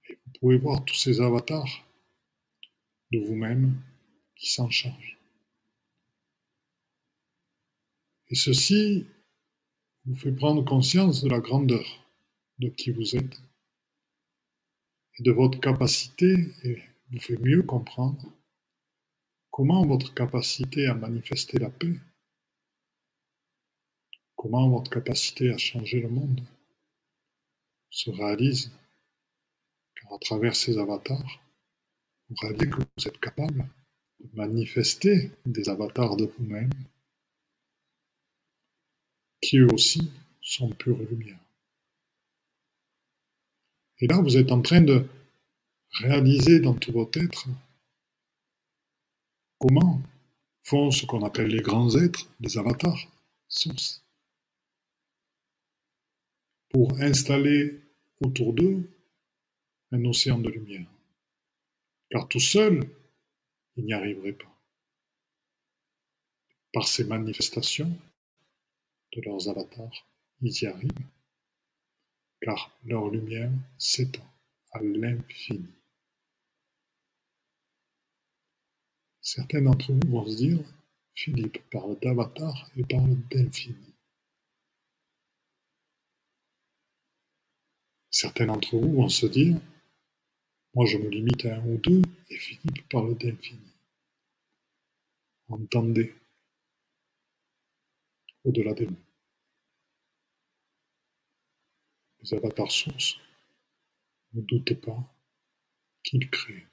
Et 0.08 0.14
vous 0.14 0.32
pouvez 0.40 0.56
voir 0.56 0.84
tous 0.84 0.94
ces 0.96 1.20
avatars 1.20 1.86
de 3.12 3.18
vous-même 3.18 3.80
qui 4.36 4.50
s'en 4.50 4.70
chargent. 4.70 5.18
Et 8.28 8.34
ceci 8.34 9.06
vous 10.06 10.16
fait 10.16 10.32
prendre 10.32 10.64
conscience 10.64 11.22
de 11.22 11.28
la 11.28 11.40
grandeur 11.40 11.84
de 12.58 12.68
qui 12.68 12.90
vous 12.90 13.16
êtes 13.16 13.40
et 15.18 15.22
de 15.22 15.32
votre 15.32 15.60
capacité 15.60 16.54
et 16.62 16.78
vous 17.10 17.20
fait 17.20 17.38
mieux 17.38 17.62
comprendre 17.62 18.32
comment 19.50 19.86
votre 19.86 20.14
capacité 20.14 20.86
à 20.86 20.94
manifester 20.94 21.58
la 21.58 21.70
paix, 21.70 21.98
comment 24.36 24.70
votre 24.70 24.90
capacité 24.90 25.52
à 25.52 25.58
changer 25.58 26.00
le 26.00 26.08
monde 26.08 26.40
se 27.90 28.10
réalise, 28.10 28.70
car 30.00 30.14
à 30.14 30.18
travers 30.18 30.54
ces 30.54 30.78
avatars, 30.78 31.40
vous 32.28 32.36
réalisez 32.42 32.70
que 32.70 32.76
vous 32.76 33.08
êtes 33.08 33.18
capable 33.18 33.68
de 34.20 34.28
manifester 34.36 35.32
des 35.44 35.68
avatars 35.68 36.16
de 36.16 36.26
vous-même 36.26 36.70
qui 39.40 39.58
eux 39.58 39.72
aussi 39.72 40.10
sont 40.40 40.70
pure 40.70 40.98
lumière. 40.98 41.38
Et 43.98 44.06
là, 44.06 44.20
vous 44.20 44.36
êtes 44.36 44.52
en 44.52 44.62
train 44.62 44.80
de 44.80 45.06
réaliser 45.92 46.60
dans 46.60 46.74
tout 46.74 46.92
votre 46.92 47.18
être 47.18 47.48
comment 49.60 50.00
font 50.62 50.90
ce 50.90 51.06
qu'on 51.06 51.24
appelle 51.24 51.48
les 51.48 51.62
grands 51.62 51.94
êtres, 51.96 52.28
les 52.40 52.58
avatars, 52.58 53.06
pour 56.70 57.00
installer 57.00 57.80
autour 58.20 58.52
d'eux 58.52 58.90
un 59.92 60.04
océan 60.04 60.38
de 60.38 60.48
lumière. 60.48 60.90
Car 62.10 62.26
tout 62.26 62.40
seul, 62.40 62.88
ils 63.76 63.84
n'y 63.84 63.92
arriveraient 63.92 64.32
pas. 64.32 64.52
Par 66.72 66.88
ces 66.88 67.04
manifestations 67.04 67.96
de 69.12 69.20
leurs 69.22 69.48
avatars, 69.48 70.06
ils 70.40 70.62
y 70.62 70.66
arrivent 70.66 70.90
car 72.40 72.70
leur 72.84 73.08
lumière 73.10 73.50
s'étend 73.78 74.26
à 74.72 74.80
l'infini. 74.80 75.68
Certains 79.32 79.62
d'entre 79.62 79.92
vous 79.92 80.10
vont 80.10 80.26
se 80.26 80.36
dire, 80.36 80.58
Philippe 81.14 81.58
parle 81.70 81.96
d'avatar 82.00 82.68
et 82.76 82.82
parle 82.82 83.14
d'infini. 83.28 83.94
Certains 88.10 88.46
d'entre 88.46 88.76
vous 88.76 88.92
vont 88.92 89.08
se 89.08 89.26
dire, 89.26 89.56
moi 90.74 90.84
je 90.84 90.98
me 90.98 91.08
limite 91.08 91.44
à 91.44 91.58
un 91.58 91.64
ou 91.64 91.76
deux 91.76 92.02
et 92.28 92.38
Philippe 92.38 92.88
parle 92.88 93.16
d'infini. 93.18 93.72
Entendez, 95.48 96.12
au-delà 98.42 98.74
des 98.74 98.86
mots. 98.88 98.96
les 102.22 102.34
avatars 102.34 102.72
sources, 102.72 103.16
ne 104.32 104.40
doutez 104.40 104.74
pas 104.74 104.98
qu'ils 106.02 106.28
créent 106.28 106.66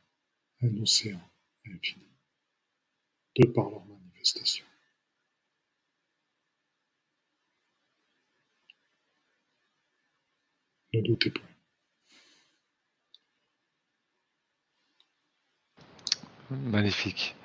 un 0.63 0.75
océan 0.81 1.21
infini 1.67 2.16
de 3.37 3.47
par 3.47 3.69
leur 3.69 3.85
manifestation. 3.85 4.65
Ne 10.93 11.01
doutez 11.01 11.29
pas. 11.29 11.41
Magnifique. 16.49 17.35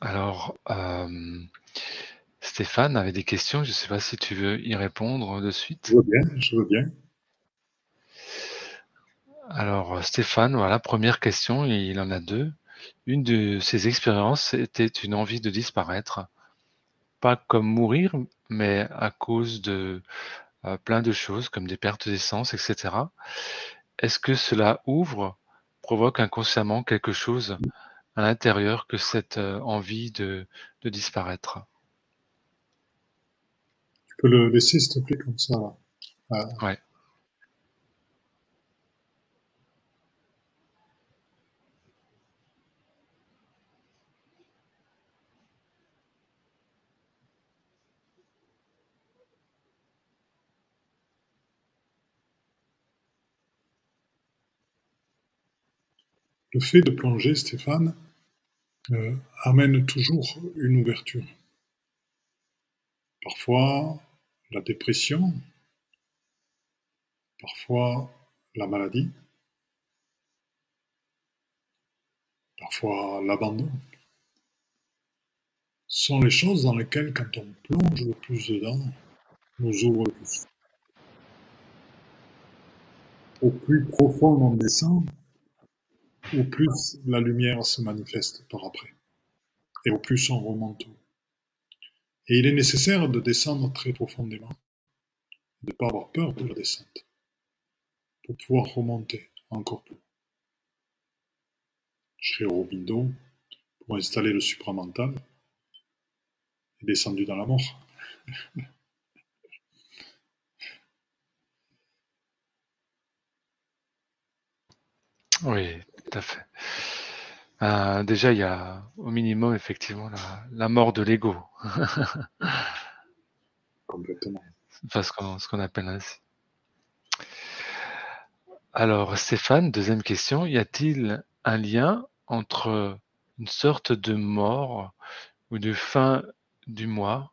Alors, 0.00 0.54
euh, 0.68 1.08
Stéphane 2.54 2.96
avait 2.96 3.10
des 3.10 3.24
questions. 3.24 3.64
Je 3.64 3.70
ne 3.70 3.74
sais 3.74 3.88
pas 3.88 3.98
si 3.98 4.16
tu 4.16 4.36
veux 4.36 4.64
y 4.64 4.76
répondre 4.76 5.40
de 5.40 5.50
suite. 5.50 5.88
Je 5.88 5.96
veux 5.96 6.02
bien, 6.02 6.20
je 6.36 6.54
veux 6.54 6.64
bien. 6.64 6.88
Alors 9.50 10.04
Stéphane, 10.04 10.54
voilà, 10.54 10.78
première 10.78 11.18
question, 11.18 11.64
il 11.64 11.98
en 11.98 12.12
a 12.12 12.20
deux. 12.20 12.52
Une 13.06 13.24
de 13.24 13.58
ses 13.58 13.88
expériences 13.88 14.54
était 14.54 14.86
une 14.86 15.14
envie 15.14 15.40
de 15.40 15.50
disparaître, 15.50 16.28
pas 17.20 17.34
comme 17.34 17.66
mourir, 17.66 18.14
mais 18.48 18.86
à 18.92 19.10
cause 19.10 19.60
de 19.60 20.00
euh, 20.64 20.76
plein 20.76 21.02
de 21.02 21.10
choses 21.10 21.48
comme 21.48 21.66
des 21.66 21.76
pertes 21.76 22.08
d'essence, 22.08 22.54
etc. 22.54 22.94
Est-ce 23.98 24.20
que 24.20 24.34
cela 24.36 24.80
ouvre, 24.86 25.36
provoque 25.82 26.20
inconsciemment 26.20 26.84
quelque 26.84 27.12
chose 27.12 27.58
à 28.14 28.22
l'intérieur 28.22 28.86
que 28.86 28.96
cette 28.96 29.38
euh, 29.38 29.58
envie 29.58 30.12
de, 30.12 30.46
de 30.82 30.88
disparaître? 30.88 31.66
Peux 34.24 34.30
le 34.30 34.48
laisser, 34.48 34.80
s'il 34.80 34.94
te 34.94 35.00
plaît, 35.00 35.18
comme 35.18 35.38
ça. 35.38 35.54
Là. 35.58 35.76
Ah. 36.30 36.66
Ouais. 36.66 36.78
Le 56.54 56.60
fait 56.60 56.80
de 56.80 56.92
plonger, 56.92 57.34
Stéphane, 57.34 57.94
euh, 58.92 59.16
amène 59.42 59.84
toujours 59.84 60.40
une 60.56 60.80
ouverture. 60.80 61.24
Parfois 63.22 64.00
la 64.50 64.60
dépression, 64.60 65.32
parfois 67.40 68.10
la 68.54 68.66
maladie, 68.66 69.10
parfois 72.58 73.22
l'abandon, 73.24 73.70
sont 75.86 76.20
les 76.20 76.30
choses 76.30 76.64
dans 76.64 76.74
lesquelles, 76.74 77.12
quand 77.14 77.36
on 77.36 77.52
plonge 77.62 78.04
le 78.04 78.14
plus 78.14 78.48
dedans, 78.48 78.80
nous 79.58 79.84
ouvre 79.84 80.04
le. 80.04 80.12
Au 83.42 83.50
plus 83.50 83.84
profond 83.84 84.40
on 84.40 84.54
descend, 84.54 85.08
au 86.36 86.44
plus 86.44 86.98
la 87.04 87.20
lumière 87.20 87.64
se 87.64 87.82
manifeste 87.82 88.48
par 88.48 88.64
après, 88.64 88.94
et 89.84 89.90
au 89.90 89.98
plus 89.98 90.30
on 90.30 90.40
remonte. 90.40 90.86
Et 92.26 92.38
il 92.38 92.46
est 92.46 92.52
nécessaire 92.52 93.08
de 93.08 93.20
descendre 93.20 93.72
très 93.72 93.92
profondément, 93.92 94.48
de 95.62 95.72
ne 95.72 95.76
pas 95.76 95.88
avoir 95.88 96.10
peur 96.10 96.32
de 96.32 96.46
la 96.46 96.54
descente, 96.54 97.06
pour 98.24 98.36
pouvoir 98.36 98.66
remonter 98.74 99.30
encore 99.50 99.82
plus. 99.84 99.96
Robindo, 102.46 103.06
pour 103.86 103.96
installer 103.96 104.32
le 104.32 104.40
supramental, 104.40 105.14
est 106.80 106.86
descendu 106.86 107.24
dans 107.26 107.36
la 107.36 107.46
mort. 107.46 107.86
Oui, 115.42 115.78
tout 116.10 116.18
à 116.18 116.22
fait. 116.22 116.46
Euh, 117.64 118.02
déjà, 118.02 118.32
il 118.32 118.38
y 118.38 118.42
a 118.42 118.82
au 118.98 119.10
minimum 119.10 119.54
effectivement 119.54 120.10
la, 120.52 120.68
mort 120.68 120.92
de 120.92 121.02
l'ego. 121.02 121.34
Complètement. 123.86 124.42
Enfin, 124.86 125.02
ce 125.02 125.48
qu'on 125.48 125.60
appelle 125.60 125.88
ainsi. 125.88 126.18
Alors, 128.74 129.16
Stéphane, 129.16 129.70
deuxième 129.70 130.02
question. 130.02 130.44
Y 130.44 130.58
a-t-il 130.58 131.24
un 131.44 131.56
lien 131.56 132.06
entre 132.26 132.98
une 133.38 133.46
sorte 133.46 133.92
de 133.92 134.12
mort 134.12 134.92
ou 135.50 135.58
de 135.58 135.72
fin 135.72 136.22
du 136.66 136.86
mois, 136.86 137.32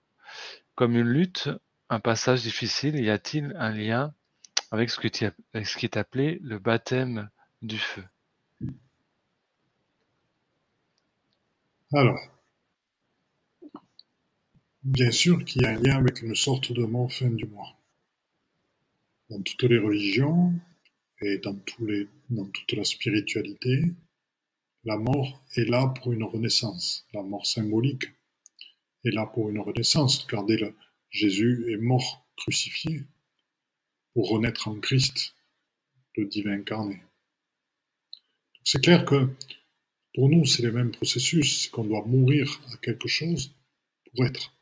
comme 0.75 0.95
une 0.95 1.09
lutte, 1.09 1.49
un 1.89 1.99
passage 1.99 2.43
difficile 2.43 2.95
Y 2.95 3.09
a-t-il 3.09 3.53
un 3.57 3.71
lien 3.71 4.13
avec 4.71 4.91
ce, 4.91 4.99
qui 5.01 5.85
est 5.85 5.97
appelé 5.97 6.39
le 6.41 6.57
baptême 6.57 7.29
du 7.61 7.77
feu? 7.77 8.05
Alors, 11.93 12.21
bien 14.81 15.11
sûr 15.11 15.43
qu'il 15.43 15.63
y 15.63 15.65
a 15.65 15.71
un 15.71 15.81
lien 15.81 15.97
avec 15.97 16.21
une 16.21 16.35
sorte 16.35 16.71
de 16.71 16.85
mort 16.85 17.11
fin 17.11 17.29
du 17.29 17.45
mois. 17.47 17.75
Dans 19.29 19.41
toutes 19.41 19.63
les 19.63 19.77
religions 19.77 20.53
et 21.21 21.39
dans, 21.39 21.53
toute 21.55 22.71
la 22.71 22.85
spiritualité, 22.85 23.91
la 24.85 24.97
mort 24.97 25.43
est 25.57 25.65
là 25.65 25.87
pour 25.87 26.13
une 26.13 26.23
renaissance. 26.23 27.05
La 27.13 27.23
mort 27.23 27.45
symbolique 27.45 28.05
est 29.03 29.11
là 29.11 29.25
pour 29.25 29.49
une 29.49 29.59
renaissance. 29.59 30.23
Regardez, 30.23 30.73
Jésus 31.09 31.73
est 31.73 31.77
mort 31.77 32.25
crucifié 32.37 33.03
pour 34.13 34.29
renaître 34.29 34.69
en 34.69 34.79
Christ, 34.79 35.35
le 36.15 36.25
divin 36.25 36.53
incarné. 36.53 37.03
C'est 38.63 38.81
clair 38.81 39.03
que 39.03 39.29
pour 40.13 40.29
nous, 40.29 40.45
c'est 40.45 40.63
le 40.63 40.71
même 40.71 40.91
processus, 40.91 41.63
c'est 41.63 41.69
qu'on 41.71 41.85
doit 41.85 42.05
mourir 42.05 42.61
à 42.73 42.77
quelque 42.77 43.07
chose 43.07 43.55
pour 44.05 44.25
être. 44.25 44.53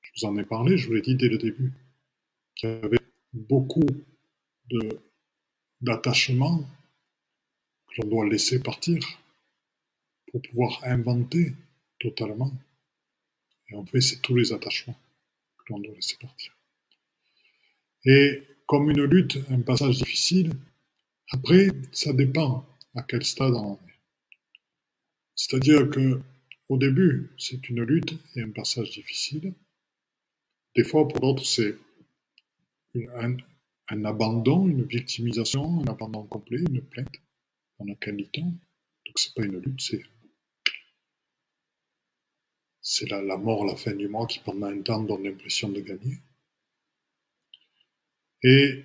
Je 0.00 0.10
vous 0.16 0.26
en 0.26 0.38
ai 0.38 0.44
parlé, 0.44 0.78
je 0.78 0.86
vous 0.86 0.94
l'ai 0.94 1.02
dit 1.02 1.16
dès 1.16 1.28
le 1.28 1.38
début, 1.38 1.72
qu'il 2.54 2.70
y 2.70 2.72
avait 2.72 2.98
beaucoup 3.32 3.86
d'attachements 5.80 6.64
que 7.88 8.02
l'on 8.02 8.08
doit 8.08 8.28
laisser 8.28 8.62
partir 8.62 8.98
pour 10.30 10.40
pouvoir 10.42 10.80
inventer 10.84 11.52
totalement. 12.00 12.52
Et 13.68 13.76
en 13.76 13.84
fait, 13.84 14.00
c'est 14.00 14.20
tous 14.22 14.34
les 14.34 14.52
attachements 14.52 14.98
que 15.58 15.72
l'on 15.72 15.80
doit 15.80 15.94
laisser 15.94 16.16
partir. 16.16 16.56
Et 18.04 18.42
comme 18.66 18.90
une 18.90 19.04
lutte, 19.04 19.38
un 19.50 19.60
passage 19.60 19.98
difficile, 19.98 20.52
après, 21.30 21.68
ça 21.92 22.12
dépend 22.12 22.66
à 22.94 23.02
quel 23.02 23.24
stade 23.24 23.54
on 23.54 23.74
est. 23.74 24.00
C'est-à-dire 25.34 25.90
que 25.90 26.20
au 26.68 26.78
début, 26.78 27.30
c'est 27.38 27.68
une 27.68 27.82
lutte 27.82 28.14
et 28.36 28.42
un 28.42 28.50
passage 28.50 28.90
difficile. 28.90 29.52
Des 30.74 30.84
fois, 30.84 31.06
pour 31.06 31.20
d'autres, 31.20 31.44
c'est 31.44 31.76
un, 33.16 34.04
abandon, 34.04 34.66
une 34.68 34.84
victimisation, 34.84 35.80
un 35.82 35.86
abandon 35.86 36.24
complet, 36.24 36.58
une 36.58 36.80
plainte 36.82 37.14
dans 37.78 37.84
laquelle 37.84 38.20
il 38.20 38.30
tombe. 38.30 38.54
Donc, 39.06 39.18
c'est 39.18 39.34
pas 39.34 39.44
une 39.44 39.58
lutte, 39.58 39.80
c'est 39.80 40.02
c'est 42.86 43.08
la, 43.08 43.22
la, 43.22 43.38
mort, 43.38 43.64
la 43.64 43.76
fin 43.76 43.94
du 43.94 44.08
mois 44.08 44.26
qui 44.26 44.40
pendant 44.40 44.66
un 44.66 44.82
temps 44.82 45.02
donne 45.02 45.24
l'impression 45.24 45.70
de 45.70 45.80
gagner. 45.80 46.18
Et 48.42 48.84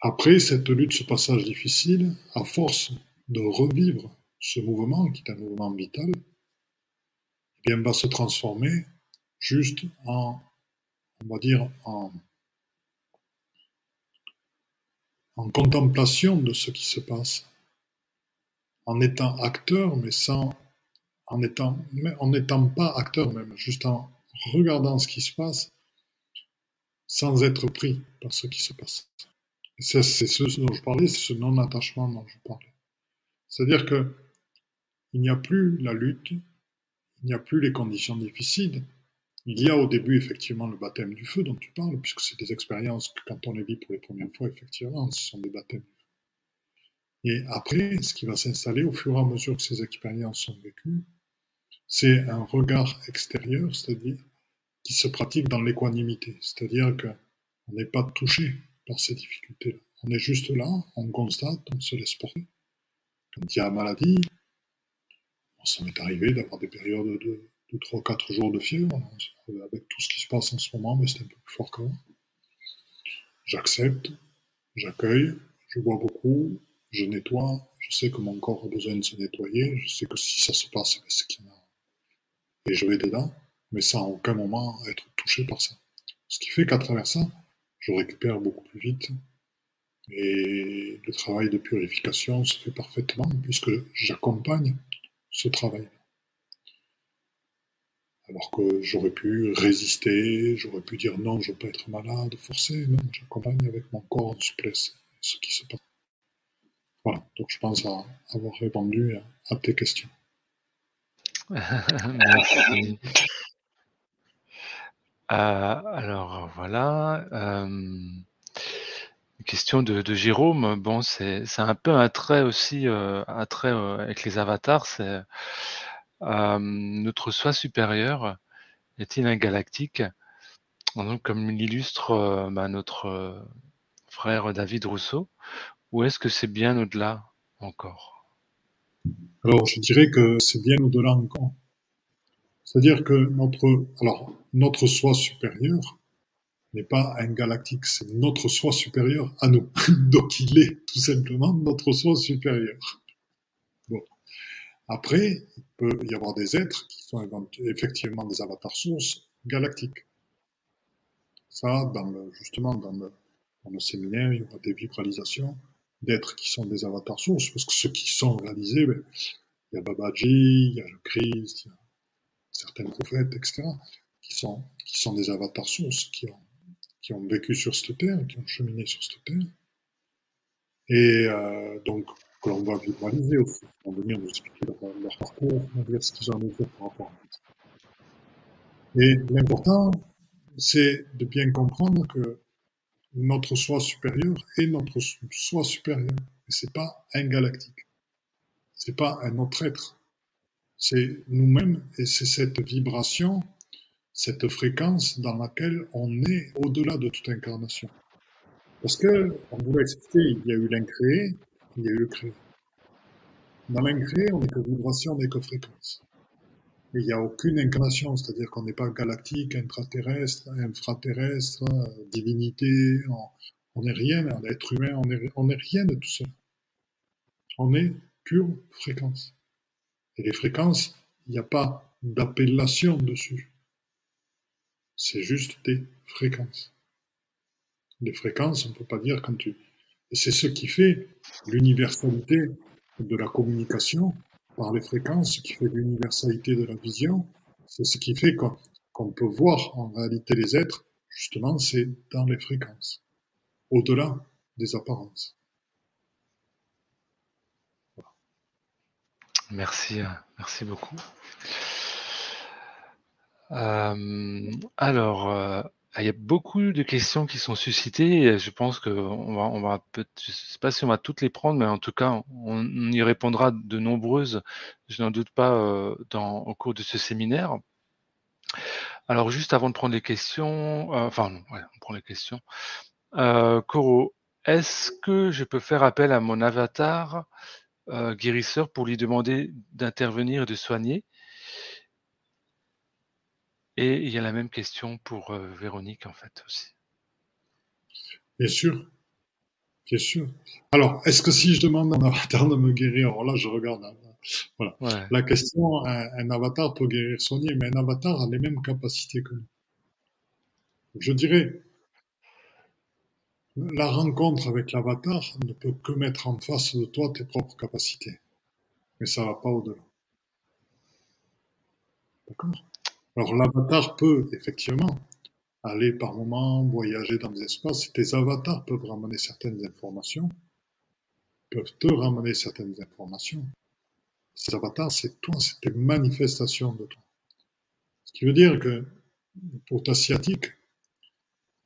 après 0.00 0.40
cette 0.40 0.68
lutte, 0.70 0.94
ce 0.94 1.04
passage 1.04 1.44
difficile, 1.44 2.16
à 2.34 2.44
force 2.44 2.92
de 3.28 3.40
revivre 3.40 4.10
ce 4.40 4.60
mouvement, 4.60 5.10
qui 5.10 5.22
est 5.26 5.30
un 5.30 5.36
mouvement 5.36 5.70
vital, 5.72 6.10
eh 6.16 7.66
bien, 7.66 7.82
va 7.82 7.92
se 7.92 8.06
transformer 8.06 8.86
juste 9.38 9.80
en, 10.06 10.40
on 11.22 11.28
va 11.28 11.38
dire, 11.38 11.70
en, 11.84 12.12
contemplation 15.54 16.36
de 16.36 16.52
ce 16.52 16.70
qui 16.70 16.84
se 16.84 17.00
passe, 17.00 17.46
en 18.84 19.00
étant 19.00 19.36
acteur, 19.38 19.96
mais 19.96 20.10
sans, 20.10 20.54
en 21.26 21.42
étant, 21.42 21.78
en 22.18 22.28
n'étant 22.28 22.68
pas 22.68 22.94
acteur 22.96 23.32
même, 23.32 23.56
juste 23.56 23.86
en 23.86 24.10
regardant 24.52 24.98
ce 24.98 25.08
qui 25.08 25.22
se 25.22 25.34
passe, 25.34 25.70
sans 27.06 27.42
être 27.42 27.68
pris 27.68 28.02
par 28.20 28.32
ce 28.32 28.46
qui 28.46 28.62
se 28.62 28.74
passe 28.74 29.10
c'est 29.80 30.02
ce 30.02 30.60
dont 30.60 30.72
je 30.72 30.82
parlais, 30.82 31.06
c'est 31.06 31.18
ce 31.18 31.32
non-attachement 31.32 32.08
dont 32.08 32.26
je 32.26 32.38
parlais. 32.44 32.72
C'est-à-dire 33.48 33.86
que 33.86 34.14
il 35.12 35.20
n'y 35.20 35.28
a 35.28 35.36
plus 35.36 35.78
la 35.78 35.92
lutte, 35.92 36.30
il 36.30 36.40
n'y 37.24 37.32
a 37.34 37.38
plus 37.38 37.60
les 37.60 37.72
conditions 37.72 38.16
difficiles. 38.16 38.84
Il 39.46 39.60
y 39.60 39.70
a 39.70 39.76
au 39.76 39.86
début 39.86 40.16
effectivement 40.16 40.66
le 40.66 40.76
baptême 40.76 41.14
du 41.14 41.24
feu 41.24 41.42
dont 41.42 41.56
tu 41.56 41.72
parles, 41.72 41.98
puisque 42.00 42.20
c'est 42.20 42.38
des 42.38 42.52
expériences 42.52 43.08
que 43.08 43.20
quand 43.26 43.46
on 43.46 43.52
les 43.52 43.64
vit 43.64 43.76
pour 43.76 43.92
les 43.92 43.98
premières 43.98 44.28
fois, 44.36 44.48
effectivement, 44.48 45.10
ce 45.10 45.30
sont 45.30 45.38
des 45.38 45.50
baptêmes. 45.50 45.82
Et 47.24 47.42
après, 47.48 48.00
ce 48.02 48.14
qui 48.14 48.26
va 48.26 48.36
s'installer 48.36 48.84
au 48.84 48.92
fur 48.92 49.14
et 49.16 49.18
à 49.18 49.24
mesure 49.24 49.56
que 49.56 49.62
ces 49.62 49.82
expériences 49.82 50.40
sont 50.40 50.58
vécues, 50.62 51.02
c'est 51.86 52.20
un 52.28 52.44
regard 52.44 53.00
extérieur, 53.08 53.74
c'est-à-dire 53.74 54.16
qui 54.82 54.94
se 54.94 55.08
pratique 55.08 55.48
dans 55.48 55.60
l'équanimité, 55.60 56.38
c'est-à-dire 56.40 56.96
qu'on 56.96 57.72
n'est 57.74 57.84
pas 57.84 58.04
touché 58.14 58.54
ces 58.96 59.14
difficultés-là. 59.14 59.78
On 60.02 60.10
est 60.10 60.18
juste 60.18 60.48
là, 60.50 60.66
on 60.96 61.10
constate, 61.10 61.60
on 61.74 61.80
se 61.80 61.96
laisse 61.96 62.14
porter. 62.14 62.46
Quand 63.34 63.54
il 63.54 63.58
y 63.58 63.60
a 63.60 63.70
maladie, 63.70 64.20
ça 65.64 65.84
m'est 65.84 65.98
arrivé 66.00 66.32
d'avoir 66.32 66.58
des 66.58 66.68
périodes 66.68 67.18
de, 67.20 67.50
de 67.72 67.78
3-4 67.78 68.32
jours 68.32 68.50
de 68.50 68.58
fièvre. 68.58 69.00
Avec 69.48 69.88
tout 69.88 70.00
ce 70.00 70.08
qui 70.08 70.20
se 70.20 70.28
passe 70.28 70.52
en 70.52 70.58
ce 70.58 70.76
moment, 70.76 70.96
mais 70.96 71.06
c'est 71.06 71.20
un 71.20 71.26
peu 71.26 71.36
plus 71.44 71.54
fort 71.54 71.70
qu'avant. 71.70 71.92
J'accepte, 73.44 74.10
j'accueille, 74.76 75.34
je 75.68 75.80
bois 75.80 75.96
beaucoup, 75.96 76.60
je 76.90 77.04
nettoie, 77.04 77.68
je 77.78 77.96
sais 77.96 78.10
que 78.10 78.20
mon 78.20 78.38
corps 78.38 78.64
a 78.64 78.68
besoin 78.68 78.96
de 78.96 79.02
se 79.02 79.16
nettoyer, 79.16 79.76
je 79.78 79.88
sais 79.88 80.06
que 80.06 80.16
si 80.16 80.40
ça 80.40 80.52
se 80.52 80.68
passe, 80.68 81.00
c'est 81.08 81.26
qu'il 81.26 81.44
y 81.44 81.48
en 81.48 81.52
a. 81.52 81.68
Et 82.70 82.74
je 82.74 82.86
vais 82.86 82.98
dedans, 82.98 83.32
mais 83.72 83.80
sans 83.80 84.06
aucun 84.06 84.34
moment 84.34 84.78
être 84.86 85.04
touché 85.16 85.44
par 85.44 85.60
ça. 85.60 85.74
Ce 86.28 86.38
qui 86.38 86.50
fait 86.50 86.66
qu'à 86.66 86.78
travers 86.78 87.06
ça, 87.06 87.20
je 87.80 87.92
récupère 87.92 88.40
beaucoup 88.40 88.64
plus 88.64 88.80
vite. 88.80 89.10
Et 90.08 91.00
le 91.04 91.12
travail 91.12 91.50
de 91.50 91.58
purification 91.58 92.44
se 92.44 92.58
fait 92.58 92.70
parfaitement 92.70 93.30
puisque 93.42 93.70
j'accompagne 93.94 94.74
ce 95.30 95.48
travail. 95.48 95.88
Alors 98.28 98.50
que 98.52 98.80
j'aurais 98.82 99.10
pu 99.10 99.52
résister, 99.52 100.56
j'aurais 100.56 100.82
pu 100.82 100.96
dire 100.96 101.18
non, 101.18 101.40
je 101.40 101.50
ne 101.50 101.52
veux 101.52 101.58
pas 101.58 101.68
être 101.68 101.88
malade, 101.88 102.34
forcer. 102.36 102.86
Non, 102.86 102.98
j'accompagne 103.12 103.58
avec 103.66 103.92
mon 103.92 104.00
corps 104.02 104.36
en 104.36 104.40
souplesse 104.40 104.94
ce 105.20 105.36
qui 105.38 105.52
se 105.52 105.64
passe. 105.66 105.80
Voilà, 107.04 107.24
donc 107.36 107.48
je 107.50 107.58
pense 107.58 107.84
avoir 107.86 108.54
répondu 108.60 109.16
à, 109.48 109.56
tes 109.56 109.74
questions. 109.74 110.08
Merci. 111.50 112.98
Euh, 115.32 115.34
alors 115.34 116.50
voilà. 116.56 117.24
Euh, 117.32 118.00
question 119.46 119.82
de, 119.82 120.14
Jérôme. 120.14 120.76
Bon, 120.80 121.02
c'est 121.02 121.44
un 121.58 121.74
peu 121.74 121.92
un 121.92 122.08
trait 122.08 122.42
aussi, 122.42 122.86
un 122.86 123.46
trait 123.46 123.70
avec 123.70 124.24
les 124.24 124.38
avatars. 124.38 124.86
C'est 124.86 125.22
notre 126.20 127.30
soi 127.30 127.52
supérieur 127.52 128.36
est-il 128.98 129.26
un 129.26 129.36
galactique? 129.36 130.02
Donc, 130.94 131.22
comme 131.22 131.50
l'illustre 131.50 132.50
bah, 132.52 132.68
notre 132.68 133.42
frère 134.08 134.52
David 134.52 134.84
Rousseau, 134.84 135.28
ou 135.92 136.04
est-ce 136.04 136.18
que 136.18 136.28
c'est 136.28 136.46
bien 136.46 136.78
au-delà 136.78 137.24
encore? 137.58 138.26
Alors, 139.44 139.66
je 139.66 139.80
dirais 139.80 140.10
que 140.10 140.38
c'est 140.38 140.62
bien 140.62 140.76
au-delà 140.80 141.12
encore. 141.12 141.52
C'est-à-dire 142.70 143.02
que 143.02 143.14
notre, 143.14 143.66
alors, 144.00 144.32
notre 144.52 144.86
soi 144.86 145.12
supérieur 145.12 145.98
n'est 146.72 146.84
pas 146.84 147.16
un 147.18 147.26
galactique, 147.26 147.84
c'est 147.84 148.08
notre 148.12 148.46
soi 148.46 148.70
supérieur 148.70 149.34
à 149.40 149.48
nous. 149.48 149.68
Donc, 150.08 150.38
il 150.38 150.56
est 150.56 150.86
tout 150.86 151.00
simplement 151.00 151.52
notre 151.52 151.90
soi 151.90 152.14
supérieur. 152.14 153.02
Bon. 153.88 154.00
Après, 154.86 155.48
il 155.56 155.64
peut 155.76 155.98
y 156.08 156.14
avoir 156.14 156.32
des 156.34 156.56
êtres 156.56 156.86
qui 156.86 157.02
sont 157.08 157.48
effectivement 157.64 158.24
des 158.24 158.40
avatars 158.40 158.76
sources 158.76 159.26
galactiques. 159.46 160.06
Ça, 161.48 161.90
dans 161.92 162.08
le, 162.08 162.30
justement, 162.34 162.76
dans 162.76 162.92
le, 162.92 163.12
dans 163.64 163.70
le 163.70 163.80
séminaire, 163.80 164.32
il 164.32 164.42
y 164.42 164.44
aura 164.44 164.58
des 164.58 164.74
vibralisations 164.74 165.58
d'êtres 166.02 166.36
qui 166.36 166.48
sont 166.48 166.66
des 166.66 166.84
avatars 166.84 167.18
sources, 167.18 167.50
parce 167.50 167.64
que 167.64 167.74
ceux 167.74 167.90
qui 167.90 168.12
sont 168.12 168.36
réalisés, 168.36 168.86
ben, 168.86 169.02
il 169.72 169.76
y 169.76 169.78
a 169.80 169.82
Babaji, 169.82 170.68
il 170.68 170.74
y 170.76 170.80
a 170.80 170.86
le 170.86 170.98
Christ, 171.02 171.64
il 171.64 171.68
y 171.68 171.70
a 171.72 171.79
certains 172.52 172.84
prophètes, 172.84 173.34
etc., 173.34 173.62
qui 174.22 174.34
sont, 174.34 174.62
qui 174.84 175.00
sont 175.00 175.14
des 175.14 175.30
avatars 175.30 175.68
sources, 175.68 176.04
qui 176.10 176.30
ont, 176.30 176.40
qui 177.02 177.12
ont 177.14 177.26
vécu 177.26 177.54
sur 177.54 177.74
cette 177.74 177.98
terre, 177.98 178.18
qui 178.28 178.38
ont 178.38 178.46
cheminé 178.46 178.86
sur 178.86 179.02
cette 179.02 179.24
terre, 179.24 179.46
et 180.88 181.26
euh, 181.28 181.78
donc 181.86 182.04
que 182.42 182.48
l'on 182.48 182.62
va 182.64 182.76
visualiser 182.78 183.38
aussi, 183.38 183.64
on 183.84 183.92
va 183.92 184.00
venir 184.00 184.18
nous 184.18 184.28
expliquer 184.28 184.66
leur, 184.66 185.18
parcours, 185.18 185.62
on 185.76 185.82
dire 185.82 186.02
ce 186.02 186.12
qu'ils 186.12 186.30
ont 186.32 186.40
fait 186.50 186.66
par 186.78 186.88
rapport 186.88 187.06
à 187.08 187.12
ça. 187.30 187.40
Et 188.96 189.14
l'important, 189.30 189.90
c'est 190.56 191.06
de 191.14 191.24
bien 191.26 191.52
comprendre 191.52 192.06
que 192.08 192.40
notre 193.14 193.54
soi 193.54 193.78
supérieur 193.78 194.34
est 194.56 194.66
notre 194.66 194.98
soi 195.30 195.64
supérieur. 195.64 196.10
Et 196.48 196.52
c'est 196.52 196.72
pas 196.72 197.06
un 197.14 197.24
galactique. 197.24 197.86
C'est 198.74 198.96
pas 198.96 199.20
un 199.22 199.38
autre 199.38 199.64
être. 199.64 199.99
C'est 200.80 201.22
nous-mêmes 201.28 201.80
et 201.98 202.06
c'est 202.06 202.26
cette 202.26 202.60
vibration, 202.60 203.40
cette 204.12 204.48
fréquence 204.48 205.20
dans 205.20 205.36
laquelle 205.36 205.86
on 205.92 206.10
est 206.24 206.52
au-delà 206.56 206.96
de 206.96 207.08
toute 207.08 207.28
incarnation. 207.28 207.88
Parce 208.82 208.96
que, 208.96 209.38
on 209.52 209.58
vous 209.58 209.74
l'a 209.74 209.82
expliqué, 209.82 210.18
il 210.18 210.42
y 210.46 210.52
a 210.52 210.56
eu 210.56 210.66
l'incréé, 210.68 211.36
il 211.76 211.84
y 211.84 211.88
a 211.88 211.92
eu 211.92 211.98
le 211.98 212.06
créé. 212.06 212.32
Dans 213.68 213.82
l'incréé, 213.82 214.32
on 214.32 214.40
n'est 214.40 214.48
que 214.48 214.58
vibration, 214.58 215.12
on 215.12 215.18
n'est 215.18 215.28
que 215.28 215.38
fréquence 215.38 216.02
il 216.94 217.04
n'y 217.04 217.12
a 217.12 217.20
aucune 217.20 217.58
incarnation, 217.58 218.16
c'est-à-dire 218.16 218.50
qu'on 218.50 218.64
n'est 218.64 218.72
pas 218.72 218.88
galactique, 218.90 219.54
intraterrestre, 219.54 220.48
infraterrestre, 220.58 221.64
divinité, 222.12 223.00
on 223.74 223.82
n'est 223.82 223.92
rien, 223.92 224.26
on 224.36 224.44
est 224.44 224.50
être 224.50 224.72
humain, 224.72 225.00
on 225.36 225.44
n'est 225.44 225.54
rien 225.54 225.84
de 225.84 225.94
tout 225.94 226.08
ça. 226.08 226.24
On 227.58 227.74
est 227.74 227.94
pure 228.24 228.56
fréquence. 228.70 229.34
Et 230.16 230.22
les 230.22 230.32
fréquences, 230.32 230.96
il 231.26 231.32
n'y 231.32 231.38
a 231.38 231.42
pas 231.42 231.96
d'appellation 232.02 232.96
dessus. 232.96 233.52
C'est 234.96 235.22
juste 235.22 235.58
des 235.64 235.84
fréquences. 236.06 236.72
Les 238.00 238.12
fréquences, 238.12 238.66
on 238.66 238.70
ne 238.70 238.74
peut 238.74 238.84
pas 238.84 238.98
dire 238.98 239.22
quand 239.22 239.36
tu... 239.36 239.56
Et 240.10 240.16
c'est 240.16 240.32
ce 240.32 240.46
qui 240.46 240.66
fait 240.66 241.08
l'universalité 241.46 242.50
de 242.98 243.16
la 243.16 243.28
communication, 243.28 244.14
par 244.56 244.72
les 244.72 244.82
fréquences, 244.82 245.36
ce 245.36 245.40
qui 245.40 245.54
fait 245.54 245.68
l'universalité 245.72 246.54
de 246.54 246.64
la 246.64 246.74
vision, 246.74 247.26
c'est 247.66 247.84
ce 247.84 247.98
qui 247.98 248.14
fait 248.14 248.34
qu'on 248.34 249.12
peut 249.12 249.24
voir 249.24 249.78
en 249.78 249.88
réalité 249.90 250.34
les 250.34 250.56
êtres, 250.56 250.84
justement, 251.08 251.58
c'est 251.58 251.88
dans 252.12 252.24
les 252.24 252.38
fréquences, 252.38 253.02
au-delà 253.70 254.22
des 254.58 254.74
apparences. 254.74 255.39
Merci, 259.50 260.02
merci 260.38 260.64
beaucoup. 260.64 260.96
Euh, 263.50 264.50
alors, 264.76 265.30
euh, 265.30 265.62
il 265.98 266.04
y 266.04 266.08
a 266.08 266.12
beaucoup 266.12 266.72
de 266.72 266.82
questions 266.84 267.26
qui 267.26 267.38
sont 267.38 267.56
suscitées. 267.56 268.38
je 268.38 268.50
pense 268.50 268.78
qu'on 268.78 269.34
va, 269.34 269.42
on 269.42 269.60
va 269.60 269.84
peut 269.92 270.06
je 270.22 270.30
ne 270.30 270.34
sais 270.34 270.58
pas 270.60 270.70
si 270.70 270.84
on 270.84 270.88
va 270.88 270.98
toutes 270.98 271.20
les 271.20 271.30
prendre, 271.30 271.58
mais 271.58 271.66
en 271.66 271.78
tout 271.78 271.92
cas, 271.92 272.22
on, 272.32 272.64
y 272.92 273.02
répondra 273.02 273.50
de 273.50 273.78
nombreuses, 273.80 274.42
je 274.88 275.02
n'en 275.02 275.10
doute 275.10 275.30
pas, 275.30 275.52
euh, 275.52 275.96
au 276.14 276.54
cours 276.54 276.74
de 276.74 276.82
ce 276.82 276.96
séminaire. 276.98 277.56
Alors, 279.08 279.30
juste 279.30 279.52
avant 279.52 279.68
de 279.68 279.74
prendre 279.74 279.94
les 279.94 280.00
questions, 280.00 280.92
euh, 280.94 281.06
enfin, 281.06 281.32
ouais, 281.50 281.60
on 281.74 281.78
prend 281.80 281.94
les 281.94 282.02
questions. 282.02 282.40
Euh, 283.14 283.60
Coro, 283.62 284.14
est-ce 284.44 284.92
que 285.02 285.30
je 285.30 285.44
peux 285.44 285.58
faire 285.60 285.82
appel 285.82 286.12
à 286.12 286.20
mon 286.20 286.40
avatar 286.40 287.24
euh, 287.88 288.14
guérisseur 288.14 288.70
pour 288.70 288.86
lui 288.86 288.96
demander 288.96 289.50
d'intervenir 289.72 290.42
et 290.42 290.46
de 290.46 290.54
soigner 290.54 291.04
et 293.80 293.96
il 293.96 294.10
y 294.10 294.18
a 294.18 294.20
la 294.20 294.32
même 294.32 294.50
question 294.50 294.98
pour 294.98 295.30
euh, 295.30 295.48
Véronique, 295.58 296.04
en 296.04 296.12
fait, 296.12 296.44
aussi. 296.46 296.74
Bien 298.38 298.48
sûr. 298.48 298.86
Bien 299.86 299.98
sûr. 299.98 300.28
Alors, 300.72 301.00
est-ce 301.06 301.22
que 301.22 301.30
si 301.30 301.54
je 301.54 301.62
demande 301.62 301.94
à 301.94 301.96
un 301.96 302.08
avatar 302.08 302.46
de 302.46 302.56
me 302.56 302.72
guérir, 302.72 303.08
alors 303.08 303.24
là, 303.24 303.36
je 303.36 303.48
regarde. 303.48 303.82
Hein, 303.82 304.74
voilà. 304.78 305.08
La 305.10 305.22
question, 305.22 305.84
un, 305.86 306.30
avatar 306.30 306.74
peut 306.74 306.86
guérir 306.86 307.18
soigner, 307.22 307.54
mais 307.54 307.74
un 307.74 307.80
avatar 307.80 308.20
a 308.20 308.28
les 308.30 308.38
mêmes 308.38 308.60
capacités 308.60 309.22
que 309.22 309.32
nous. 309.34 309.46
Je 310.98 311.12
dirais, 311.12 311.62
la 313.56 313.86
rencontre 313.86 314.48
avec 314.48 314.72
l'avatar 314.72 315.22
ne 315.44 315.52
peut 315.52 315.74
que 315.82 315.92
mettre 315.92 316.28
en 316.28 316.38
face 316.38 316.76
de 316.76 316.84
toi 316.84 317.12
tes 317.14 317.24
propres 317.24 317.56
capacités. 317.56 318.20
Mais 319.00 319.06
ça 319.06 319.24
va 319.24 319.34
pas 319.34 319.48
au-delà. 319.48 319.82
D'accord? 322.28 322.64
Alors 323.16 323.34
l'avatar 323.34 323.96
peut 323.96 324.28
effectivement 324.32 324.98
aller 325.62 325.92
par 325.92 326.14
moments, 326.14 326.64
voyager 326.64 327.18
dans 327.18 327.30
des 327.30 327.42
espaces, 327.42 327.92
tes 327.92 328.14
avatars 328.14 328.64
peuvent 328.64 328.84
ramener 328.84 329.18
certaines 329.18 329.64
informations, 329.66 330.28
peuvent 331.50 331.72
te 331.78 331.92
ramener 331.92 332.34
certaines 332.34 332.74
informations. 332.80 333.44
Ces 334.34 334.54
avatars, 334.54 334.90
c'est 334.90 335.20
toi, 335.20 335.34
c'est 335.38 335.60
tes 335.60 335.70
manifestations 335.70 336.72
de 336.72 336.86
toi. 336.86 337.02
Ce 338.04 338.12
qui 338.12 338.24
veut 338.24 338.32
dire 338.32 338.58
que 338.58 338.86
pour 339.68 339.82
ta 339.82 339.94
sciatique, 339.94 340.46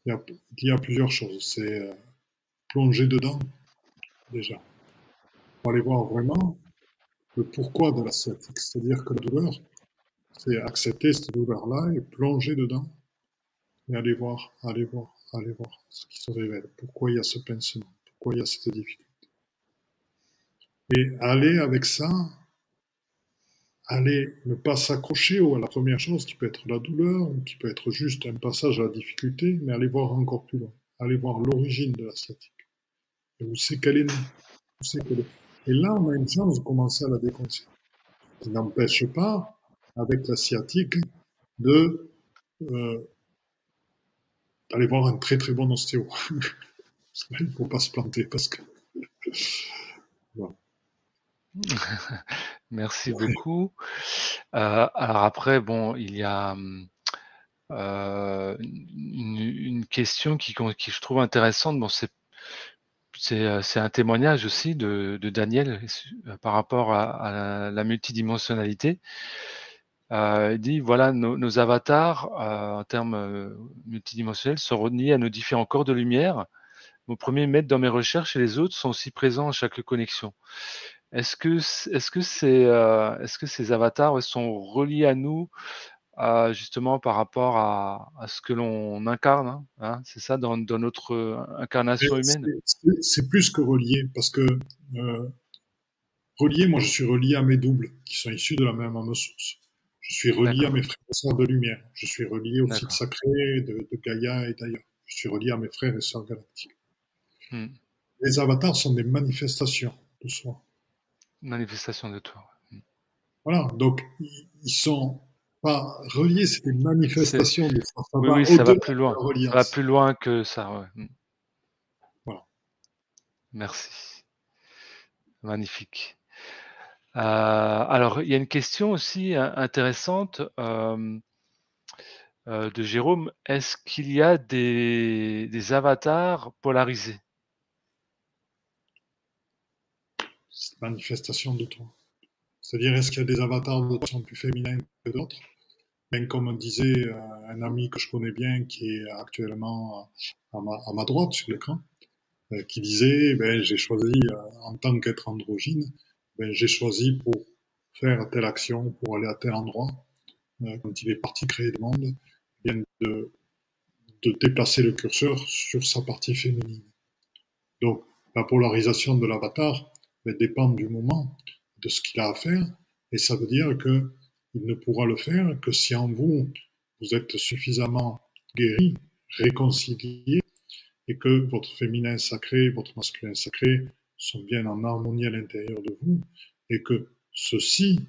il 0.06 0.18
y 0.62 0.70
a, 0.70 0.78
plusieurs 0.78 1.10
choses. 1.10 1.54
C'est 1.54 1.80
euh, 1.80 1.94
plonger 2.68 3.06
dedans, 3.06 3.38
déjà. 4.30 4.60
Pour 5.62 5.72
aller 5.72 5.80
voir 5.80 6.04
vraiment 6.04 6.58
le 7.36 7.44
pourquoi 7.44 7.92
de 7.92 8.02
la 8.02 8.12
sciatique. 8.12 8.58
C'est-à-dire 8.58 9.04
que 9.04 9.14
la 9.14 9.20
douleur, 9.20 9.52
c'est 10.38 10.60
accepter 10.60 11.12
cette 11.12 11.32
douleur-là 11.32 11.92
et 11.94 12.00
plonger 12.00 12.54
dedans 12.54 12.86
et 13.88 13.96
aller 13.96 14.14
voir, 14.14 14.52
aller 14.62 14.84
voir, 14.84 15.14
aller 15.32 15.52
voir 15.52 15.84
ce 15.88 16.06
qui 16.06 16.20
se 16.20 16.30
révèle. 16.30 16.68
Pourquoi 16.76 17.10
il 17.10 17.16
y 17.16 17.20
a 17.20 17.22
ce 17.22 17.38
pincement? 17.38 17.86
Pourquoi 18.06 18.34
il 18.34 18.38
y 18.38 18.42
a 18.42 18.46
cette 18.46 18.72
difficulté? 18.72 19.04
Et 20.96 21.16
aller 21.20 21.58
avec 21.58 21.84
ça, 21.84 22.08
aller 23.86 24.34
ne 24.46 24.54
pas 24.54 24.76
s'accrocher 24.76 25.38
à 25.38 25.58
la 25.58 25.66
première 25.66 25.98
chose 25.98 26.24
qui 26.24 26.34
peut 26.34 26.46
être 26.46 26.66
la 26.66 26.78
douleur 26.78 27.30
ou 27.30 27.40
qui 27.42 27.56
peut 27.56 27.68
être 27.68 27.90
juste 27.90 28.24
un 28.26 28.34
passage 28.34 28.80
à 28.80 28.84
la 28.84 28.88
difficulté, 28.88 29.58
mais 29.62 29.72
aller 29.72 29.88
voir 29.88 30.12
encore 30.12 30.44
plus 30.46 30.58
loin, 30.58 30.72
aller 30.98 31.16
voir 31.16 31.40
l'origine 31.40 31.92
de 31.92 32.06
la 32.06 32.16
sciatique. 32.16 32.52
Et 33.40 33.44
où 33.44 33.54
c'est 33.54 33.78
qu'elle 33.78 33.98
est. 33.98 34.06
Et 35.66 35.72
là, 35.72 35.94
on 35.94 36.10
a 36.10 36.16
une 36.16 36.28
chance 36.28 36.58
de 36.58 36.64
commencer 36.64 37.04
à 37.04 37.08
la 37.08 37.18
déconstruire. 37.18 37.68
Ce 38.40 38.44
qui 38.44 38.50
n'empêche 38.50 39.06
pas, 39.06 39.58
avec 39.96 40.26
la 40.28 40.36
sciatique, 40.36 40.96
de 41.58 42.10
euh, 42.62 42.98
d'aller 44.70 44.86
voir 44.86 45.06
un 45.06 45.16
très 45.16 45.38
très 45.38 45.52
bon 45.52 45.70
ostéo. 45.70 46.06
Il 47.38 47.46
ne 47.46 47.50
faut 47.50 47.66
pas 47.66 47.78
se 47.78 47.90
planter 47.90 48.24
parce 48.24 48.48
que. 48.48 48.62
Merci 52.70 53.12
beaucoup. 53.12 53.72
Euh, 54.54 54.88
alors 54.94 55.24
après, 55.24 55.60
bon, 55.60 55.96
il 55.96 56.16
y 56.16 56.22
a 56.22 56.56
euh, 57.70 58.56
une, 58.60 59.86
question 59.86 60.36
qui, 60.36 60.54
qui, 60.78 60.90
je 60.90 61.00
trouve 61.00 61.20
intéressante. 61.20 61.78
Bon, 61.78 61.88
c'est 61.88 62.10
c'est 63.16 63.78
un 63.78 63.90
témoignage 63.90 64.44
aussi 64.44 64.74
de, 64.74 65.18
de 65.22 65.30
Daniel 65.30 65.80
par 66.42 66.52
rapport 66.52 66.92
à, 66.92 67.70
la, 67.70 67.84
multidimensionnalité. 67.84 69.00
il 70.10 70.58
dit 70.58 70.80
voilà, 70.80 71.12
nos, 71.12 71.38
nos 71.38 71.58
avatars 71.60 72.28
en 72.32 72.82
termes 72.82 73.56
multidimensionnels 73.86 74.58
sont 74.58 74.78
reliés 74.78 75.12
à 75.12 75.18
nos 75.18 75.28
différents 75.28 75.64
corps 75.64 75.84
de 75.84 75.92
lumière 75.92 76.46
mon 77.06 77.16
premier 77.16 77.46
maître 77.46 77.68
dans 77.68 77.78
mes 77.78 77.88
recherches 77.88 78.36
et 78.36 78.38
les 78.38 78.58
autres 78.58 78.74
sont 78.74 78.90
aussi 78.90 79.10
présents 79.10 79.48
à 79.48 79.52
chaque 79.52 79.82
connexion. 79.82 80.32
Est-ce 81.14 81.36
que, 81.36 81.56
est-ce 81.94 82.10
que, 82.10 82.20
c'est, 82.20 82.64
euh, 82.64 83.16
est-ce 83.20 83.38
que 83.38 83.46
ces 83.46 83.70
avatars 83.70 84.20
sont 84.20 84.60
reliés 84.60 85.06
à 85.06 85.14
nous 85.14 85.48
euh, 86.18 86.52
justement 86.52 86.98
par 86.98 87.14
rapport 87.14 87.56
à, 87.56 88.12
à 88.20 88.26
ce 88.26 88.40
que 88.40 88.52
l'on 88.52 89.06
incarne 89.06 89.46
hein, 89.48 89.66
hein 89.78 90.02
C'est 90.04 90.18
ça 90.18 90.36
dans, 90.36 90.58
dans, 90.58 90.78
notre 90.80 91.46
incarnation 91.58 92.16
humaine? 92.16 92.44
c'est, 93.00 93.28
plus 93.28 93.50
que 93.50 93.60
relié 93.60 94.08
parce 94.12 94.30
que 94.30 94.40
euh, 94.96 95.28
relié, 96.38 96.66
moi 96.66 96.80
je 96.80 96.88
suis 96.88 97.04
relié 97.04 97.36
à 97.36 97.42
mes 97.42 97.58
doubles 97.58 97.90
qui 98.04 98.18
sont 98.18 98.30
issus 98.30 98.56
de 98.56 98.64
la 98.64 98.72
même 98.72 98.96
âme 98.96 99.14
source. 99.14 99.58
Je 100.00 100.14
suis 100.14 100.32
relié 100.32 100.66
à 100.66 100.70
mes 100.70 100.82
frères 100.82 100.98
et 101.08 101.14
sœurs 101.14 101.36
de 101.36 101.44
lumière. 101.44 101.82
Je 101.94 102.06
suis 102.06 102.24
relié 102.26 102.60
au 102.60 102.70
cycle 102.72 102.92
sacré 102.92 103.60
de, 103.60 103.88
de 103.90 104.00
Gaïa 104.04 104.48
et 104.48 104.54
d'ailleurs. 104.54 104.82
Je 105.06 105.16
suis 105.16 105.28
relié 105.28 105.52
à 105.52 105.56
mes 105.56 105.68
frères 105.68 105.94
et 105.96 106.00
sœurs 106.00 106.24
galactiques. 106.24 106.76
Hmm. 107.50 107.68
Les 108.20 108.38
avatars 108.38 108.74
sont 108.74 108.94
des 108.94 109.04
manifestations 109.04 109.94
de 110.22 110.28
soi. 110.28 110.63
Manifestations 111.44 112.08
de 112.08 112.18
toi. 112.18 112.42
Voilà, 113.44 113.68
donc 113.74 114.02
ils 114.62 114.72
sont 114.72 115.20
pas 115.60 116.00
reliés, 116.14 116.46
c'est 116.46 116.64
des 116.64 116.72
manifestations 116.72 117.68
de. 117.68 117.82
Ça 117.82 118.02
oui, 118.14 118.30
oui, 118.30 118.46
ça 118.46 118.64
va 118.64 118.76
plus 118.76 118.94
loin. 118.94 119.14
Ça 119.14 119.50
va 119.50 119.64
plus 119.64 119.82
loin 119.82 120.14
que 120.14 120.42
ça. 120.42 120.90
Hmm. 120.94 121.06
Voilà. 122.24 122.46
Merci. 123.52 124.24
Magnifique. 125.42 126.16
Euh, 127.16 127.20
alors, 127.20 128.22
il 128.22 128.28
y 128.28 128.34
a 128.34 128.38
une 128.38 128.48
question 128.48 128.92
aussi 128.92 129.34
euh, 129.34 129.54
intéressante. 129.54 130.40
Euh, 130.58 131.18
de 132.46 132.82
Jérôme, 132.82 133.32
est-ce 133.46 133.78
qu'il 133.86 134.12
y 134.12 134.20
a 134.20 134.36
des 134.36 135.72
avatars 135.72 136.52
polarisés? 136.60 137.20
Manifestation 140.80 141.54
de 141.54 141.64
toi. 141.64 141.86
C'est-à-dire, 142.60 142.94
est-ce 142.94 143.10
qu'il 143.10 143.20
y 143.20 143.22
a 143.22 143.26
des 143.26 143.40
avatars 143.40 143.86
qui 144.00 144.10
sont 144.10 144.22
plus 144.22 144.36
féminins 144.36 144.78
que 145.04 145.10
d'autres? 145.10 145.38
Bien 146.10 146.26
comme 146.26 146.56
disait 146.56 147.08
euh, 147.08 147.20
un 147.48 147.62
ami 147.62 147.90
que 147.90 147.98
je 147.98 148.10
connais 148.10 148.32
bien, 148.32 148.64
qui 148.64 148.88
est 148.88 149.10
actuellement 149.10 150.10
à 150.52 150.60
ma, 150.94 151.04
droite 151.04 151.32
sur 151.32 151.50
l'écran, 151.50 151.80
euh, 152.52 152.62
qui 152.64 152.80
disait, 152.80 153.34
ben, 153.34 153.62
j'ai 153.62 153.76
choisi, 153.76 154.12
euh, 154.30 154.36
en 154.62 154.76
tant 154.76 154.98
qu'être 155.00 155.28
androgyne, 155.28 155.92
ben, 156.38 156.52
j'ai 156.52 156.68
choisi 156.68 157.18
pour 157.18 157.34
faire 157.94 158.30
telle 158.30 158.44
action, 158.44 158.92
pour 158.92 159.16
aller 159.16 159.26
à 159.26 159.34
tel 159.34 159.52
endroit, 159.52 159.90
quand 160.82 161.02
il 161.02 161.10
est 161.10 161.16
parti 161.16 161.46
créer 161.46 161.70
le 161.70 161.80
monde, 161.80 162.14
de 164.24 164.32
déplacer 164.40 164.82
le 164.82 164.92
curseur 164.92 165.38
sur 165.38 165.84
sa 165.84 166.00
partie 166.00 166.34
féminine. 166.34 166.82
Donc, 167.82 168.04
la 168.34 168.44
polarisation 168.44 169.16
de 169.16 169.26
l'avatar, 169.26 169.92
dépend 170.32 170.70
du 170.70 170.88
moment, 170.88 171.36
de 171.78 171.88
ce 171.88 172.00
qu'il 172.00 172.20
a 172.20 172.30
à 172.30 172.34
faire, 172.34 172.66
et 173.12 173.18
ça 173.18 173.36
veut 173.36 173.46
dire 173.46 173.76
que 173.76 174.10
il 174.54 174.64
ne 174.64 174.74
pourra 174.74 175.04
le 175.04 175.16
faire 175.16 175.58
que 175.60 175.72
si 175.72 175.94
en 175.94 176.10
vous, 176.10 176.50
vous 177.00 177.14
êtes 177.14 177.36
suffisamment 177.36 178.22
guéri, 178.56 178.94
réconcilié, 179.38 180.40
et 181.08 181.18
que 181.18 181.46
votre 181.50 181.76
féminin 181.76 182.16
sacré, 182.18 182.70
votre 182.70 182.96
masculin 182.96 183.34
sacré 183.34 183.88
sont 184.16 184.42
bien 184.44 184.64
en 184.66 184.82
harmonie 184.84 185.26
à 185.26 185.30
l'intérieur 185.30 185.82
de 185.82 185.98
vous, 186.00 186.20
et 186.70 186.82
que 186.82 187.08
ceci, 187.32 188.00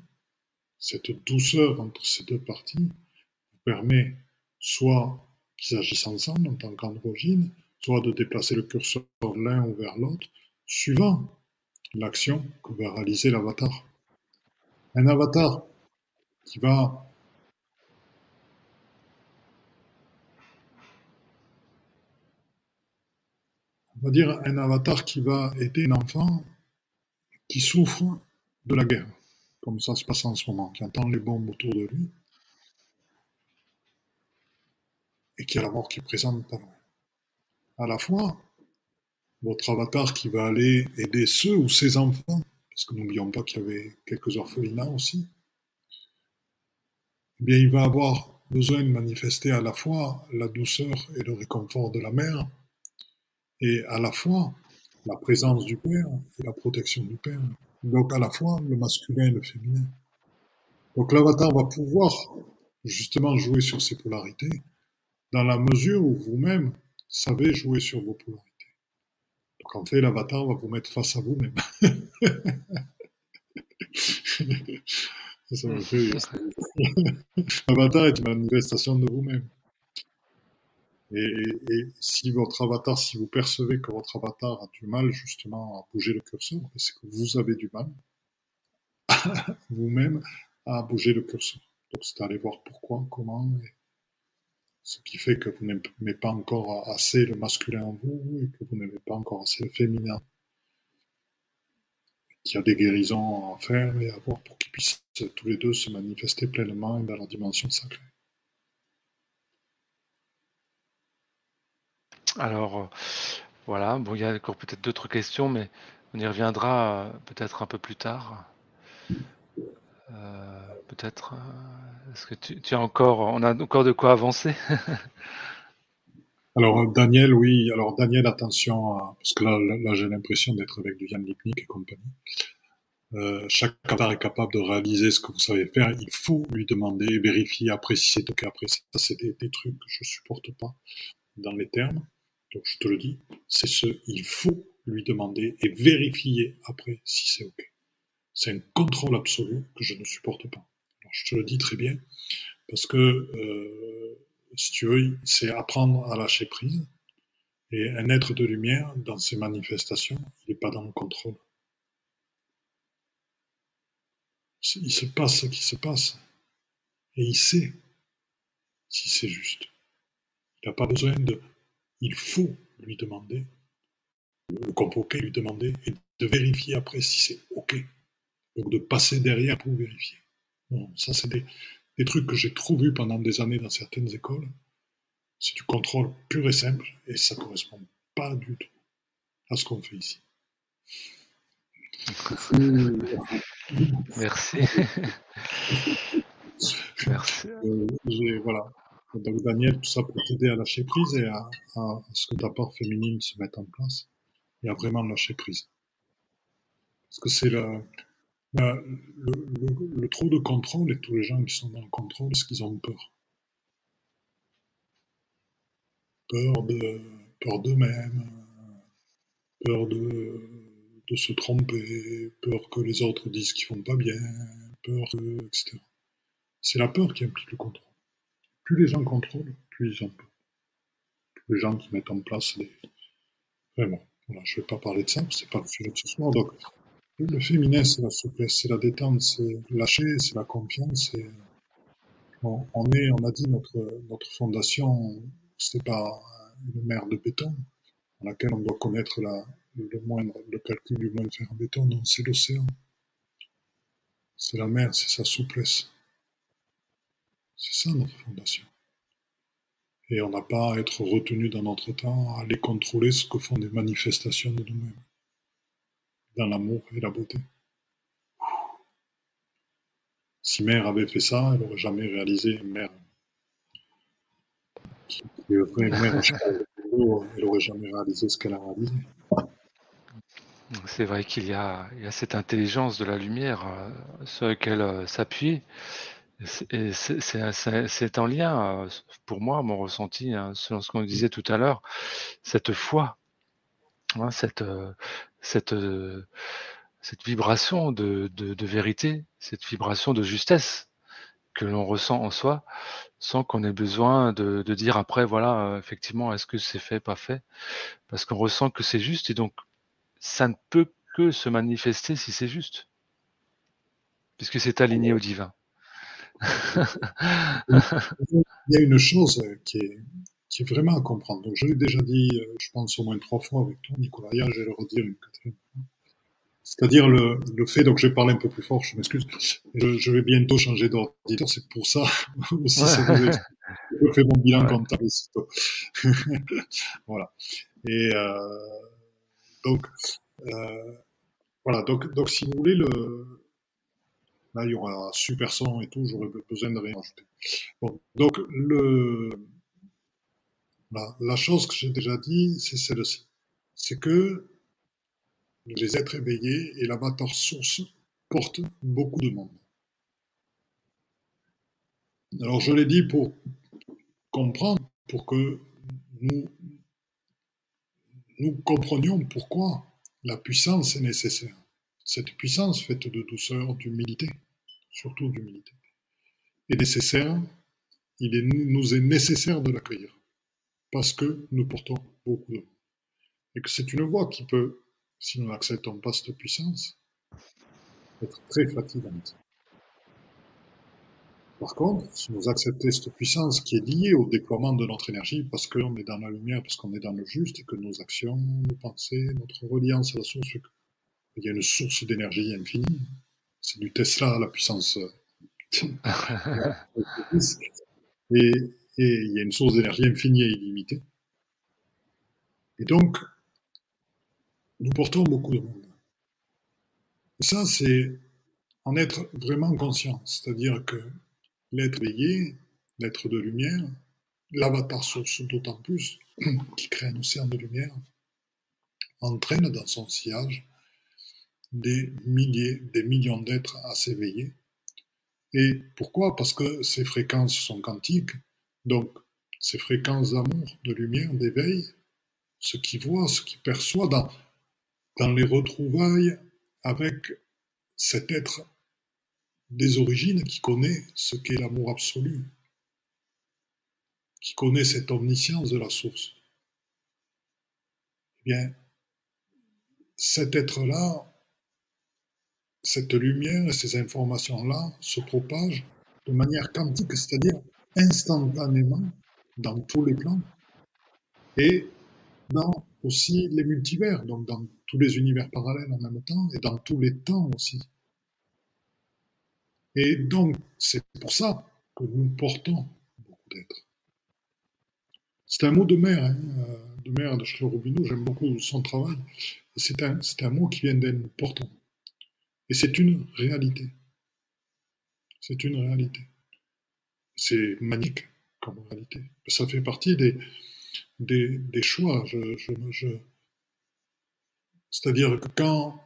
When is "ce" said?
30.35-30.49, 94.85-94.99, 135.11-135.19, 143.67-143.87, 165.41-165.45, 189.55-189.65, 202.13-202.27, 212.35-212.45, 235.97-236.07, 263.11-263.25, 275.07-275.23, 290.81-290.91, 442.59-442.77, 443.27-443.41, 451.15-451.35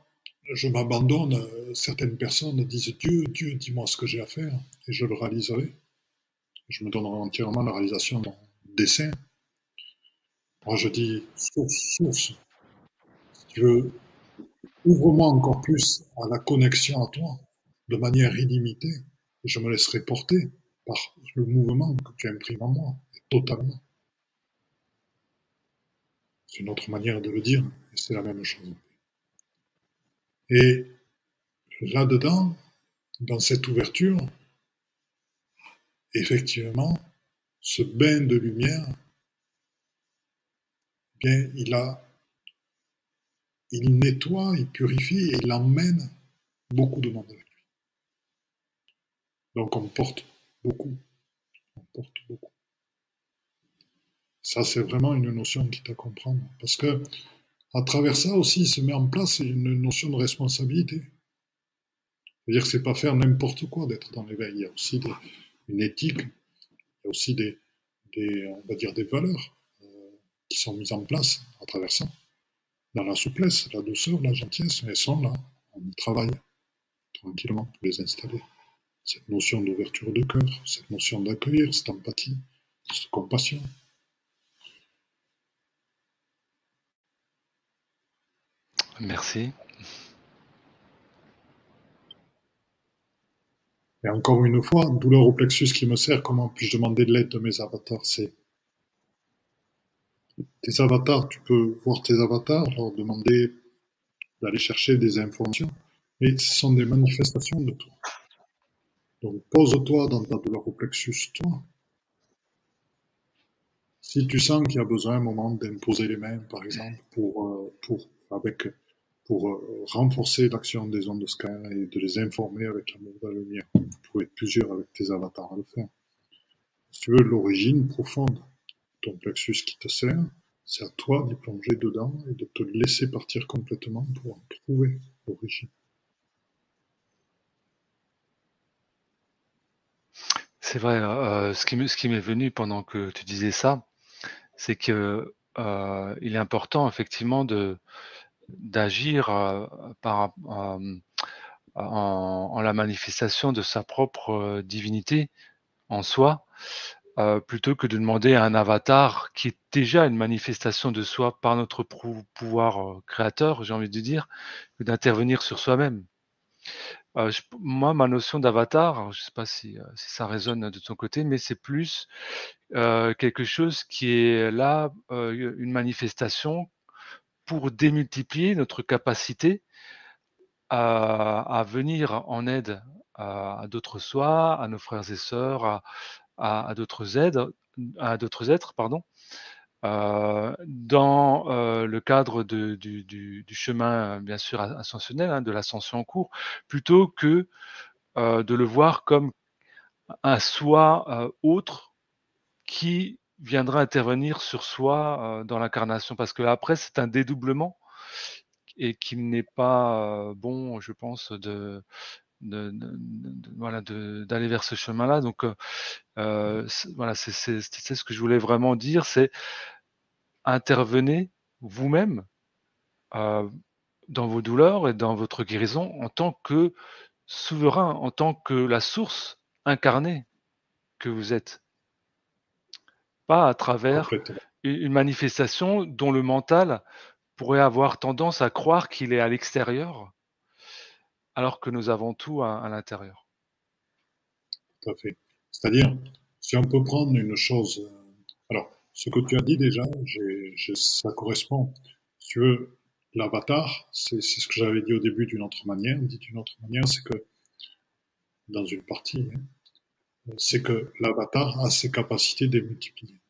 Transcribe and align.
je 0.53 0.67
m'abandonne, 0.67 1.47
certaines 1.73 2.17
personnes 2.17 2.63
disent 2.65 2.97
Dieu, 2.97 3.23
Dieu, 3.25 3.53
dis-moi 3.53 3.85
ce 3.87 3.97
que 3.97 4.07
j'ai 4.07 4.21
à 4.21 4.25
faire, 4.25 4.53
et 4.87 4.93
je 4.93 5.05
le 5.05 5.13
réaliserai. 5.13 5.73
Je 6.69 6.83
me 6.83 6.89
donnerai 6.89 7.17
entièrement 7.17 7.63
la 7.63 7.71
réalisation 7.71 8.19
de 8.19 8.29
mon 8.29 8.35
dessin. 8.75 9.11
Moi, 10.65 10.75
je 10.75 10.89
dis 10.89 11.23
source, 11.35 11.95
source. 11.97 12.33
Si 13.33 13.45
tu 13.47 13.61
veux, 13.61 13.91
ouvre-moi 14.85 15.27
encore 15.27 15.61
plus 15.61 16.03
à 16.17 16.27
la 16.29 16.39
connexion 16.39 17.01
à 17.03 17.09
toi, 17.09 17.39
de 17.87 17.97
manière 17.97 18.35
illimitée, 18.37 18.93
et 19.43 19.47
je 19.47 19.59
me 19.59 19.71
laisserai 19.71 20.03
porter 20.03 20.51
par 20.89 21.15
le 21.35 21.45
mouvement 21.45 21.95
que 21.97 22.11
tu 22.17 22.27
imprimes 22.27 22.63
en 22.63 22.69
moi, 22.69 22.95
totalement. 23.29 23.79
C'est 26.47 26.61
une 26.61 26.69
autre 26.69 26.89
manière 26.89 27.21
de 27.21 27.29
le 27.29 27.41
dire, 27.41 27.63
et 27.93 27.97
c'est 27.97 28.15
la 28.15 28.23
même 28.23 28.43
chose. 28.43 28.73
Et 30.49 30.87
là-dedans, 31.81 32.55
dans 33.19 33.39
cette 33.39 33.67
ouverture, 33.67 34.17
effectivement, 36.15 36.97
ce 37.61 37.83
bain 37.83 38.21
de 38.21 38.35
lumière, 38.35 38.87
bien, 41.19 41.51
il 41.53 41.73
a, 41.75 42.03
il 43.71 43.99
nettoie, 43.99 44.55
il 44.57 44.65
purifie 44.67 45.29
et 45.29 45.37
il 45.43 45.51
emmène 45.51 46.09
beaucoup 46.71 47.01
de 47.01 47.11
monde 47.11 47.29
avec 47.29 47.45
lui. 47.45 47.63
Donc 49.55 49.75
on 49.75 49.87
porte 49.87 50.25
beaucoup, 50.63 50.97
on 51.75 51.81
porte 51.93 52.15
beaucoup. 52.27 52.51
Ça, 54.41 54.63
c'est 54.63 54.81
vraiment 54.81 55.13
une 55.13 55.31
notion 55.31 55.67
qui 55.67 55.81
est 55.85 55.91
à 55.91 55.95
comprendre, 55.95 56.41
parce 56.59 56.75
que 56.75 57.03
à 57.73 57.83
travers 57.83 58.15
ça 58.15 58.33
aussi 58.33 58.65
se 58.65 58.81
met 58.81 58.93
en 58.93 59.07
place 59.07 59.39
une 59.39 59.81
notion 59.81 60.09
de 60.09 60.15
responsabilité. 60.15 61.03
C'est-à-dire 62.45 62.63
que 62.63 62.69
c'est 62.69 62.83
pas 62.83 62.95
faire 62.95 63.15
n'importe 63.15 63.69
quoi 63.69 63.85
d'être 63.85 64.11
dans 64.11 64.25
l'éveil. 64.25 64.53
Il 64.55 64.61
y 64.61 64.65
a 64.65 64.71
aussi 64.71 64.99
une 65.67 65.81
éthique, 65.81 66.21
il 66.21 67.05
y 67.05 67.07
a 67.07 67.09
aussi 67.09 67.35
des, 67.35 67.59
on 68.47 68.63
va 68.67 68.75
dire 68.75 68.93
des 68.93 69.03
valeurs 69.03 69.55
euh, 69.83 70.09
qui 70.49 70.57
sont 70.57 70.75
mises 70.75 70.91
en 70.91 71.03
place 71.03 71.41
à 71.61 71.65
travers 71.67 71.91
ça. 71.91 72.09
Dans 72.95 73.03
la 73.03 73.15
souplesse, 73.15 73.71
la 73.71 73.83
douceur, 73.83 74.19
la 74.21 74.33
gentillesse, 74.33 74.83
elles 74.87 74.95
sont 74.95 75.21
là. 75.21 75.31
On 75.73 75.81
y 75.81 75.93
travaille 75.95 76.31
tranquillement 77.13 77.65
pour 77.65 77.83
les 77.83 78.01
installer. 78.01 78.41
Cette 79.03 79.27
notion 79.27 79.61
d'ouverture 79.61 80.11
de 80.11 80.21
cœur, 80.23 80.43
cette 80.65 80.89
notion 80.89 81.21
d'accueillir, 81.21 81.73
cette 81.73 81.89
empathie, 81.89 82.37
cette 82.91 83.09
compassion. 83.09 83.61
Merci. 88.99 89.51
Et 94.03 94.09
encore 94.09 94.45
une 94.45 94.61
fois, 94.61 94.85
douleur 94.89 95.21
au 95.21 95.33
plexus 95.33 95.65
qui 95.73 95.85
me 95.85 95.95
sert, 95.95 96.21
comment 96.23 96.49
puis-je 96.49 96.77
demander 96.77 97.05
de 97.05 97.13
l'aide 97.13 97.29
de 97.29 97.39
mes 97.39 97.59
avatars? 97.59 98.05
C'est 98.05 98.33
tes 100.61 100.81
avatars, 100.81 101.27
tu 101.27 101.41
peux 101.41 101.79
voir 101.83 102.01
tes 102.01 102.13
avatars, 102.13 102.65
leur 102.77 102.91
demander 102.93 103.53
d'aller 104.41 104.57
chercher 104.57 104.97
des 104.97 105.19
informations, 105.19 105.69
mais 106.21 106.37
ce 106.37 106.59
sont 106.59 106.73
des 106.73 106.85
manifestations 106.85 107.59
de 107.59 107.71
toi. 107.71 107.91
Donc 109.21 109.43
pose-toi 109.49 110.07
dans 110.07 110.23
ta 110.23 110.37
douleur 110.37 110.67
au 110.67 110.71
plexus, 110.71 111.31
toi. 111.33 111.63
Si 114.01 114.25
tu 114.27 114.39
sens 114.39 114.63
qu'il 114.67 114.77
y 114.77 114.79
a 114.79 114.85
besoin 114.85 115.17
un 115.17 115.19
moment 115.19 115.51
d'imposer 115.51 116.07
les 116.07 116.17
mains, 116.17 116.39
par 116.39 116.63
exemple, 116.63 116.97
pour, 117.11 117.45
euh, 117.45 117.73
pour 117.81 118.07
avec 118.31 118.67
pour 119.29 119.47
euh, 119.47 119.85
renforcer 119.85 120.49
l'action 120.49 120.87
des 120.87 121.07
ondes 121.07 121.21
de 121.23 121.71
et 121.71 121.85
de 121.85 121.99
les 121.99 122.17
informer 122.17 122.65
avec 122.65 122.91
l'amour 122.93 123.13
de 123.21 123.27
la 123.27 123.33
lumière. 123.35 123.65
Vous 123.75 123.87
pouvez 124.11 124.23
être 124.25 124.33
plusieurs 124.33 124.71
avec 124.71 124.91
tes 124.91 125.11
avatars 125.11 125.53
à 125.53 125.55
le 125.55 125.63
faire. 125.63 125.87
Si 126.89 127.01
tu 127.01 127.11
veux 127.11 127.23
l'origine 127.23 127.87
profonde, 127.87 128.41
ton 129.03 129.15
plexus 129.17 129.63
qui 129.67 129.77
te 129.77 129.87
sert, 129.87 130.25
c'est 130.65 130.83
à 130.83 130.89
toi 130.89 131.27
d'y 131.29 131.35
plonger 131.35 131.75
dedans 131.79 132.11
et 132.27 132.33
de 132.33 132.45
te 132.45 132.63
laisser 132.63 133.11
partir 133.11 133.45
complètement 133.45 134.07
pour 134.15 134.37
en 134.37 134.41
trouver 134.49 134.99
l'origine. 135.27 135.69
C'est 140.71 140.77
vrai, 140.77 141.01
euh, 141.01 141.55
ce 141.55 141.65
qui 141.65 142.09
m'est 142.09 142.19
venu 142.19 142.51
pendant 142.51 142.83
que 142.83 143.09
tu 143.09 143.25
disais 143.25 143.49
ça, 143.49 143.87
c'est 144.55 144.75
que 144.75 145.33
euh, 145.57 146.15
il 146.21 146.35
est 146.35 146.37
important 146.37 146.87
effectivement 146.87 147.43
d'agir 148.49 149.29
euh, 149.29 149.65
en, 151.73 152.61
la 152.61 152.73
manifestation 152.73 153.51
de 153.51 153.63
sa 153.63 153.81
propre 153.81 154.61
divinité 154.63 155.31
en 155.89 156.03
soi, 156.03 156.45
plutôt 157.47 157.75
que 157.75 157.87
de 157.87 157.97
demander 157.97 158.35
à 158.35 158.43
un 158.43 158.53
avatar 158.53 159.33
qui 159.33 159.47
est 159.47 159.57
déjà 159.71 160.05
une 160.05 160.17
manifestation 160.17 160.91
de 160.91 161.01
soi 161.01 161.41
par 161.41 161.55
notre 161.55 161.81
pouvoir 162.35 163.01
créateur, 163.07 163.63
j'ai 163.63 163.73
envie 163.73 163.89
de 163.89 164.01
dire, 164.01 164.27
d'intervenir 164.79 165.41
sur 165.41 165.57
soi-même. 165.57 166.05
Moi, 167.59 167.93
ma 167.93 168.07
notion 168.07 168.39
d'avatar, 168.39 169.11
je 169.11 169.19
ne 169.19 169.23
sais 169.23 169.31
pas 169.33 169.45
si, 169.45 169.77
si, 169.95 170.11
ça 170.11 170.27
résonne 170.27 170.69
de 170.69 170.79
ton 170.79 170.95
côté, 170.95 171.23
mais 171.23 171.37
c'est 171.37 171.61
plus 171.61 172.07
quelque 172.71 173.43
chose 173.43 173.83
qui 173.83 174.11
est 174.11 174.51
là, 174.51 174.91
une 175.09 175.71
manifestation 175.71 176.69
pour 177.45 177.71
démultiplier 177.71 178.53
notre 178.53 178.83
capacité 178.83 179.63
à, 180.69 181.65
venir 181.67 182.23
en 182.29 182.45
aide 182.47 182.81
à, 183.15 183.65
d'autres 183.67 183.99
soi, 183.99 184.53
à 184.61 184.67
nos 184.67 184.77
frères 184.77 185.09
et 185.09 185.15
sœurs, 185.15 185.81
à, 186.37 186.73
d'autres 186.75 187.17
aides, 187.17 187.39
à 187.97 188.17
d'autres 188.17 188.51
êtres, 188.51 188.73
pardon, 188.75 189.03
dans 189.83 191.49
euh, 191.49 191.85
le 191.85 191.99
cadre 192.01 192.43
du, 192.43 193.45
chemin, 193.51 194.19
bien 194.21 194.37
sûr, 194.37 194.61
ascensionnel, 194.61 195.29
hein, 195.31 195.41
de 195.41 195.51
l'ascension 195.51 195.99
en 195.99 196.03
cours, 196.03 196.29
plutôt 196.67 197.07
que 197.07 197.47
euh, 198.17 198.43
de 198.43 198.55
le 198.55 198.65
voir 198.65 199.03
comme 199.05 199.31
un 200.23 200.39
soi 200.39 201.31
autre 201.43 201.93
qui 202.65 203.19
viendra 203.39 203.81
intervenir 203.81 204.41
sur 204.41 204.63
soi 204.63 205.43
dans 205.45 205.59
l'incarnation. 205.59 206.15
Parce 206.15 206.33
que 206.33 206.43
après 206.43 206.75
c'est 206.75 206.99
un 206.99 207.07
dédoublement 207.07 207.77
et 208.77 208.95
qu'il 208.95 209.29
n'est 209.29 209.43
pas 209.43 210.33
bon, 210.35 210.79
je 210.79 210.91
pense, 210.93 211.31
de, 211.31 211.83
voilà 212.41 213.81
d'aller 213.81 214.47
vers 214.47 214.63
ce 214.63 214.75
chemin-là. 214.75 215.21
Donc 215.21 215.45
voilà, 216.15 217.15
c'est 217.15 217.31
ce 217.31 218.03
que 218.03 218.13
je 218.13 218.19
voulais 218.19 218.37
vraiment 218.37 218.75
dire, 218.75 219.05
c'est 219.05 219.31
intervenez 220.45 221.31
vous-même 221.61 222.25
dans 223.13 224.27
vos 224.27 224.41
douleurs 224.41 224.87
et 224.89 224.93
dans 224.93 225.15
votre 225.15 225.43
guérison 225.43 226.01
en 226.01 226.09
tant 226.09 226.39
que 226.43 226.73
souverain, 227.25 227.91
en 227.91 228.11
tant 228.11 228.33
que 228.33 228.53
la 228.53 228.79
source 228.79 229.37
incarnée 229.65 230.25
que 230.97 231.09
vous 231.09 231.33
êtes. 231.33 231.61
Pas 233.27 233.47
à 233.47 233.53
travers 233.53 234.09
une 234.63 234.91
manifestation 234.91 235.83
dont 235.83 236.11
le 236.11 236.23
mental 236.23 236.81
pourrait 237.35 237.59
avoir 237.59 237.99
tendance 237.99 238.41
à 238.41 238.49
croire 238.49 238.89
qu'il 238.89 239.13
est 239.13 239.19
à 239.19 239.27
l'extérieur, 239.27 240.11
alors 241.39 241.61
que 241.61 241.69
nous 241.69 241.87
avons 241.87 242.13
tout 242.13 242.43
à, 242.43 242.67
l'intérieur. 242.67 243.25
Tout 244.81 244.89
à 244.89 244.95
fait. 244.95 245.15
C'est-à-dire, 245.51 245.95
si 246.41 246.57
on 246.57 246.63
peut 246.63 246.83
prendre 246.83 247.15
une 247.15 247.37
chose, 247.37 247.79
euh, 247.79 248.23
alors, 248.49 248.69
ce 248.91 249.09
que 249.09 249.21
tu 249.25 249.37
as 249.37 249.41
dit 249.41 249.57
déjà, 249.57 249.83
ça 250.75 251.13
correspond. 251.13 251.73
Si 252.19 252.27
tu 252.27 252.39
veux, 252.41 252.77
l'avatar, 253.13 253.87
c'est 253.93 254.19
ce 254.19 254.47
que 254.49 254.55
j'avais 254.55 254.81
dit 254.81 254.91
au 254.91 254.99
début 254.99 255.27
d'une 255.27 255.41
autre 255.41 255.65
manière. 255.65 255.97
Dit 256.01 256.17
d'une 256.17 256.39
autre 256.39 256.57
manière, 256.61 256.85
c'est 256.85 257.03
que, 257.03 257.23
dans 258.49 258.65
une 258.65 258.83
partie, 258.83 259.29
hein, 259.33 260.33
c'est 260.37 260.61
que 260.61 260.91
l'avatar 260.99 261.57
a 261.61 261.69
ses 261.69 261.89
capacités 261.89 262.49
démultipliées. 262.49 263.21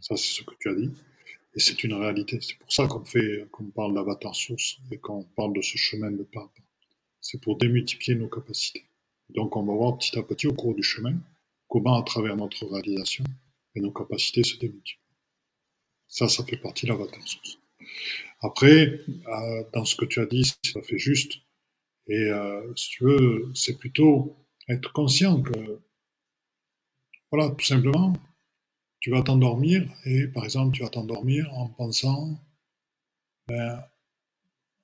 Ça, 0.00 0.16
c'est 0.16 0.40
ce 0.40 0.42
que 0.42 0.56
tu 0.58 0.68
as 0.70 0.74
dit. 0.74 0.90
Et 1.54 1.60
c'est 1.60 1.84
une 1.84 1.94
réalité. 1.94 2.38
C'est 2.40 2.58
pour 2.58 2.72
ça 2.72 2.86
qu'on 2.86 3.04
fait, 3.04 3.46
qu'on 3.50 3.64
parle 3.70 3.94
d'avatar 3.94 4.34
source 4.34 4.78
et 4.90 4.98
qu'on 4.98 5.24
parle 5.24 5.52
de 5.52 5.62
ce 5.62 5.76
chemin 5.76 6.10
de 6.10 6.22
pas 6.22 6.50
C'est 7.20 7.40
pour 7.40 7.56
démultiplier 7.56 8.16
nos 8.16 8.28
capacités. 8.28 8.84
Donc, 9.28 9.56
on 9.56 9.62
va 9.62 9.74
voir 9.74 9.98
petit 9.98 10.18
à 10.18 10.22
petit 10.22 10.46
au 10.46 10.54
cours 10.54 10.74
du 10.74 10.82
chemin 10.82 11.14
comment, 11.68 11.98
à 11.98 12.02
travers 12.02 12.36
notre 12.36 12.66
réalisation, 12.66 13.24
nos 13.80 13.92
capacités 13.92 14.44
se 14.44 14.56
démultiplient. 14.58 15.00
Ça, 16.08 16.28
ça 16.28 16.44
fait 16.44 16.58
partie 16.58 16.86
de 16.86 16.92
l'avatar 16.92 17.26
source. 17.26 17.58
Après, 18.40 19.00
euh, 19.08 19.64
dans 19.72 19.84
ce 19.84 19.96
que 19.96 20.04
tu 20.04 20.20
as 20.20 20.26
dit, 20.26 20.52
ça 20.62 20.82
fait 20.82 20.98
juste. 20.98 21.38
Et 22.08 22.28
euh, 22.30 22.74
si 22.76 22.90
tu 22.90 23.04
veux, 23.04 23.50
c'est 23.54 23.78
plutôt 23.78 24.36
être 24.68 24.92
conscient 24.92 25.40
que, 25.40 25.80
voilà, 27.30 27.50
tout 27.50 27.64
simplement, 27.64 28.12
tu 29.02 29.10
vas 29.10 29.22
t'endormir 29.22 29.92
et, 30.04 30.28
par 30.28 30.44
exemple, 30.44 30.76
tu 30.76 30.82
vas 30.82 30.88
t'endormir 30.88 31.52
en 31.54 31.68
pensant 31.68 32.38
ben, 33.48 33.84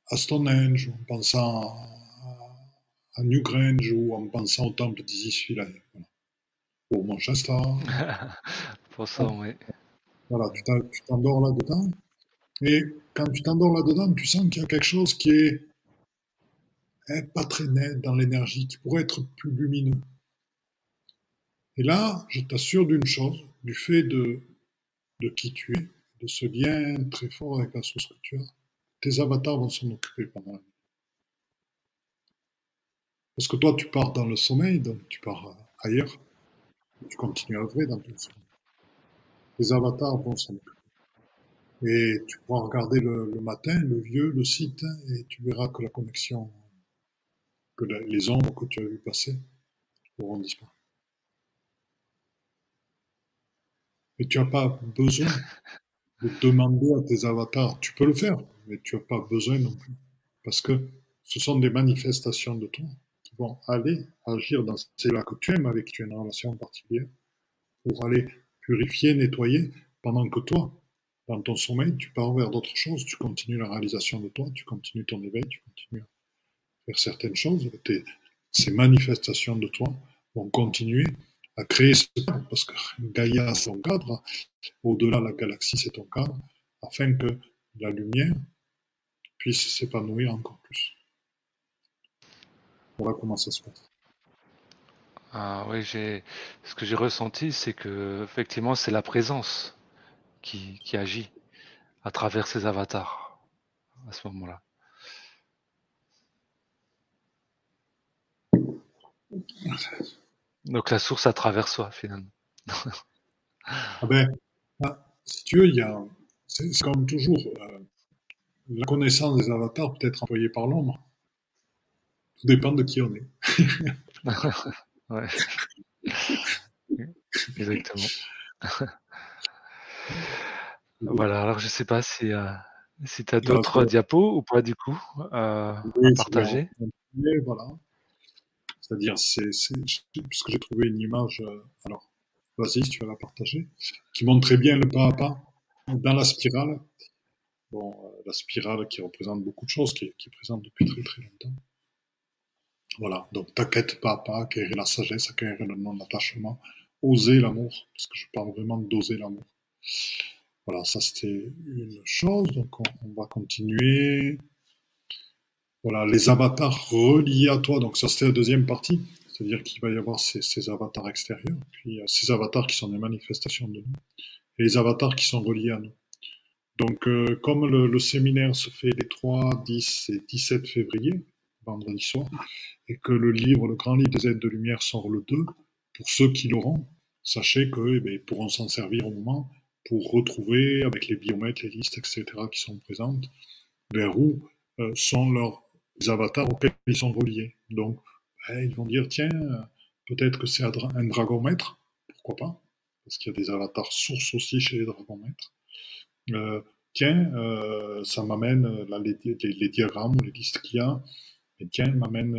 à 0.09 0.17
Stonehenge, 0.17 0.89
ou 0.89 0.93
en 0.93 1.05
pensant 1.07 1.77
à, 3.15 3.23
Newgrange, 3.23 3.93
ou 3.93 4.15
en 4.15 4.29
pensant 4.29 4.67
au 4.67 4.73
temple 4.73 5.05
d'Isis 5.05 5.39
Philae, 5.39 5.73
voilà. 5.93 6.07
ou 6.91 7.05
Manchester. 7.05 7.59
Pour 8.91 9.09
ça, 9.09 9.27
oui. 9.27 9.51
Voilà, 10.29 10.51
tu 10.51 10.63
t'endors 11.07 11.41
là-dedans. 11.41 11.89
Et 12.61 12.83
quand 13.15 13.31
tu 13.31 13.43
t'endors 13.43 13.73
là-dedans, 13.73 14.13
tu 14.15 14.27
sens 14.27 14.49
qu'il 14.51 14.63
y 14.63 14.65
a 14.65 14.69
quelque 14.69 14.85
chose 14.85 15.15
qui 15.15 15.31
est 15.31 15.63
pas 17.35 17.45
très 17.45 17.69
net 17.69 18.01
dans 18.01 18.17
l'énergie, 18.17 18.67
qui 18.67 18.79
pourrait 18.79 19.03
être 19.03 19.23
plus 19.37 19.53
lumineux. 19.53 20.01
Et 21.77 21.85
là, 21.85 22.27
je 22.29 22.41
t'assure 22.41 22.85
d'une 22.85 23.07
chose, 23.07 23.48
du 23.65 23.75
fait 23.75 24.03
de, 24.03 24.41
qui 25.37 25.53
tu 25.53 25.73
es, 25.77 25.89
de 26.21 26.27
ce 26.27 26.47
lien 26.47 27.05
très 27.11 27.31
fort 27.31 27.61
avec 27.61 27.75
la 27.75 27.83
source 27.83 28.07
que 28.07 28.15
tu 28.23 28.37
as, 28.39 28.55
tes 29.01 29.21
avatars 29.21 29.59
vont 29.59 29.69
s'en 29.69 29.91
occuper 29.91 30.27
pendant 30.27 30.53
la 30.53 30.59
nuit. 30.59 30.65
Parce 33.37 33.49
que 33.49 33.57
toi, 33.57 33.75
tu 33.77 33.89
pars 33.89 34.13
dans 34.13 34.27
le 34.27 34.37
sommeil, 34.37 34.81
donc 34.81 35.09
tu 35.09 35.21
pars 35.21 35.57
ailleurs, 35.81 36.19
tu 37.09 37.17
continues 37.17 37.59
à 37.59 37.63
œuvrer 37.63 37.87
dans 37.87 38.01
ton 38.01 38.17
sommeil. 38.17 38.43
Tes 39.59 39.73
avatars 39.73 40.17
vont 40.19 40.37
s'en 40.37 40.55
occuper. 40.55 40.73
Et 41.83 42.25
tu 42.27 42.39
pourras 42.41 42.63
regarder 42.63 42.99
le, 42.99 43.31
le, 43.33 43.41
matin, 43.41 43.79
le 43.79 44.01
vieux, 44.01 44.33
le 44.33 44.43
site, 44.43 44.85
et 45.11 45.25
tu 45.29 45.43
verras 45.43 45.69
que 45.69 45.83
la 45.83 45.89
connexion 45.89 46.51
que 47.79 47.85
les 47.85 48.29
ombres 48.29 48.53
que 48.55 48.65
tu 48.67 48.81
as 48.81 48.85
vues 48.85 48.99
passer 48.99 49.39
auront 50.19 50.39
disparu. 50.39 50.73
Et 54.19 54.27
tu 54.27 54.39
n'as 54.39 54.47
pas 54.47 54.81
besoin 54.97 55.29
de 56.23 56.31
demander 56.41 56.93
à 56.95 57.03
tes 57.03 57.25
avatars. 57.25 57.79
Tu 57.81 57.95
peux 57.95 58.07
le 58.07 58.15
faire, 58.15 58.39
mais 58.67 58.81
tu 58.83 58.97
n'as 58.97 59.03
pas 59.03 59.27
besoin 59.31 59.59
non 59.59 59.75
plus. 59.75 59.93
Parce 60.45 60.61
que 60.61 60.81
ce 61.25 61.41
sont 61.41 61.59
des 61.59 61.71
manifestations 61.71 62.55
de 62.55 62.67
toi 62.67 62.87
qui 63.23 63.35
vont 63.39 63.59
aller 63.69 64.07
agir 64.27 64.65
dans 64.65 64.77
ces 64.97 65.11
là 65.11 65.23
que 65.23 65.35
tu 65.41 65.55
aimes, 65.55 65.67
avec 65.67 65.87
qui 65.87 65.93
tu 65.93 66.03
as 66.03 66.07
une 66.07 66.15
relation 66.15 66.57
particulière, 66.57 67.07
pour 67.85 68.05
aller 68.05 68.27
purifier, 68.61 69.15
nettoyer, 69.15 69.73
pendant 70.03 70.29
que 70.29 70.41
toi, 70.41 70.73
dans 71.29 71.41
ton 71.43 71.57
sommeil, 71.57 71.97
tu 71.99 72.11
pars 72.11 72.33
vers 72.33 72.51
d'autres 72.51 72.75
choses, 72.75 73.05
tu 73.05 73.17
continues 73.17 73.59
la 73.59 73.69
réalisation 73.69 74.21
de 74.21 74.29
toi, 74.29 74.47
tu 74.55 74.65
continues 74.65 75.05
ton 75.05 75.23
éveil, 75.23 75.45
tu 75.49 75.61
continues 75.61 76.05
certaines 76.95 77.37
choses, 77.37 77.71
ces 78.51 78.71
manifestations 78.71 79.57
de 79.57 79.69
toi 79.69 79.89
vont 80.35 80.49
continuer 80.49 81.05
à 81.59 81.65
créer 81.65 81.93
ce 81.93 82.07
cadre, 82.15 82.47
parce 82.49 82.65
que 82.65 82.75
Gaïa, 83.01 83.53
ton 83.53 83.81
cadre, 83.81 84.23
au-delà 84.85 85.19
de 85.19 85.25
la 85.25 85.33
galaxie, 85.33 85.77
c'est 85.77 85.91
ton 85.91 86.05
cadre, 86.05 86.39
afin 86.83 87.13
que 87.15 87.27
la 87.81 87.91
lumière 87.91 88.35
puisse 89.39 89.77
s'épanouir 89.77 90.33
encore 90.33 90.61
plus. 90.63 90.95
Voilà 92.97 93.17
comment 93.21 93.37
ça 93.37 93.51
se 93.51 93.63
passe. 93.63 93.91
Ah 95.33 95.67
oui, 95.69 95.83
j'ai 95.83 96.23
ce 96.63 96.75
que 96.77 96.87
j'ai 96.87 96.95
ressenti, 96.95 97.53
c'est 97.53 97.75
que 97.75 98.23
effectivement, 98.23 98.75
c'est 98.77 98.93
la 98.93 99.03
présence 99.03 99.77
qui, 100.43 100.79
qui 100.85 100.97
agit 100.97 101.31
à 102.05 102.11
travers 102.13 102.47
ces 102.47 102.67
avatars 102.67 103.41
à 104.09 104.13
ce 104.13 104.27
moment-là. 104.29 104.63
Donc 110.69 110.91
la 110.91 110.99
source 110.99 111.27
à 111.27 111.33
travers 111.33 111.67
soi, 111.67 111.91
finalement. 111.91 112.31
ah 113.67 114.07
ben, 114.07 114.37
ah, 114.85 115.03
si 115.25 115.45
tu 115.45 115.59
veux, 115.59 115.67
il 115.67 115.75
y 115.75 115.81
a, 115.81 115.99
c'est 116.47 116.71
comme 116.83 117.07
toujours, 117.07 117.39
euh, 117.39 117.79
la 118.69 118.85
connaissance 118.85 119.39
des 119.39 119.51
avatars 119.51 119.95
peut 119.95 120.07
être 120.07 120.23
employée 120.23 120.51
par 120.51 120.67
l'ombre. 120.67 121.01
Tout 122.41 122.47
dépend 122.47 122.73
de 122.73 122.83
qui 122.83 123.01
on 123.01 123.15
est. 123.15 123.27
ouais. 125.11 125.27
Exactement. 127.57 128.07
voilà, 131.01 131.43
alors 131.43 131.59
je 131.59 131.69
sais 131.69 131.87
pas 131.87 132.03
si, 132.03 132.31
euh, 132.31 132.47
si 133.05 133.25
tu 133.25 133.35
as 133.35 133.41
d'autres 133.41 133.85
diapos 133.85 134.37
ou 134.37 134.43
pas 134.43 134.61
du 134.61 134.75
coup 134.75 135.01
euh, 135.33 135.73
à 135.73 135.83
partager. 136.17 136.69
Voilà. 137.45 137.65
C'est-à-dire, 138.89 139.19
c'est, 139.19 139.51
parce 140.23 140.43
que 140.43 140.53
j'ai 140.53 140.59
trouvé 140.59 140.89
une 140.89 141.01
image, 141.01 141.43
euh, 141.45 141.63
alors, 141.85 142.11
vas-y, 142.57 142.83
si 142.85 142.91
tu 142.91 143.01
vas 143.01 143.09
la 143.09 143.17
partager, 143.17 143.69
qui 144.15 144.25
montre 144.25 144.49
très 144.49 144.57
bien 144.57 144.79
le 144.79 144.89
pas 144.89 145.09
à 145.09 145.13
pas 145.13 145.43
dans 145.89 146.15
la 146.15 146.25
spirale. 146.25 146.81
Bon, 147.71 147.93
euh, 147.93 148.23
la 148.25 148.33
spirale 148.33 148.89
qui 148.89 149.03
représente 149.03 149.45
beaucoup 149.45 149.67
de 149.67 149.71
choses, 149.71 149.93
qui 149.93 150.07
est, 150.07 150.31
présente 150.33 150.63
depuis 150.63 150.87
très 150.87 151.03
très 151.03 151.23
longtemps. 151.23 151.53
Voilà, 152.99 153.29
donc 153.33 153.55
t'inquiète 153.55 154.01
pas 154.01 154.13
à 154.13 154.19
pas, 154.19 154.43
acquérir 154.43 154.75
la 154.75 154.87
sagesse, 154.87 155.31
acquérir 155.31 155.67
le 155.67 155.75
non-attachement, 155.77 156.59
oser 157.03 157.41
l'amour, 157.41 157.89
parce 157.93 158.07
que 158.07 158.17
je 158.17 158.27
parle 158.33 158.51
vraiment 158.53 158.79
d'oser 158.79 159.19
l'amour. 159.19 159.45
Voilà, 160.67 160.85
ça 160.85 161.01
c'était 161.01 161.53
une 161.67 162.01
chose, 162.05 162.49
donc 162.49 162.81
on, 162.81 162.85
on 163.03 163.21
va 163.21 163.27
continuer. 163.27 164.39
Voilà, 165.85 166.07
les 166.07 166.29
avatars 166.29 166.91
reliés 166.91 167.49
à 167.49 167.59
toi, 167.59 167.79
donc 167.79 167.97
ça 167.97 168.09
c'était 168.09 168.27
la 168.27 168.33
deuxième 168.33 168.67
partie, 168.67 169.01
c'est-à-dire 169.29 169.63
qu'il 169.63 169.81
va 169.81 169.91
y 169.91 169.97
avoir 169.97 170.19
ces, 170.19 170.69
avatars 170.69 171.09
extérieurs, 171.09 171.57
puis 171.71 172.01
ces 172.07 172.33
avatars 172.33 172.67
qui 172.67 172.77
sont 172.77 172.89
des 172.89 172.99
manifestations 172.99 173.69
de 173.69 173.79
nous, 173.79 173.93
et 174.59 174.65
les 174.65 174.77
avatars 174.77 175.15
qui 175.15 175.27
sont 175.27 175.41
reliés 175.41 175.71
à 175.71 175.79
nous. 175.79 175.93
Donc 176.79 177.07
euh, 177.07 177.37
comme 177.43 177.67
le, 177.67 177.99
séminaire 178.01 178.57
se 178.57 178.71
fait 178.71 178.91
les 178.91 179.09
3, 179.09 179.63
10 179.65 180.11
et 180.11 180.21
17 180.29 180.67
février, 180.67 181.15
vendredi 181.65 182.03
soir, 182.03 182.29
et 182.89 182.97
que 182.97 183.13
le 183.13 183.31
livre, 183.31 183.69
le 183.69 183.77
grand 183.77 183.95
livre 183.95 184.11
des 184.11 184.27
aides 184.27 184.41
de 184.41 184.49
lumière 184.49 184.83
sort 184.83 185.09
le 185.09 185.25
2, 185.29 185.37
pour 185.97 186.11
ceux 186.11 186.33
qui 186.33 186.49
l'auront, 186.49 186.89
sachez 187.23 187.71
qu'ils 187.71 188.03
eh 188.07 188.19
pourront 188.19 188.49
s'en 188.49 188.69
servir 188.69 189.07
au 189.07 189.13
moment 189.13 189.49
pour 189.89 190.11
retrouver 190.11 190.83
avec 190.83 191.09
les 191.09 191.17
biomètres, 191.17 191.63
les 191.63 191.71
listes, 191.71 191.99
etc. 191.99 192.25
qui 192.53 192.61
sont 192.61 192.79
présentes, 192.79 193.25
vers 193.93 194.19
où 194.19 194.43
euh, 194.81 194.93
sont 194.95 195.31
leurs 195.31 195.68
les 196.01 196.11
avatars 196.11 196.49
auxquels 196.49 196.75
ils 196.87 196.97
sont 196.97 197.13
reliés. 197.13 197.57
Donc, 197.71 198.01
ben, 198.49 198.65
ils 198.65 198.75
vont 198.75 198.87
dire, 198.87 199.07
tiens, 199.09 199.29
peut-être 200.07 200.39
que 200.39 200.47
c'est 200.47 200.65
un 200.65 201.05
dragon 201.05 201.41
maître, 201.41 201.79
pourquoi 202.09 202.37
pas, 202.37 202.63
parce 203.05 203.19
qu'il 203.19 203.33
y 203.33 203.37
a 203.37 203.39
des 203.39 203.51
avatars 203.51 203.91
sources 203.91 204.35
aussi 204.35 204.61
chez 204.61 204.79
les 204.79 204.85
dragons 204.85 205.17
maîtres. 205.17 205.55
Euh, 206.33 206.61
tiens, 206.93 207.33
euh, 207.35 208.05
ça 208.05 208.23
m'amène, 208.23 208.87
les, 209.03 209.17
les, 209.25 209.69
diagrammes 209.71 210.15
ou 210.15 210.25
les 210.25 210.33
listes 210.33 210.61
qu'il 210.61 210.79
y 210.79 210.83
a, 210.83 211.03
et 211.61 211.69
tiens, 211.69 211.91
m'amène 211.93 212.37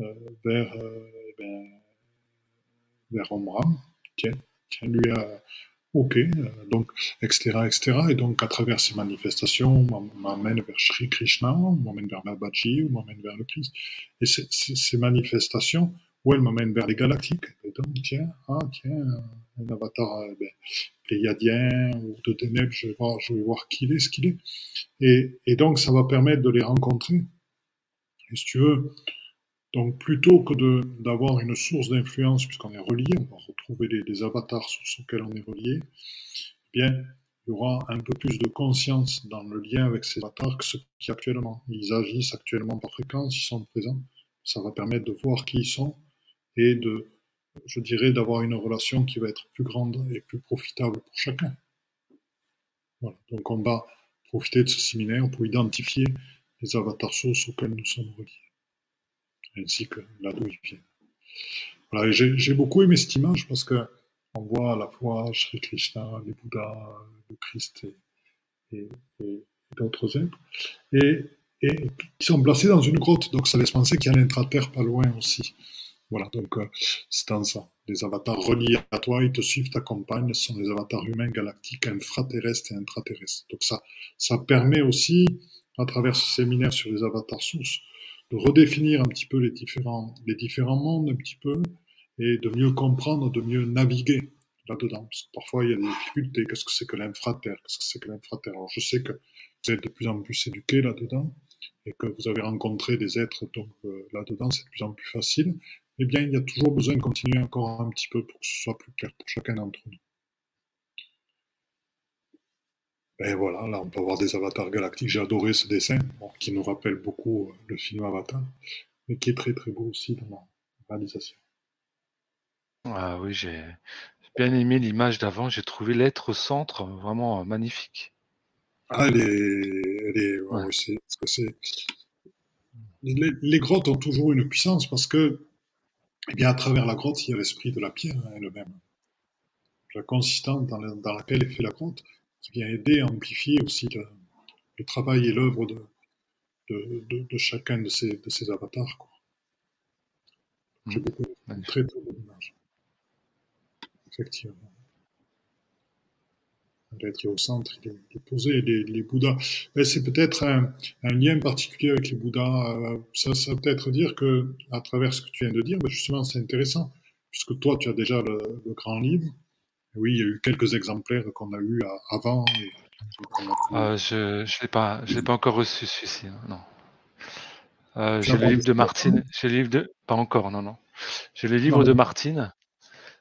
euh, 0.00 0.14
vers, 0.44 0.74
eh 0.76 1.34
ben, 1.38 1.70
vers 3.12 3.32
Omram, 3.32 3.78
tiens, 4.16 4.36
tiens, 4.68 4.88
lui 4.88 5.10
a 5.10 5.42
Ok, 5.94 6.16
euh, 6.16 6.28
donc, 6.70 6.90
etc., 7.22 7.52
etc. 7.66 7.98
Et 8.10 8.14
donc, 8.14 8.42
à 8.42 8.48
travers 8.48 8.80
ces 8.80 8.94
manifestations, 8.94 9.86
on 9.92 10.10
m'amène 10.20 10.60
vers 10.60 10.78
Sri 10.78 11.08
Krishna, 11.08 11.56
on 11.56 11.76
m'amène 11.76 12.08
vers 12.08 12.22
Babaji, 12.24 12.86
on 12.88 13.00
m'amène 13.00 13.22
vers 13.22 13.36
le 13.36 13.44
Christ. 13.44 13.72
Et 14.20 14.26
ces 14.26 14.98
manifestations 14.98 15.94
ou 16.24 16.34
elle 16.34 16.40
m'amène 16.40 16.72
vers 16.72 16.86
les 16.86 16.94
galactiques. 16.94 17.46
Et 17.64 17.70
donc, 17.70 17.86
tiens, 18.02 18.28
ah, 18.48 18.58
tiens, 18.72 19.06
un 19.58 19.72
avatar 19.72 20.18
euh, 20.18 20.34
ben, 20.40 20.48
pléiadien 21.04 21.90
ou 22.02 22.16
de 22.26 22.32
Deneb, 22.32 22.70
je 22.72 22.88
vais 22.88 22.94
voir, 22.98 23.20
je 23.20 23.34
vais 23.34 23.42
voir 23.42 23.68
qui 23.68 23.84
il 23.84 23.92
est, 23.92 23.98
ce 23.98 24.08
qu'il 24.08 24.26
est. 24.26 24.38
Et, 25.00 25.38
et 25.46 25.56
donc, 25.56 25.78
ça 25.78 25.92
va 25.92 26.04
permettre 26.04 26.42
de 26.42 26.50
les 26.50 26.62
rencontrer. 26.62 27.22
Et 28.32 28.36
si 28.36 28.44
tu 28.46 28.58
veux, 28.58 28.90
donc 29.74 29.98
plutôt 29.98 30.44
que 30.44 30.54
d'avoir 31.02 31.40
une 31.40 31.56
source 31.56 31.88
d'influence, 31.88 32.46
puisqu'on 32.46 32.70
est 32.70 32.78
relié, 32.78 33.12
on 33.18 33.24
va 33.24 33.42
retrouver 33.46 33.88
des, 33.88 34.22
avatars 34.22 34.68
sur 34.68 35.02
lesquels 35.02 35.22
on 35.22 35.32
est 35.32 35.44
relié, 35.46 35.80
eh 35.82 36.78
bien, 36.78 37.04
il 37.46 37.50
y 37.50 37.52
aura 37.52 37.84
un 37.88 37.98
peu 37.98 38.14
plus 38.14 38.38
de 38.38 38.48
conscience 38.48 39.26
dans 39.26 39.42
le 39.42 39.60
lien 39.60 39.84
avec 39.84 40.04
ces 40.04 40.20
avatars 40.20 40.56
que 40.58 40.64
ceux 40.64 40.78
qui 40.98 41.10
actuellement. 41.10 41.62
Ils 41.68 41.92
agissent 41.92 42.34
actuellement 42.34 42.78
par 42.78 42.92
fréquence, 42.92 43.36
ils 43.36 43.46
sont 43.46 43.64
présents. 43.66 44.00
Ça 44.44 44.62
va 44.62 44.70
permettre 44.70 45.04
de 45.04 45.16
voir 45.22 45.44
qui 45.44 45.58
ils 45.58 45.66
sont 45.66 45.96
et 46.56 46.76
de, 46.76 47.10
je 47.66 47.80
dirais, 47.80 48.12
d'avoir 48.12 48.42
une 48.42 48.54
relation 48.54 49.04
qui 49.04 49.18
va 49.18 49.28
être 49.28 49.48
plus 49.54 49.64
grande 49.64 50.08
et 50.14 50.20
plus 50.20 50.38
profitable 50.38 51.00
pour 51.00 51.12
chacun. 51.14 51.54
Voilà. 53.00 53.18
Donc 53.30 53.50
on 53.50 53.60
va 53.60 53.84
profiter 54.28 54.62
de 54.62 54.68
ce 54.68 54.80
séminaire 54.80 55.28
pour 55.30 55.44
identifier 55.44 56.06
les 56.62 56.76
avatars 56.76 57.12
sources 57.12 57.48
auxquels 57.48 57.74
nous 57.74 57.84
sommes 57.84 58.12
reliés, 58.16 58.30
ainsi 59.56 59.88
que 59.88 60.00
là 60.20 60.32
d'où 60.32 60.46
ils 60.46 60.58
viennent. 60.62 60.82
Voilà, 61.92 62.10
j'ai 62.10 62.54
beaucoup 62.54 62.82
aimé 62.82 62.96
cette 62.96 63.14
image 63.14 63.46
parce 63.46 63.64
que 63.64 63.86
on 64.34 64.42
voit 64.42 64.72
à 64.72 64.76
la 64.76 64.88
fois 64.88 65.30
Sri 65.32 65.60
Krishna, 65.60 66.20
les 66.26 66.32
Bouddhas, 66.32 67.06
le 67.30 67.36
Christ 67.36 67.86
et, 68.72 68.88
d'autres 69.76 70.16
êtres, 70.18 70.38
et, 70.92 71.24
et, 71.62 71.76
qui 72.18 72.26
sont 72.26 72.42
placés 72.42 72.68
dans 72.68 72.80
une 72.80 72.98
grotte. 72.98 73.32
Donc 73.32 73.46
ça 73.46 73.58
laisse 73.58 73.70
penser 73.70 73.96
qu'il 73.96 74.12
y 74.12 74.14
a 74.14 74.18
un 74.18 74.22
intra-terre 74.22 74.72
pas 74.72 74.82
loin 74.82 75.04
aussi. 75.16 75.54
Voilà, 76.10 76.28
donc 76.32 76.56
euh, 76.58 76.66
c'est 77.08 77.28
dans 77.28 77.44
ça. 77.44 77.68
Les 77.88 78.04
avatars 78.04 78.38
reliés 78.38 78.78
à 78.90 78.98
toi, 78.98 79.22
ils 79.22 79.32
te 79.32 79.40
suivent, 79.40 79.70
t'accompagnent, 79.70 80.32
ce 80.32 80.44
sont 80.44 80.58
les 80.58 80.70
avatars 80.70 81.04
humains 81.06 81.28
galactiques, 81.28 81.86
infraterrestres 81.86 82.72
et 82.72 82.76
intraterrestres. 82.76 83.44
Donc 83.50 83.62
ça, 83.62 83.82
ça 84.18 84.38
permet 84.38 84.80
aussi, 84.80 85.26
à 85.78 85.84
travers 85.86 86.14
ce 86.14 86.34
séminaire 86.34 86.72
sur 86.72 86.90
les 86.92 87.02
avatars 87.02 87.42
sources, 87.42 87.80
de 88.34 88.38
redéfinir 88.38 89.00
un 89.00 89.04
petit 89.04 89.26
peu 89.26 89.38
les 89.38 89.52
différents, 89.52 90.12
les 90.26 90.34
différents 90.34 90.76
mondes, 90.76 91.10
un 91.10 91.14
petit 91.14 91.36
peu, 91.36 91.62
et 92.18 92.38
de 92.38 92.48
mieux 92.56 92.72
comprendre, 92.72 93.30
de 93.30 93.40
mieux 93.40 93.64
naviguer 93.64 94.32
là-dedans. 94.68 95.08
parfois, 95.32 95.64
il 95.64 95.70
y 95.70 95.74
a 95.74 95.76
des 95.76 95.82
difficultés. 95.82 96.44
Qu'est-ce 96.46 96.64
que 96.64 96.72
c'est 96.72 96.86
que 96.86 96.96
l'infraterre? 96.96 97.56
Qu'est-ce 97.62 97.78
que 97.78 97.84
c'est 97.84 97.98
que 98.00 98.08
l'infraterre? 98.08 98.54
Alors, 98.54 98.70
je 98.74 98.80
sais 98.80 99.02
que 99.02 99.12
vous 99.12 99.72
êtes 99.72 99.82
de 99.82 99.88
plus 99.88 100.08
en 100.08 100.20
plus 100.20 100.46
éduqués 100.48 100.82
là-dedans 100.82 101.32
et 101.86 101.92
que 101.92 102.06
vous 102.06 102.28
avez 102.28 102.40
rencontré 102.40 102.96
des 102.96 103.18
êtres 103.18 103.44
donc 103.54 103.68
euh, 103.84 104.08
là-dedans, 104.12 104.50
c'est 104.50 104.64
de 104.64 104.70
plus 104.70 104.82
en 104.82 104.92
plus 104.92 105.08
facile. 105.10 105.54
Eh 106.00 106.04
bien, 106.06 106.22
il 106.22 106.32
y 106.32 106.36
a 106.36 106.40
toujours 106.40 106.72
besoin 106.72 106.96
de 106.96 107.02
continuer 107.02 107.38
encore 107.38 107.80
un 107.80 107.90
petit 107.90 108.08
peu 108.10 108.26
pour 108.26 108.40
que 108.40 108.46
ce 108.46 108.62
soit 108.62 108.76
plus 108.78 108.92
clair 108.92 109.12
pour 109.16 109.28
chacun 109.28 109.54
d'entre 109.54 109.78
nous. 109.86 109.98
Et 113.20 113.34
voilà, 113.34 113.66
là, 113.68 113.80
on 113.80 113.88
peut 113.88 114.00
avoir 114.00 114.18
des 114.18 114.34
avatars 114.34 114.70
galactiques. 114.70 115.08
J'ai 115.08 115.20
adoré 115.20 115.52
ce 115.52 115.68
dessin, 115.68 115.98
qui 116.40 116.52
nous 116.52 116.62
rappelle 116.62 116.96
beaucoup 116.96 117.48
euh, 117.48 117.52
le 117.68 117.76
film 117.76 118.04
Avatar, 118.04 118.42
mais 119.08 119.16
qui 119.16 119.30
est 119.30 119.36
très 119.36 119.54
très 119.54 119.70
beau 119.70 119.84
aussi 119.84 120.16
dans 120.16 120.28
la 120.30 120.38
réalisation. 120.88 121.36
Ah 122.84 123.18
oui, 123.20 123.32
j'ai 123.32 123.62
bien 124.36 124.52
aimé 124.52 124.78
l'image 124.78 125.18
d'avant. 125.18 125.48
J'ai 125.48 125.62
trouvé 125.62 125.94
l'être 125.94 126.30
au 126.30 126.34
centre 126.34 126.84
vraiment 126.84 127.40
euh, 127.40 127.44
magnifique. 127.44 128.12
Ah, 128.90 129.06
elle 129.08 129.20
est, 129.20 130.12
Les, 133.02 133.58
grottes 133.58 133.88
ont 133.88 133.96
toujours 133.96 134.32
une 134.32 134.48
puissance 134.48 134.88
parce 134.90 135.06
que, 135.06 135.46
eh 136.30 136.34
bien, 136.34 136.48
à 136.48 136.54
travers 136.54 136.84
la 136.84 136.94
grotte, 136.94 137.26
il 137.26 137.30
y 137.30 137.34
a 137.34 137.36
l'esprit 137.36 137.72
de 137.72 137.80
la 137.80 137.90
pierre 137.90 138.16
hein, 138.16 138.32
elle-même. 138.36 138.72
La 139.94 140.02
consistance 140.02 140.66
dans, 140.66 140.78
laquelle 140.78 141.44
est 141.44 141.48
fait 141.48 141.62
la 141.62 141.70
grotte, 141.70 142.02
qui 142.44 142.52
vient 142.52 142.68
aider 142.68 143.00
à 143.00 143.06
amplifier 143.06 143.58
aussi 143.62 143.88
le, 143.88 144.84
travail 144.84 145.26
et 145.26 145.32
l'œuvre 145.32 145.66
de, 145.66 145.80
de, 146.68 147.38
chacun 147.38 147.78
de 147.78 147.88
ces, 147.88 148.18
de 148.18 148.30
ces 148.30 148.50
avatars. 148.50 148.98
J'ai 150.86 151.00
mmh. 151.00 151.02
beaucoup, 151.02 151.24
très 151.66 151.84
très 151.86 152.00
bonne 152.00 152.18
image 152.22 152.54
effectivement. 154.14 154.54
L'être 157.00 157.26
au 157.26 157.36
centre, 157.36 157.76
il 157.82 157.90
est, 157.90 158.18
posé. 158.20 158.60
Les, 158.62 159.02
Bouddhas, 159.02 159.36
c'est 159.82 160.04
peut-être 160.04 160.44
un, 160.44 160.72
lien 161.02 161.40
particulier 161.40 161.90
avec 161.90 162.08
les 162.10 162.16
Bouddhas. 162.16 162.76
Euh, 162.76 162.98
ça, 163.12 163.34
ça 163.34 163.56
peut-être 163.56 163.90
dire 163.90 164.14
que, 164.14 164.54
à 164.70 164.80
travers 164.80 165.12
ce 165.12 165.22
que 165.22 165.30
tu 165.32 165.44
viens 165.44 165.52
de 165.52 165.62
dire, 165.62 165.78
ben, 165.80 165.88
justement, 165.88 166.22
c'est 166.22 166.38
intéressant, 166.38 166.92
puisque 167.32 167.58
toi, 167.58 167.76
tu 167.80 167.88
as 167.88 167.94
déjà 167.94 168.22
le, 168.22 168.38
grand 168.74 169.00
livre. 169.00 169.26
Oui, 169.96 170.12
il 170.14 170.18
y 170.18 170.22
a 170.22 170.26
eu 170.26 170.40
quelques 170.42 170.74
exemplaires 170.74 171.24
qu'on 171.34 171.52
a 171.52 171.60
eu 171.60 171.80
avant. 172.10 172.44
Euh, 173.72 173.96
je 173.96 174.42
ne 174.42 174.62
l'ai 174.62 174.68
pas, 174.68 175.02
pas 175.24 175.32
encore 175.32 175.54
reçu 175.54 175.86
celui-ci. 175.86 176.26
Hein, 176.26 176.40
non. 176.48 176.60
Euh, 177.96 178.20
j'ai 178.22 178.36
le 178.36 178.46
livre 178.48 178.64
de 178.64 178.72
Martine. 178.72 179.24
J'ai 179.30 179.48
le 179.48 179.54
livre 179.56 179.70
de. 179.70 179.92
Pas 180.06 180.14
encore, 180.14 180.50
non, 180.50 180.62
non. 180.62 180.76
J'ai 181.34 181.48
le 181.48 181.56
livre 181.56 181.84
de 181.84 181.92
Martine. 181.92 182.52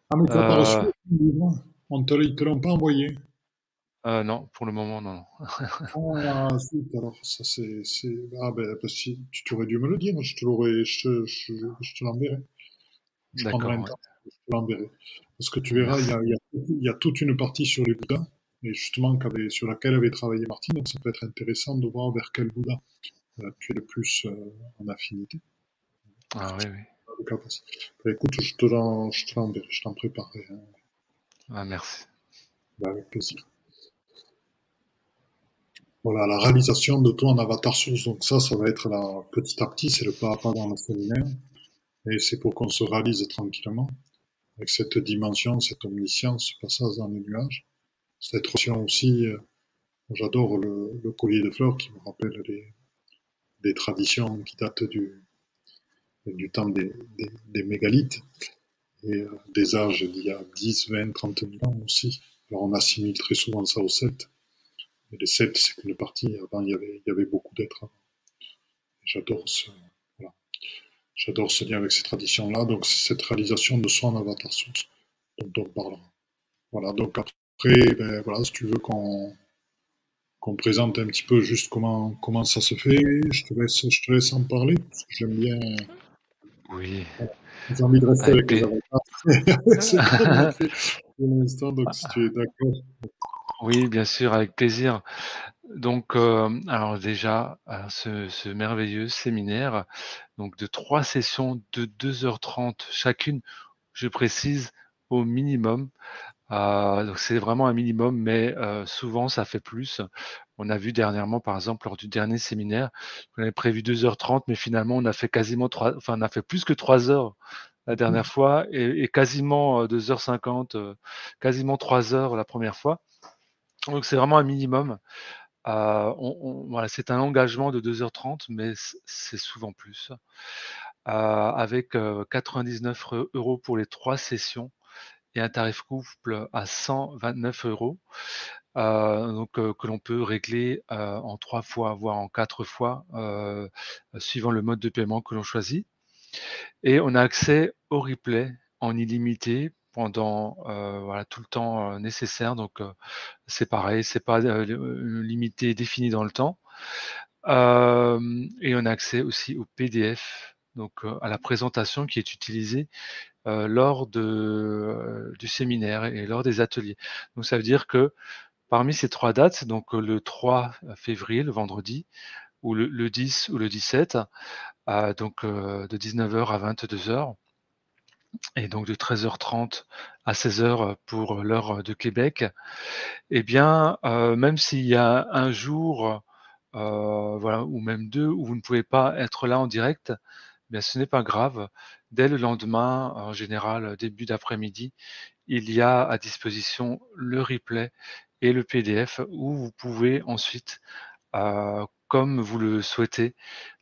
Ah, 0.10 0.16
mais 0.18 0.28
tu 0.28 0.34
n'as 0.34 0.48
pas 0.48 0.56
reçu 0.56 0.78
euh. 0.78 0.92
le 1.12 1.18
livre 1.26 1.64
On 1.90 2.00
ne 2.00 2.06
te 2.06 2.44
l'ont 2.44 2.60
pas 2.60 2.70
envoyé 2.70 3.18
euh, 4.06 4.24
Non, 4.24 4.50
pour 4.54 4.66
le 4.66 4.72
moment, 4.72 5.02
non. 5.02 5.24
ah, 6.18 6.48
zut, 6.58 6.96
alors, 6.96 7.18
ça 7.22 7.44
c'est. 7.44 7.84
Ah, 8.42 8.52
ben, 8.56 8.76
bah, 8.82 8.88
si, 8.88 9.20
tu 9.32 9.54
aurais 9.54 9.66
dû 9.66 9.78
me 9.78 9.88
le 9.88 9.98
dire, 9.98 10.16
je 10.22 10.36
te 10.36 10.46
l'aurais. 10.46 10.84
Je, 10.86 11.26
je, 11.26 11.54
je 11.82 11.96
te 11.96 12.04
l'enverrai. 12.04 12.42
Je 13.36 13.50
prendrai 13.50 13.76
un 13.76 13.84
temps, 13.84 14.00
je 14.26 14.30
te 14.30 14.52
l'enverrai. 14.52 14.90
Parce 15.38 15.50
que 15.50 15.60
tu 15.60 15.76
verras, 15.76 16.00
il 16.00 16.08
y, 16.08 16.12
a, 16.12 16.20
il, 16.54 16.84
y 16.84 16.90
a, 16.90 16.94
toute 16.94 17.22
une 17.22 17.36
partie 17.36 17.66
sur 17.66 17.84
les 17.84 17.94
Bouddhas, 17.94 18.26
et 18.64 18.74
justement 18.74 19.18
sur 19.50 19.68
laquelle 19.68 19.96
avait 19.96 20.12
travaillé 20.12 20.46
Martine, 20.48 20.76
donc 20.76 20.88
ça 20.88 21.00
peut 21.00 21.10
être 21.10 21.24
intéressant 21.24 21.78
de 21.78 21.88
voir 21.88 22.12
vers 22.12 22.32
quel 22.34 22.50
Bouddha 22.50 22.82
euh, 23.40 23.52
tu 23.60 23.72
es 23.72 23.76
le 23.76 23.84
plus 23.84 24.26
en 24.80 24.88
affinité. 24.88 25.40
Ah 26.36 26.58
oui, 26.60 26.66
oui. 26.70 26.80
Bah, 28.04 28.12
écoute, 28.12 28.42
je 28.42 28.56
te 28.56 28.66
l'enverrai, 28.66 29.68
je 29.70 29.82
t'en 29.82 29.94
préparerai. 29.94 30.46
Hein. 30.50 30.60
Ah, 31.50 31.66
merci. 31.66 32.06
Bah, 32.80 32.90
avec 32.90 33.10
plaisir. 33.10 33.48
Voilà, 36.04 36.28
la 36.28 36.38
réalisation 36.40 37.02
de 37.02 37.12
toi 37.12 37.32
en 37.32 37.38
avatar 37.38 37.76
source. 37.76 38.04
Donc 38.04 38.24
ça, 38.24 38.40
ça 38.40 38.58
va 38.58 38.68
être 38.68 38.90
petit 39.32 39.62
à 39.64 39.68
petit, 39.68 39.90
c'est 39.90 40.06
le 40.06 40.12
pas 40.12 40.34
à 40.34 40.38
pas 40.38 40.52
dans 40.52 40.70
le 40.70 40.76
séminaire. 40.76 41.26
Et 42.12 42.20
c'est 42.20 42.40
pour 42.40 42.54
qu'on 42.54 42.68
se 42.68 42.84
réalise 42.84 43.26
tranquillement. 43.30 43.88
Cette 44.70 44.98
dimension, 44.98 45.60
cette 45.60 45.84
omniscience, 45.86 46.50
ce 46.50 46.60
passage 46.62 46.98
dans 46.98 47.08
les 47.08 47.20
nuages. 47.20 47.66
Cette 48.20 48.48
relation 48.48 48.84
aussi, 48.84 49.28
euh, 49.28 49.38
j'adore 50.12 50.58
le, 50.58 51.12
collier 51.18 51.42
de 51.42 51.50
fleurs 51.50 51.78
qui 51.78 51.92
me 51.92 52.00
rappelle 52.00 52.42
les, 52.48 52.74
des 53.62 53.74
traditions 53.74 54.42
qui 54.44 54.56
datent 54.58 54.84
du, 54.84 55.24
temps 56.52 56.70
des, 56.70 56.94
mégalithes 57.64 58.20
et 59.04 59.14
euh, 59.14 59.40
des 59.54 59.76
âges 59.76 60.04
d'il 60.04 60.24
y 60.24 60.32
a 60.32 60.44
10, 60.56 60.90
20, 60.90 61.12
30 61.12 61.40
000 61.40 61.52
ans 61.66 61.78
aussi. 61.84 62.22
Alors 62.50 62.64
on 62.64 62.74
assimile 62.74 63.18
très 63.18 63.36
souvent 63.36 63.66
ça 63.66 63.82
aux 63.82 63.90
Celtes. 63.90 64.30
Mais 65.12 65.18
les 65.20 65.26
Celtes, 65.26 65.58
c'est 65.58 65.82
qu'une 65.82 65.96
partie. 65.96 66.36
Avant, 66.38 66.62
il 66.62 66.70
y 66.70 66.74
avait, 66.74 67.02
il 67.06 67.10
y 67.10 67.12
avait 67.12 67.26
beaucoup 67.26 67.54
d'êtres. 67.56 67.90
J'adore 69.04 69.48
ce. 69.48 69.70
J'adore 71.16 71.52
ce 71.52 71.66
lien 71.66 71.78
avec 71.78 71.92
ces 71.92 72.04
traditions-là. 72.04 72.66
Donc, 72.66 72.86
c'est 72.86 73.08
cette 73.08 73.22
réalisation 73.22 73.78
de 73.78 73.88
soi 73.88 74.10
en 74.10 74.18
avatar 74.18 74.52
source 74.52 74.88
dont 75.40 75.64
on 75.64 75.70
parlera. 75.70 76.02
Voilà. 76.72 76.92
Donc, 76.94 77.18
après, 77.18 77.94
ben, 77.96 78.22
voilà, 78.22 78.44
si 78.44 78.52
tu 78.52 78.66
veux 78.66 78.80
qu'on 78.80 79.34
qu'on 80.40 80.56
présente 80.58 81.00
un 81.00 81.08
petit 81.08 81.24
peu 81.24 81.40
juste 81.40 81.70
comment, 81.70 82.16
comment 82.22 82.44
ça 82.44 82.60
se 82.60 82.76
fait, 82.76 83.00
je 83.32 83.44
te 83.46 83.54
laisse, 83.54 83.90
je 83.90 84.02
te 84.06 84.12
laisse 84.12 84.34
en 84.34 84.44
parler, 84.44 84.76
parce 84.76 85.04
que 85.06 85.16
j'aime 85.16 85.36
bien 85.36 85.58
oui. 86.74 87.06
J'ai 87.70 87.84
envie 87.84 88.00
de 88.00 88.08
rester 88.08 88.32
avec, 88.32 88.52
les 88.52 88.64
C'est 89.80 89.98
pour 91.18 91.28
l'instant, 91.28 91.72
donc 91.72 91.94
si 91.94 92.06
tu 92.14 92.26
es 92.26 92.30
d'accord. 92.30 92.74
Oui, 93.62 93.88
bien 93.88 94.06
sûr, 94.06 94.34
avec 94.34 94.56
plaisir. 94.56 95.02
Donc, 95.76 96.16
euh, 96.16 96.50
alors 96.68 97.00
déjà, 97.00 97.58
ce, 97.90 98.28
ce, 98.30 98.50
merveilleux 98.50 99.08
séminaire, 99.08 99.86
donc 100.38 100.58
de 100.58 100.68
trois 100.68 101.04
sessions 101.04 101.62
de 101.74 101.86
2h30 101.86 102.76
chacune, 102.92 103.42
je 103.94 104.08
précise, 104.08 104.72
au 105.10 105.24
minimum. 105.26 105.90
Euh, 106.52 107.06
donc 107.06 107.20
c'est 107.20 107.40
vraiment 107.40 107.68
un 107.68 107.74
minimum, 107.74 108.18
mais 108.18 108.56
euh, 108.58 108.86
souvent 108.86 109.28
ça 109.30 109.46
fait 109.46 109.60
plus. 109.60 110.02
On 110.58 110.70
a 110.70 110.78
vu 110.78 110.94
dernièrement, 110.94 111.40
par 111.40 111.56
exemple, 111.56 111.88
lors 111.88 111.98
du 111.98 112.08
dernier 112.08 112.38
séminaire, 112.38 112.90
on 113.38 113.44
avait 113.44 113.52
prévu 113.52 113.82
2h30, 113.82 114.44
mais 114.48 114.56
finalement 114.56 114.98
on 114.98 115.06
a 115.06 115.14
fait 115.14 115.30
quasiment 115.30 115.70
trois, 115.70 115.96
enfin 115.98 116.16
on 116.18 116.22
a 116.22 116.30
fait 116.30 116.42
plus 116.44 116.66
que 116.66 116.74
3 116.74 117.10
heures 117.12 117.36
la 117.88 117.96
dernière 117.96 118.26
fois 118.28 118.66
et, 118.72 119.08
quasiment 119.10 119.86
2h50, 119.86 120.76
euh, 120.78 120.96
quasiment 121.42 121.78
3 121.78 122.14
heures 122.14 122.36
la 122.36 122.46
première 122.46 122.76
fois. 122.76 123.02
Donc 123.88 124.06
c'est 124.06 124.16
vraiment 124.16 124.38
un 124.38 124.44
minimum. 124.44 124.98
Voilà, 125.66 126.88
c'est 126.88 127.12
un 127.12 127.20
engagement 127.20 127.72
de 127.72 127.80
2h30, 127.80 128.46
mais 128.50 128.74
c'est 129.06 129.38
souvent 129.38 129.74
plus. 129.74 130.12
avec 131.06 131.96
99 132.32 133.06
euros 133.34 133.58
pour 133.58 133.78
les 133.78 133.86
trois 133.86 134.18
sessions 134.18 134.72
et 135.36 135.42
un 135.42 135.50
tarif 135.50 135.82
couple 135.82 136.48
à 136.54 136.66
129 136.66 137.66
euros. 137.66 138.00
donc 138.76 139.52
que 139.54 139.88
l'on 139.88 140.00
peut 140.00 140.22
régler 140.22 140.84
en 140.90 141.38
trois 141.38 141.62
fois, 141.62 141.94
voire 141.96 142.18
en 142.18 142.28
quatre 142.30 142.64
fois, 142.64 143.06
suivant 144.18 144.52
le 144.52 144.62
mode 144.62 144.80
de 144.80 144.90
paiement 144.90 145.22
que 145.22 145.36
l'on 145.36 145.44
choisit. 145.44 145.88
Et 146.84 147.00
on 147.00 147.16
a 147.16 147.22
accès 147.22 147.74
au 147.90 148.02
replay 148.02 148.52
en 148.80 148.98
illimité 148.98 149.72
pendant 149.94 150.58
voilà 150.66 151.26
tout 151.26 151.42
le 151.42 151.48
temps 151.48 152.00
nécessaire. 152.00 152.56
Donc 152.56 152.82
c'est 153.48 153.70
pareil, 153.70 154.04
c'est 154.04 154.24
pas 154.24 154.40
limité 154.40 155.74
défini 155.74 156.10
dans 156.10 156.24
le 156.24 156.32
temps. 156.32 156.58
et 157.48 158.76
on 158.76 158.86
a 158.86 158.92
accès 158.92 159.22
aussi 159.22 159.58
au 159.58 159.66
PDF, 159.76 160.56
donc 160.76 160.94
à 161.22 161.30
la 161.30 161.38
présentation 161.38 162.06
qui 162.06 162.20
est 162.20 162.34
utilisée 162.34 162.90
lors 163.46 164.08
de, 164.08 165.34
du 165.40 165.48
séminaire 165.48 166.06
et 166.06 166.26
lors 166.28 166.44
des 166.44 166.62
ateliers. 166.62 166.98
Donc 167.36 167.46
ça 167.46 167.58
veut 167.58 167.64
dire 167.64 167.88
que 167.88 168.14
parmi 168.70 168.94
ces 168.94 169.10
trois 169.10 169.34
dates, 169.34 169.66
donc 169.66 169.94
le 169.94 170.20
3 170.20 170.74
février, 170.96 171.44
le 171.44 171.52
vendredi, 171.52 172.08
ou 172.64 172.74
le, 172.74 173.10
10 173.10 173.50
ou 173.50 173.58
le 173.60 173.70
17, 173.70 174.18
donc 175.18 175.46
de 175.46 175.98
19h 175.98 176.48
à 176.48 176.74
22h, 176.74 177.36
et 178.56 178.68
donc 178.68 178.88
de 178.88 178.96
13h30 178.96 179.84
à 180.26 180.34
16h 180.34 180.96
pour 181.06 181.44
l'heure 181.44 181.84
de 181.84 181.94
Québec, 181.94 182.46
eh 183.30 183.44
bien, 183.44 183.98
même 184.04 184.58
s'il 184.58 184.86
y 184.86 184.96
a 184.96 185.28
un 185.32 185.52
jour, 185.52 186.24
voilà, 186.74 187.64
ou 187.64 187.80
même 187.80 188.10
deux, 188.10 188.28
où 188.28 188.46
vous 188.46 188.56
ne 188.56 188.62
pouvez 188.62 188.84
pas 188.84 189.16
être 189.18 189.48
là 189.48 189.60
en 189.60 189.68
direct, 189.68 190.14
bien, 190.70 190.82
ce 190.82 191.00
n'est 191.00 191.08
pas 191.08 191.24
grave. 191.24 191.68
Dès 192.12 192.28
le 192.28 192.38
lendemain, 192.38 193.14
en 193.16 193.34
général 193.34 193.98
début 193.98 194.26
d'après-midi, 194.26 194.94
il 195.48 195.72
y 195.72 195.82
a 195.82 196.04
à 196.08 196.18
disposition 196.18 197.00
le 197.16 197.42
replay 197.42 197.92
et 198.42 198.54
le 198.54 198.64
PDF 198.64 199.22
où 199.30 199.54
vous 199.56 199.72
pouvez 199.72 200.22
ensuite, 200.24 200.82
euh, 201.36 201.86
comme 202.08 202.42
vous 202.42 202.60
le 202.60 202.82
souhaitez, 202.82 203.36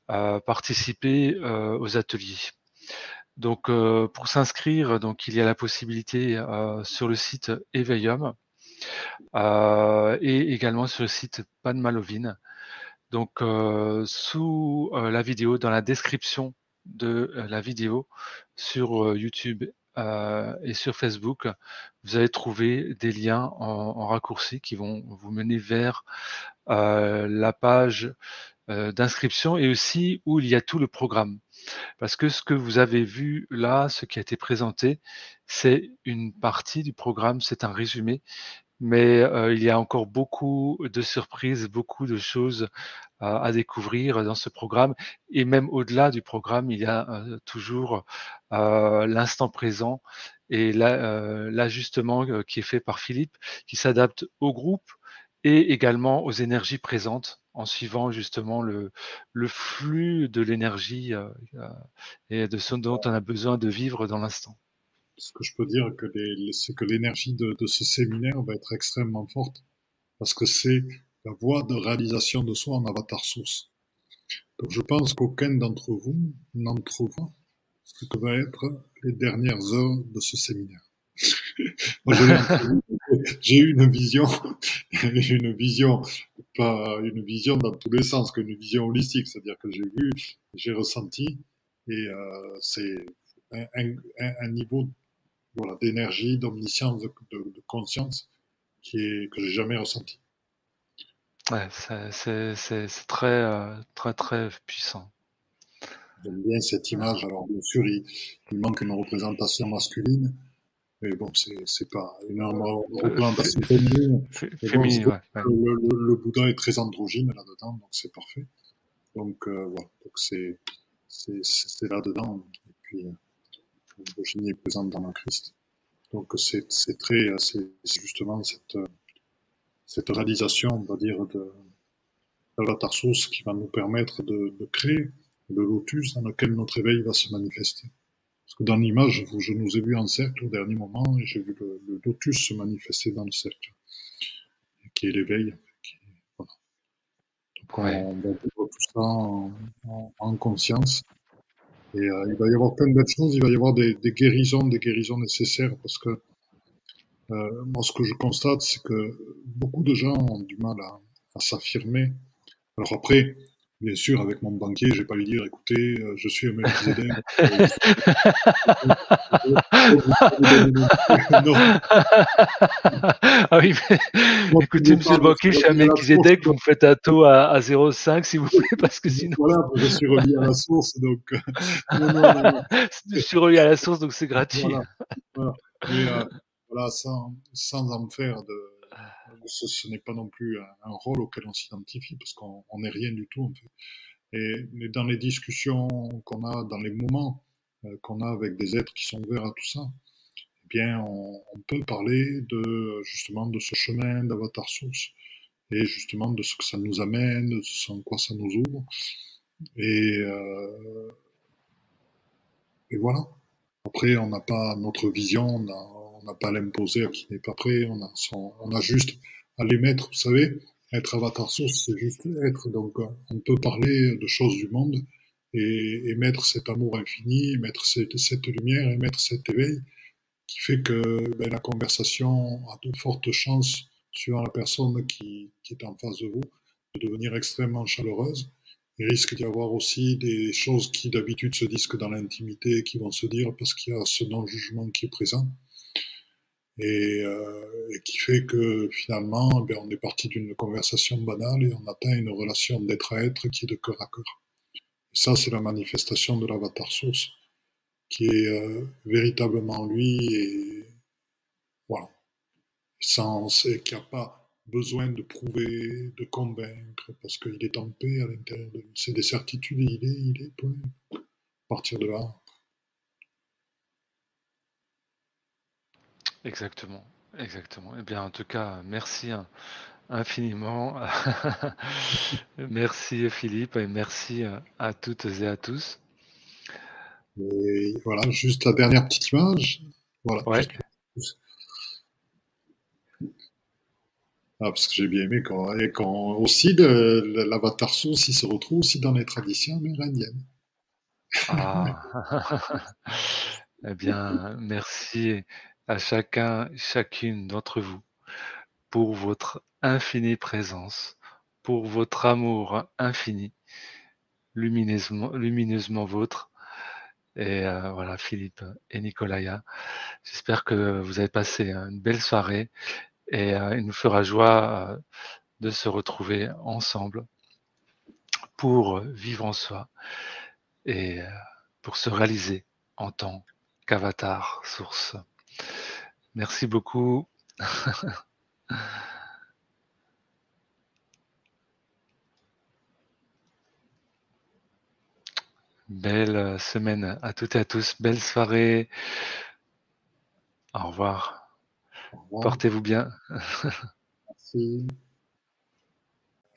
euh, 0.09 0.39
participer 0.39 1.35
euh, 1.35 1.77
aux 1.79 1.97
ateliers. 1.97 2.51
Donc, 3.37 3.71
pour 4.13 4.27
s'inscrire, 4.27 4.99
donc 4.99 5.27
il 5.27 5.35
y 5.35 5.41
a 5.41 5.45
la 5.45 5.55
possibilité 5.55 6.43
sur 6.83 7.07
le 7.07 7.15
site 7.15 7.51
Eveium 7.73 8.33
et 9.33 10.53
également 10.53 10.87
sur 10.87 11.03
le 11.03 11.07
site 11.07 11.43
Panmalovine. 11.63 12.37
Donc, 13.11 13.39
sous 14.05 14.91
la 14.93 15.21
vidéo, 15.21 15.57
dans 15.57 15.69
la 15.69 15.81
description 15.81 16.53
de 16.85 17.31
la 17.49 17.61
vidéo 17.61 18.07
sur 18.55 19.15
YouTube 19.15 19.63
et 19.97 20.73
sur 20.73 20.95
Facebook, 20.95 21.47
vous 22.03 22.15
allez 22.15 22.29
trouver 22.29 22.95
des 22.95 23.11
liens 23.11 23.51
en, 23.57 24.07
raccourci 24.07 24.61
qui 24.61 24.75
vont 24.75 25.03
vous 25.07 25.31
mener 25.31 25.57
vers 25.57 26.03
la 26.67 27.53
page 27.53 28.13
d'inscription 28.67 29.57
et 29.57 29.67
aussi 29.69 30.21
où 30.25 30.39
il 30.39 30.47
y 30.47 30.55
a 30.55 30.61
tout 30.61 30.79
le 30.79 30.87
programme. 30.87 31.39
Parce 31.99 32.15
que 32.15 32.29
ce 32.29 32.41
que 32.41 32.53
vous 32.53 32.77
avez 32.77 33.03
vu 33.03 33.47
là, 33.49 33.89
ce 33.89 34.05
qui 34.05 34.19
a 34.19 34.21
été 34.21 34.37
présenté, 34.37 34.99
c'est 35.47 35.91
une 36.05 36.33
partie 36.33 36.83
du 36.83 36.93
programme, 36.93 37.41
c'est 37.41 37.63
un 37.63 37.73
résumé, 37.73 38.21
mais 38.79 39.21
il 39.53 39.63
y 39.63 39.69
a 39.69 39.79
encore 39.79 40.07
beaucoup 40.07 40.79
de 40.81 41.01
surprises, 41.01 41.67
beaucoup 41.67 42.07
de 42.07 42.17
choses 42.17 42.67
à 43.19 43.51
découvrir 43.51 44.23
dans 44.23 44.33
ce 44.33 44.49
programme. 44.49 44.95
Et 45.31 45.45
même 45.45 45.69
au-delà 45.69 46.09
du 46.09 46.23
programme, 46.23 46.71
il 46.71 46.79
y 46.79 46.85
a 46.85 47.07
toujours 47.45 48.05
l'instant 48.49 49.49
présent 49.49 50.01
et 50.49 50.73
l'ajustement 50.73 52.25
qui 52.43 52.59
est 52.59 52.63
fait 52.63 52.79
par 52.79 52.99
Philippe, 52.99 53.37
qui 53.67 53.75
s'adapte 53.75 54.25
au 54.39 54.51
groupe 54.51 54.89
et 55.43 55.73
également 55.73 56.23
aux 56.23 56.31
énergies 56.31 56.77
présentes 56.77 57.41
en 57.53 57.65
suivant 57.65 58.11
justement 58.11 58.61
le, 58.61 58.91
flux 59.47 60.29
de 60.29 60.41
l'énergie 60.41 61.13
et 62.29 62.47
de 62.47 62.57
ce 62.57 62.75
dont 62.75 62.99
on 63.05 63.09
a 63.09 63.19
besoin 63.19 63.57
de 63.57 63.69
vivre 63.69 64.07
dans 64.07 64.19
l'instant 64.19 64.57
ce 65.21 65.31
que 65.33 65.43
je 65.43 65.53
peux 65.55 65.65
dire, 65.67 65.85
c'est 66.51 66.73
que 66.73 66.85
l'énergie 66.85 67.33
de, 67.33 67.55
ce 67.67 67.83
séminaire 67.83 68.41
va 68.41 68.55
être 68.55 68.73
extrêmement 68.73 69.27
forte, 69.27 69.63
parce 70.17 70.33
que 70.33 70.45
c'est 70.45 70.83
la 71.25 71.33
voie 71.39 71.63
de 71.63 71.75
réalisation 71.75 72.43
de 72.43 72.53
soi 72.55 72.77
en 72.77 72.85
avatar 72.85 73.23
source. 73.23 73.71
Donc 74.59 74.71
je 74.71 74.81
pense 74.81 75.13
qu'aucun 75.13 75.55
d'entre 75.55 75.91
vous 75.91 76.33
n'entrevoit 76.55 77.31
ce 77.83 78.05
que 78.05 78.17
va 78.17 78.35
être 78.35 78.65
les 79.03 79.13
dernières 79.13 79.73
heures 79.73 79.97
de 80.03 80.19
ce 80.19 80.37
séminaire. 80.37 80.91
j'ai 83.41 83.57
eu 83.57 83.71
une 83.73 83.89
vision, 83.89 84.25
une 85.03 85.53
vision, 85.53 86.01
pas 86.55 86.99
une 87.03 87.23
vision 87.23 87.57
dans 87.57 87.71
tous 87.71 87.91
les 87.91 88.03
sens, 88.03 88.31
qu'une 88.31 88.55
vision 88.55 88.85
holistique, 88.85 89.27
c'est-à-dire 89.27 89.57
que 89.59 89.71
j'ai 89.71 89.83
vu, 89.83 90.11
j'ai 90.55 90.71
ressenti, 90.71 91.39
et 91.87 92.07
euh, 92.07 92.57
c'est 92.61 93.05
un, 93.51 93.65
un, 93.75 93.95
un, 94.41 94.49
niveau 94.49 94.87
voilà, 95.55 95.77
d'énergie, 95.81 96.37
d'omniscience, 96.37 97.01
de, 97.01 97.11
de, 97.31 97.63
conscience 97.67 98.29
qui 98.81 98.97
est, 98.97 99.29
que 99.31 99.41
j'ai 99.41 99.51
jamais 99.51 99.77
ressenti. 99.77 100.19
Ouais, 101.51 101.67
c'est 101.71 103.07
très, 103.07 103.27
euh, 103.27 103.75
très, 103.95 104.13
très 104.13 104.49
puissant. 104.65 105.11
J'aime 106.23 106.41
bien 106.43 106.59
cette 106.59 106.91
image. 106.91 107.25
Alors, 107.25 107.47
bien 107.47 107.61
sûr, 107.61 107.85
il, 107.85 108.05
il, 108.51 108.59
manque 108.59 108.81
une 108.81 108.91
représentation 108.91 109.67
masculine, 109.67 110.33
mais 111.01 111.15
bon, 111.15 111.31
c'est 111.33 111.89
pas 111.89 112.17
une 112.29 112.43
représentation 112.43 113.61
féminine. 113.61 114.27
féminine 114.31 115.07
ouais, 115.07 115.19
le, 115.35 115.73
le, 115.73 116.07
le, 116.07 116.15
Bouddha 116.15 116.47
est 116.47 116.55
très 116.55 116.77
androgyne 116.77 117.31
là-dedans, 117.33 117.73
donc 117.73 117.89
c'est 117.91 118.13
parfait. 118.13 118.45
Donc, 119.15 119.47
euh, 119.47 119.65
voilà, 119.65 119.89
donc 120.03 120.17
c'est 120.17 120.59
là-dedans. 121.89 122.45
Et 122.69 122.73
puis, 122.83 123.05
euh, 123.07 123.11
Virginie 124.15 124.51
est 124.51 124.55
présente 124.55 124.89
dans 124.89 125.05
le 125.05 125.13
Christ. 125.13 125.53
Donc 126.13 126.33
c'est 126.37 126.67
très, 126.97 127.33
c'est 127.37 127.71
justement 127.83 128.43
cette, 128.43 128.77
cette 129.85 130.09
réalisation, 130.09 130.69
on 130.73 130.83
va 130.83 130.97
dire, 130.97 131.25
de 131.27 131.51
l'avatar 132.57 132.93
source 132.93 133.27
qui 133.27 133.43
va 133.43 133.53
nous 133.53 133.67
permettre 133.67 134.21
de, 134.23 134.55
de, 134.59 134.65
créer 134.65 135.09
le 135.49 135.63
lotus 135.63 136.13
dans 136.15 136.21
lequel 136.21 136.53
notre 136.53 136.79
éveil 136.79 137.01
va 137.01 137.13
se 137.13 137.31
manifester. 137.31 137.87
Parce 138.51 138.57
que 138.57 138.63
dans 138.65 138.75
l'image, 138.75 139.23
je 139.39 139.53
nous 139.53 139.77
ai 139.77 139.79
vu 139.79 139.95
en 139.95 140.07
cercle 140.07 140.43
au 140.43 140.49
dernier 140.49 140.75
moment 140.75 141.17
et 141.17 141.25
j'ai 141.25 141.39
vu 141.39 141.55
le, 141.57 142.01
lotus 142.03 142.49
se 142.49 142.53
manifester 142.53 143.11
dans 143.11 143.23
le 143.23 143.31
cercle, 143.31 143.71
qui 144.93 145.07
est 145.07 145.11
l'éveil. 145.11 145.55
Voilà. 146.37 146.51
Donc 147.61 147.77
on, 147.77 148.13
va 148.13 148.29
vivre 148.29 148.41
tout 148.57 148.91
ça 148.93 148.99
en, 148.99 149.53
en 150.19 150.35
conscience 150.35 151.01
et 151.93 151.99
euh, 151.99 152.25
il 152.27 152.35
va 152.35 152.49
y 152.49 152.53
avoir 152.53 152.75
plein 152.75 152.91
de 152.91 153.03
choses, 153.07 153.35
il 153.35 153.41
va 153.41 153.49
y 153.49 153.55
avoir 153.55 153.73
des, 153.73 153.93
des 153.93 154.11
guérisons, 154.11 154.67
des 154.67 154.79
guérisons 154.79 155.17
nécessaires, 155.17 155.73
parce 155.77 155.97
que 155.97 156.09
euh, 156.09 157.63
moi, 157.67 157.83
ce 157.83 157.93
que 157.93 158.03
je 158.03 158.13
constate, 158.15 158.59
c'est 158.59 158.83
que 158.83 159.17
beaucoup 159.45 159.83
de 159.83 159.93
gens 159.93 160.13
ont 160.29 160.41
du 160.41 160.57
mal 160.57 160.75
à, 160.81 160.99
à 161.35 161.39
s'affirmer. 161.39 162.11
Alors 162.77 162.91
après, 162.91 163.37
Bien 163.81 163.95
sûr, 163.95 164.21
avec 164.21 164.43
mon 164.43 164.51
banquier, 164.51 164.89
je 164.93 164.99
vais 164.99 165.05
pas 165.05 165.15
lui 165.15 165.25
dire, 165.25 165.43
écoutez, 165.43 165.99
euh, 165.99 166.13
je 166.15 166.29
suis 166.29 166.49
un 166.49 166.51
Melchizedek. 166.53 167.11
ah 173.49 173.57
oui, 173.59 173.73
mais... 173.89 173.99
écoutez, 174.61 174.95
monsieur 174.95 175.15
le 175.15 175.21
banquier, 175.21 175.51
je 175.51 175.57
suis 175.57 175.67
un 175.67 175.73
Melchizedek, 175.73 176.45
vous 176.45 176.53
me 176.53 176.59
faites 176.59 176.83
un 176.83 176.93
taux 176.93 177.23
à, 177.23 177.45
à 177.45 177.59
0,5 177.59 178.23
s'il 178.23 178.41
vous 178.41 178.49
plaît, 178.49 178.77
parce 178.77 178.99
que 178.99 179.09
sinon. 179.09 179.35
Voilà, 179.39 179.67
je 179.73 179.85
suis 179.85 180.07
relié 180.07 180.35
à 180.37 180.41
la 180.41 180.53
source, 180.53 180.99
donc. 180.99 181.19
non, 181.99 182.13
non, 182.13 182.21
non, 182.21 182.63
je 183.11 183.19
suis 183.19 183.39
relié 183.39 183.57
à 183.57 183.65
la 183.65 183.77
source, 183.77 183.97
donc 183.97 184.13
c'est 184.13 184.27
gratuit. 184.27 184.75
Voilà, 185.33 185.53
euh, 185.89 186.23
voilà 186.69 186.89
sans, 186.91 187.33
sans 187.51 187.91
en 187.91 188.07
faire 188.09 188.43
de 188.43 188.70
ce, 189.45 189.87
n'est 189.87 189.99
pas 189.99 190.13
non 190.13 190.27
plus 190.27 190.59
un, 190.59 190.91
rôle 190.91 191.21
auquel 191.21 191.43
on 191.47 191.53
s'identifie 191.53 192.15
parce 192.15 192.33
qu'on 192.33 192.63
n'est 192.77 192.89
rien 192.89 193.11
du 193.11 193.27
tout 193.27 193.43
en 193.43 193.53
fait. 193.53 193.71
Et, 194.33 194.65
mais 194.73 194.87
dans 194.87 195.03
les 195.03 195.17
discussions 195.17 195.87
qu'on 196.25 196.45
a, 196.45 196.63
dans 196.63 196.79
les 196.79 196.91
moments 196.91 197.43
euh, 197.85 197.97
qu'on 198.01 198.21
a 198.21 198.29
avec 198.29 198.55
des 198.57 198.77
êtres 198.77 198.93
qui 198.93 199.05
sont 199.05 199.21
ouverts 199.23 199.45
à 199.45 199.51
tout 199.51 199.67
ça, 199.67 199.81
eh 200.37 200.67
bien, 200.69 200.99
on, 201.01 201.41
peut 201.67 201.83
parler 201.83 202.41
de 202.41 203.01
justement 203.03 203.45
de 203.45 203.59
ce 203.59 203.75
chemin 203.75 204.23
d'avatar 204.23 204.67
source 204.69 205.09
et 205.71 205.85
justement 205.85 206.31
de 206.31 206.43
ce 206.43 206.55
que 206.55 206.63
ça 206.65 206.77
nous 206.77 207.01
amène, 207.01 207.49
de 207.49 207.61
ce 207.61 207.91
en 207.91 208.01
quoi 208.01 208.17
ça 208.17 208.33
nous 208.35 208.51
ouvre. 208.67 208.83
Et, 209.77 210.17
euh, 210.19 211.11
et 212.89 212.97
voilà. 212.97 213.19
Après, 213.85 214.15
on 214.17 214.27
n'a 214.27 214.41
pas 214.41 214.75
notre 214.75 215.09
vision, 215.09 215.45
on 215.45 215.69
n'a 216.23 216.33
pas 216.33 216.49
à 216.49 216.51
l'imposer 216.51 217.03
à 217.03 217.07
qui 217.07 217.27
n'est 217.31 217.39
pas 217.39 217.53
prêt, 217.53 217.85
on 217.85 218.01
a, 218.01 218.13
on 218.33 218.81
juste 218.81 219.17
à 219.57 219.63
les 219.63 219.77
mettre, 219.77 220.07
vous 220.07 220.13
savez, 220.13 220.59
être 220.93 221.15
avatar 221.15 221.49
source, 221.49 221.85
c'est 221.85 221.97
juste 221.97 222.25
être. 222.45 222.69
Donc, 222.69 222.97
on 223.29 223.39
peut 223.39 223.55
parler 223.55 224.17
de 224.17 224.27
choses 224.27 224.55
du 224.55 224.67
monde 224.69 224.95
et, 225.53 226.01
et 226.05 226.15
mettre 226.15 226.45
cet 226.45 226.69
amour 226.69 226.97
infini, 226.97 227.57
mettre 227.57 227.85
cette, 227.85 228.47
lumière, 228.47 228.89
et 228.89 228.97
mettre 228.97 229.19
cet 229.19 229.49
éveil 229.49 229.81
qui 230.47 230.59
fait 230.59 230.81
que 230.81 231.35
ben, 231.37 231.49
la 231.49 231.59
conversation 231.59 232.67
a 232.69 232.79
de 232.83 232.91
fortes 232.97 233.31
chances, 233.31 233.85
suivant 234.11 234.41
la 234.41 234.49
personne 234.49 235.05
qui, 235.07 235.51
qui 235.63 235.73
est 235.73 235.85
en 235.85 235.95
face 235.95 236.17
de 236.19 236.27
vous, 236.27 236.41
de 236.95 237.07
devenir 237.07 237.35
extrêmement 237.35 237.85
chaleureuse. 237.85 238.51
Il 238.99 239.07
risque 239.07 239.35
d'y 239.35 239.45
avoir 239.45 239.73
aussi 239.73 240.17
des 240.17 240.51
choses 240.51 240.91
qui 240.91 241.09
d'habitude 241.09 241.55
se 241.55 241.65
disent 241.65 241.87
que 241.87 241.95
dans 241.95 242.09
l'intimité, 242.09 242.83
qui 242.83 242.99
vont 242.99 243.11
se 243.11 243.25
dire 243.25 243.55
parce 243.57 243.73
qu'il 243.73 243.93
y 243.93 243.97
a 243.97 244.03
ce 244.05 244.25
non-jugement 244.25 244.89
qui 244.89 245.05
est 245.05 245.09
présent. 245.09 245.47
Et, 246.81 247.21
euh, 247.23 247.89
et, 247.93 248.01
qui 248.01 248.17
fait 248.17 248.45
que 248.45 248.89
finalement, 248.91 249.61
ben, 249.61 249.77
on 249.81 249.89
est 249.89 249.97
parti 249.97 250.27
d'une 250.29 250.55
conversation 250.55 251.17
banale 251.17 251.63
et 251.63 251.73
on 251.73 251.87
atteint 251.87 252.17
une 252.17 252.29
relation 252.29 252.79
d'être 252.79 253.13
à 253.13 253.23
être 253.23 253.47
qui 253.49 253.65
est 253.65 253.67
de 253.67 253.75
cœur 253.75 254.01
à 254.01 254.07
cœur. 254.07 254.41
Et 254.75 254.79
ça, 255.13 255.35
c'est 255.35 255.51
la 255.51 255.61
manifestation 255.61 256.37
de 256.37 256.47
l'avatar 256.47 256.91
source, 256.91 257.29
qui 258.09 258.25
est 258.25 258.47
euh, 258.47 258.85
véritablement 259.05 259.85
lui 259.85 260.33
et 260.33 260.85
voilà, 261.87 262.09
sans, 262.99 263.65
et 263.65 263.81
qui 263.81 263.93
n'a 263.95 264.01
pas 264.01 264.41
besoin 264.65 265.07
de 265.07 265.21
prouver, 265.21 266.11
de 266.17 266.25
convaincre, 266.25 267.11
parce 267.21 267.37
qu'il 267.37 267.63
est 267.63 267.77
en 267.77 267.89
paix 267.89 268.21
à 268.21 268.27
l'intérieur 268.27 268.71
de 268.71 268.79
lui. 268.79 268.91
C'est 268.95 269.13
des 269.13 269.23
certitudes, 269.23 269.79
il 269.79 270.03
est, 270.03 270.19
il 270.19 270.41
est, 270.43 270.55
point. 270.57 270.73
À 271.13 271.75
partir 271.75 271.99
de 271.99 272.07
là, 272.07 272.40
Exactement, 276.43 277.03
exactement. 277.37 277.93
Eh 277.99 278.03
bien, 278.03 278.23
en 278.23 278.29
tout 278.29 278.45
cas, 278.45 278.81
merci 278.85 279.31
infiniment. 280.09 280.95
merci 282.57 283.29
Philippe 283.29 283.75
et 283.75 283.87
merci 283.87 284.43
à 284.79 284.93
toutes 284.93 285.25
et 285.25 285.47
à 285.47 285.57
tous. 285.57 285.99
Et 287.39 287.93
voilà, 288.03 288.29
juste 288.29 288.65
la 288.65 288.73
dernière 288.73 289.05
petite 289.07 289.31
image. 289.31 289.81
Voilà. 290.23 290.47
Ouais. 290.47 290.67
Ah, 294.63 294.69
parce 294.69 294.87
que 294.87 294.93
j'ai 294.93 295.07
bien 295.07 295.23
aimé 295.23 295.41
quand, 295.41 295.73
et 295.79 295.91
quand 295.91 296.33
aussi 296.33 296.73
l'avatar 296.75 297.89
source, 297.89 298.27
il 298.27 298.33
se 298.33 298.45
retrouve 298.45 298.79
aussi 298.79 298.99
dans 298.99 299.11
les 299.11 299.25
traditions 299.25 299.77
amérindiennes. 299.77 300.43
Ah. 301.49 302.01
Eh 303.83 303.95
bien, 303.95 304.55
merci 304.59 305.43
à 305.87 305.97
chacun, 305.97 306.69
chacune 306.75 307.47
d'entre 307.47 307.81
vous 307.81 308.01
pour 308.89 309.15
votre 309.15 309.63
infinie 309.81 310.37
présence, 310.37 311.17
pour 311.63 311.85
votre 311.85 312.25
amour 312.25 312.85
infini, 312.99 313.53
lumineusement, 314.55 316.05
vôtre. 316.05 316.51
Et 317.35 317.65
euh, 317.65 317.91
voilà, 317.93 318.17
Philippe 318.17 318.63
et 318.89 318.99
Nicolaya, 319.01 319.63
j'espère 320.23 320.65
que 320.65 320.99
vous 320.99 321.19
avez 321.19 321.29
passé 321.29 321.71
une 321.71 322.01
belle 322.01 322.21
soirée 322.21 322.69
et 323.29 323.55
euh, 323.55 323.77
il 323.77 323.85
nous 323.85 323.93
fera 323.93 324.23
joie 324.23 324.91
euh, 324.91 324.97
de 325.61 325.69
se 325.69 325.87
retrouver 325.87 326.49
ensemble 326.63 327.25
pour 328.57 328.99
vivre 328.99 329.45
en 329.45 329.53
soi 329.53 329.87
et 330.85 331.21
pour 331.81 331.95
se 331.97 332.09
réaliser 332.09 332.65
en 332.97 333.11
tant 333.11 333.45
qu'avatar 333.87 334.61
source. 334.65 335.15
Merci 336.35 336.67
beaucoup. 336.67 337.27
Belle 345.89 346.35
euh, 346.37 346.57
semaine 346.57 347.19
à 347.21 347.33
toutes 347.33 347.55
et 347.55 347.59
à 347.59 347.65
tous. 347.65 348.01
Belle 348.01 348.19
soirée. 348.19 348.89
Au 350.73 350.87
revoir. 350.87 351.49
Portez-vous 352.41 352.81
bien. 352.81 353.09
Merci. 354.27 354.87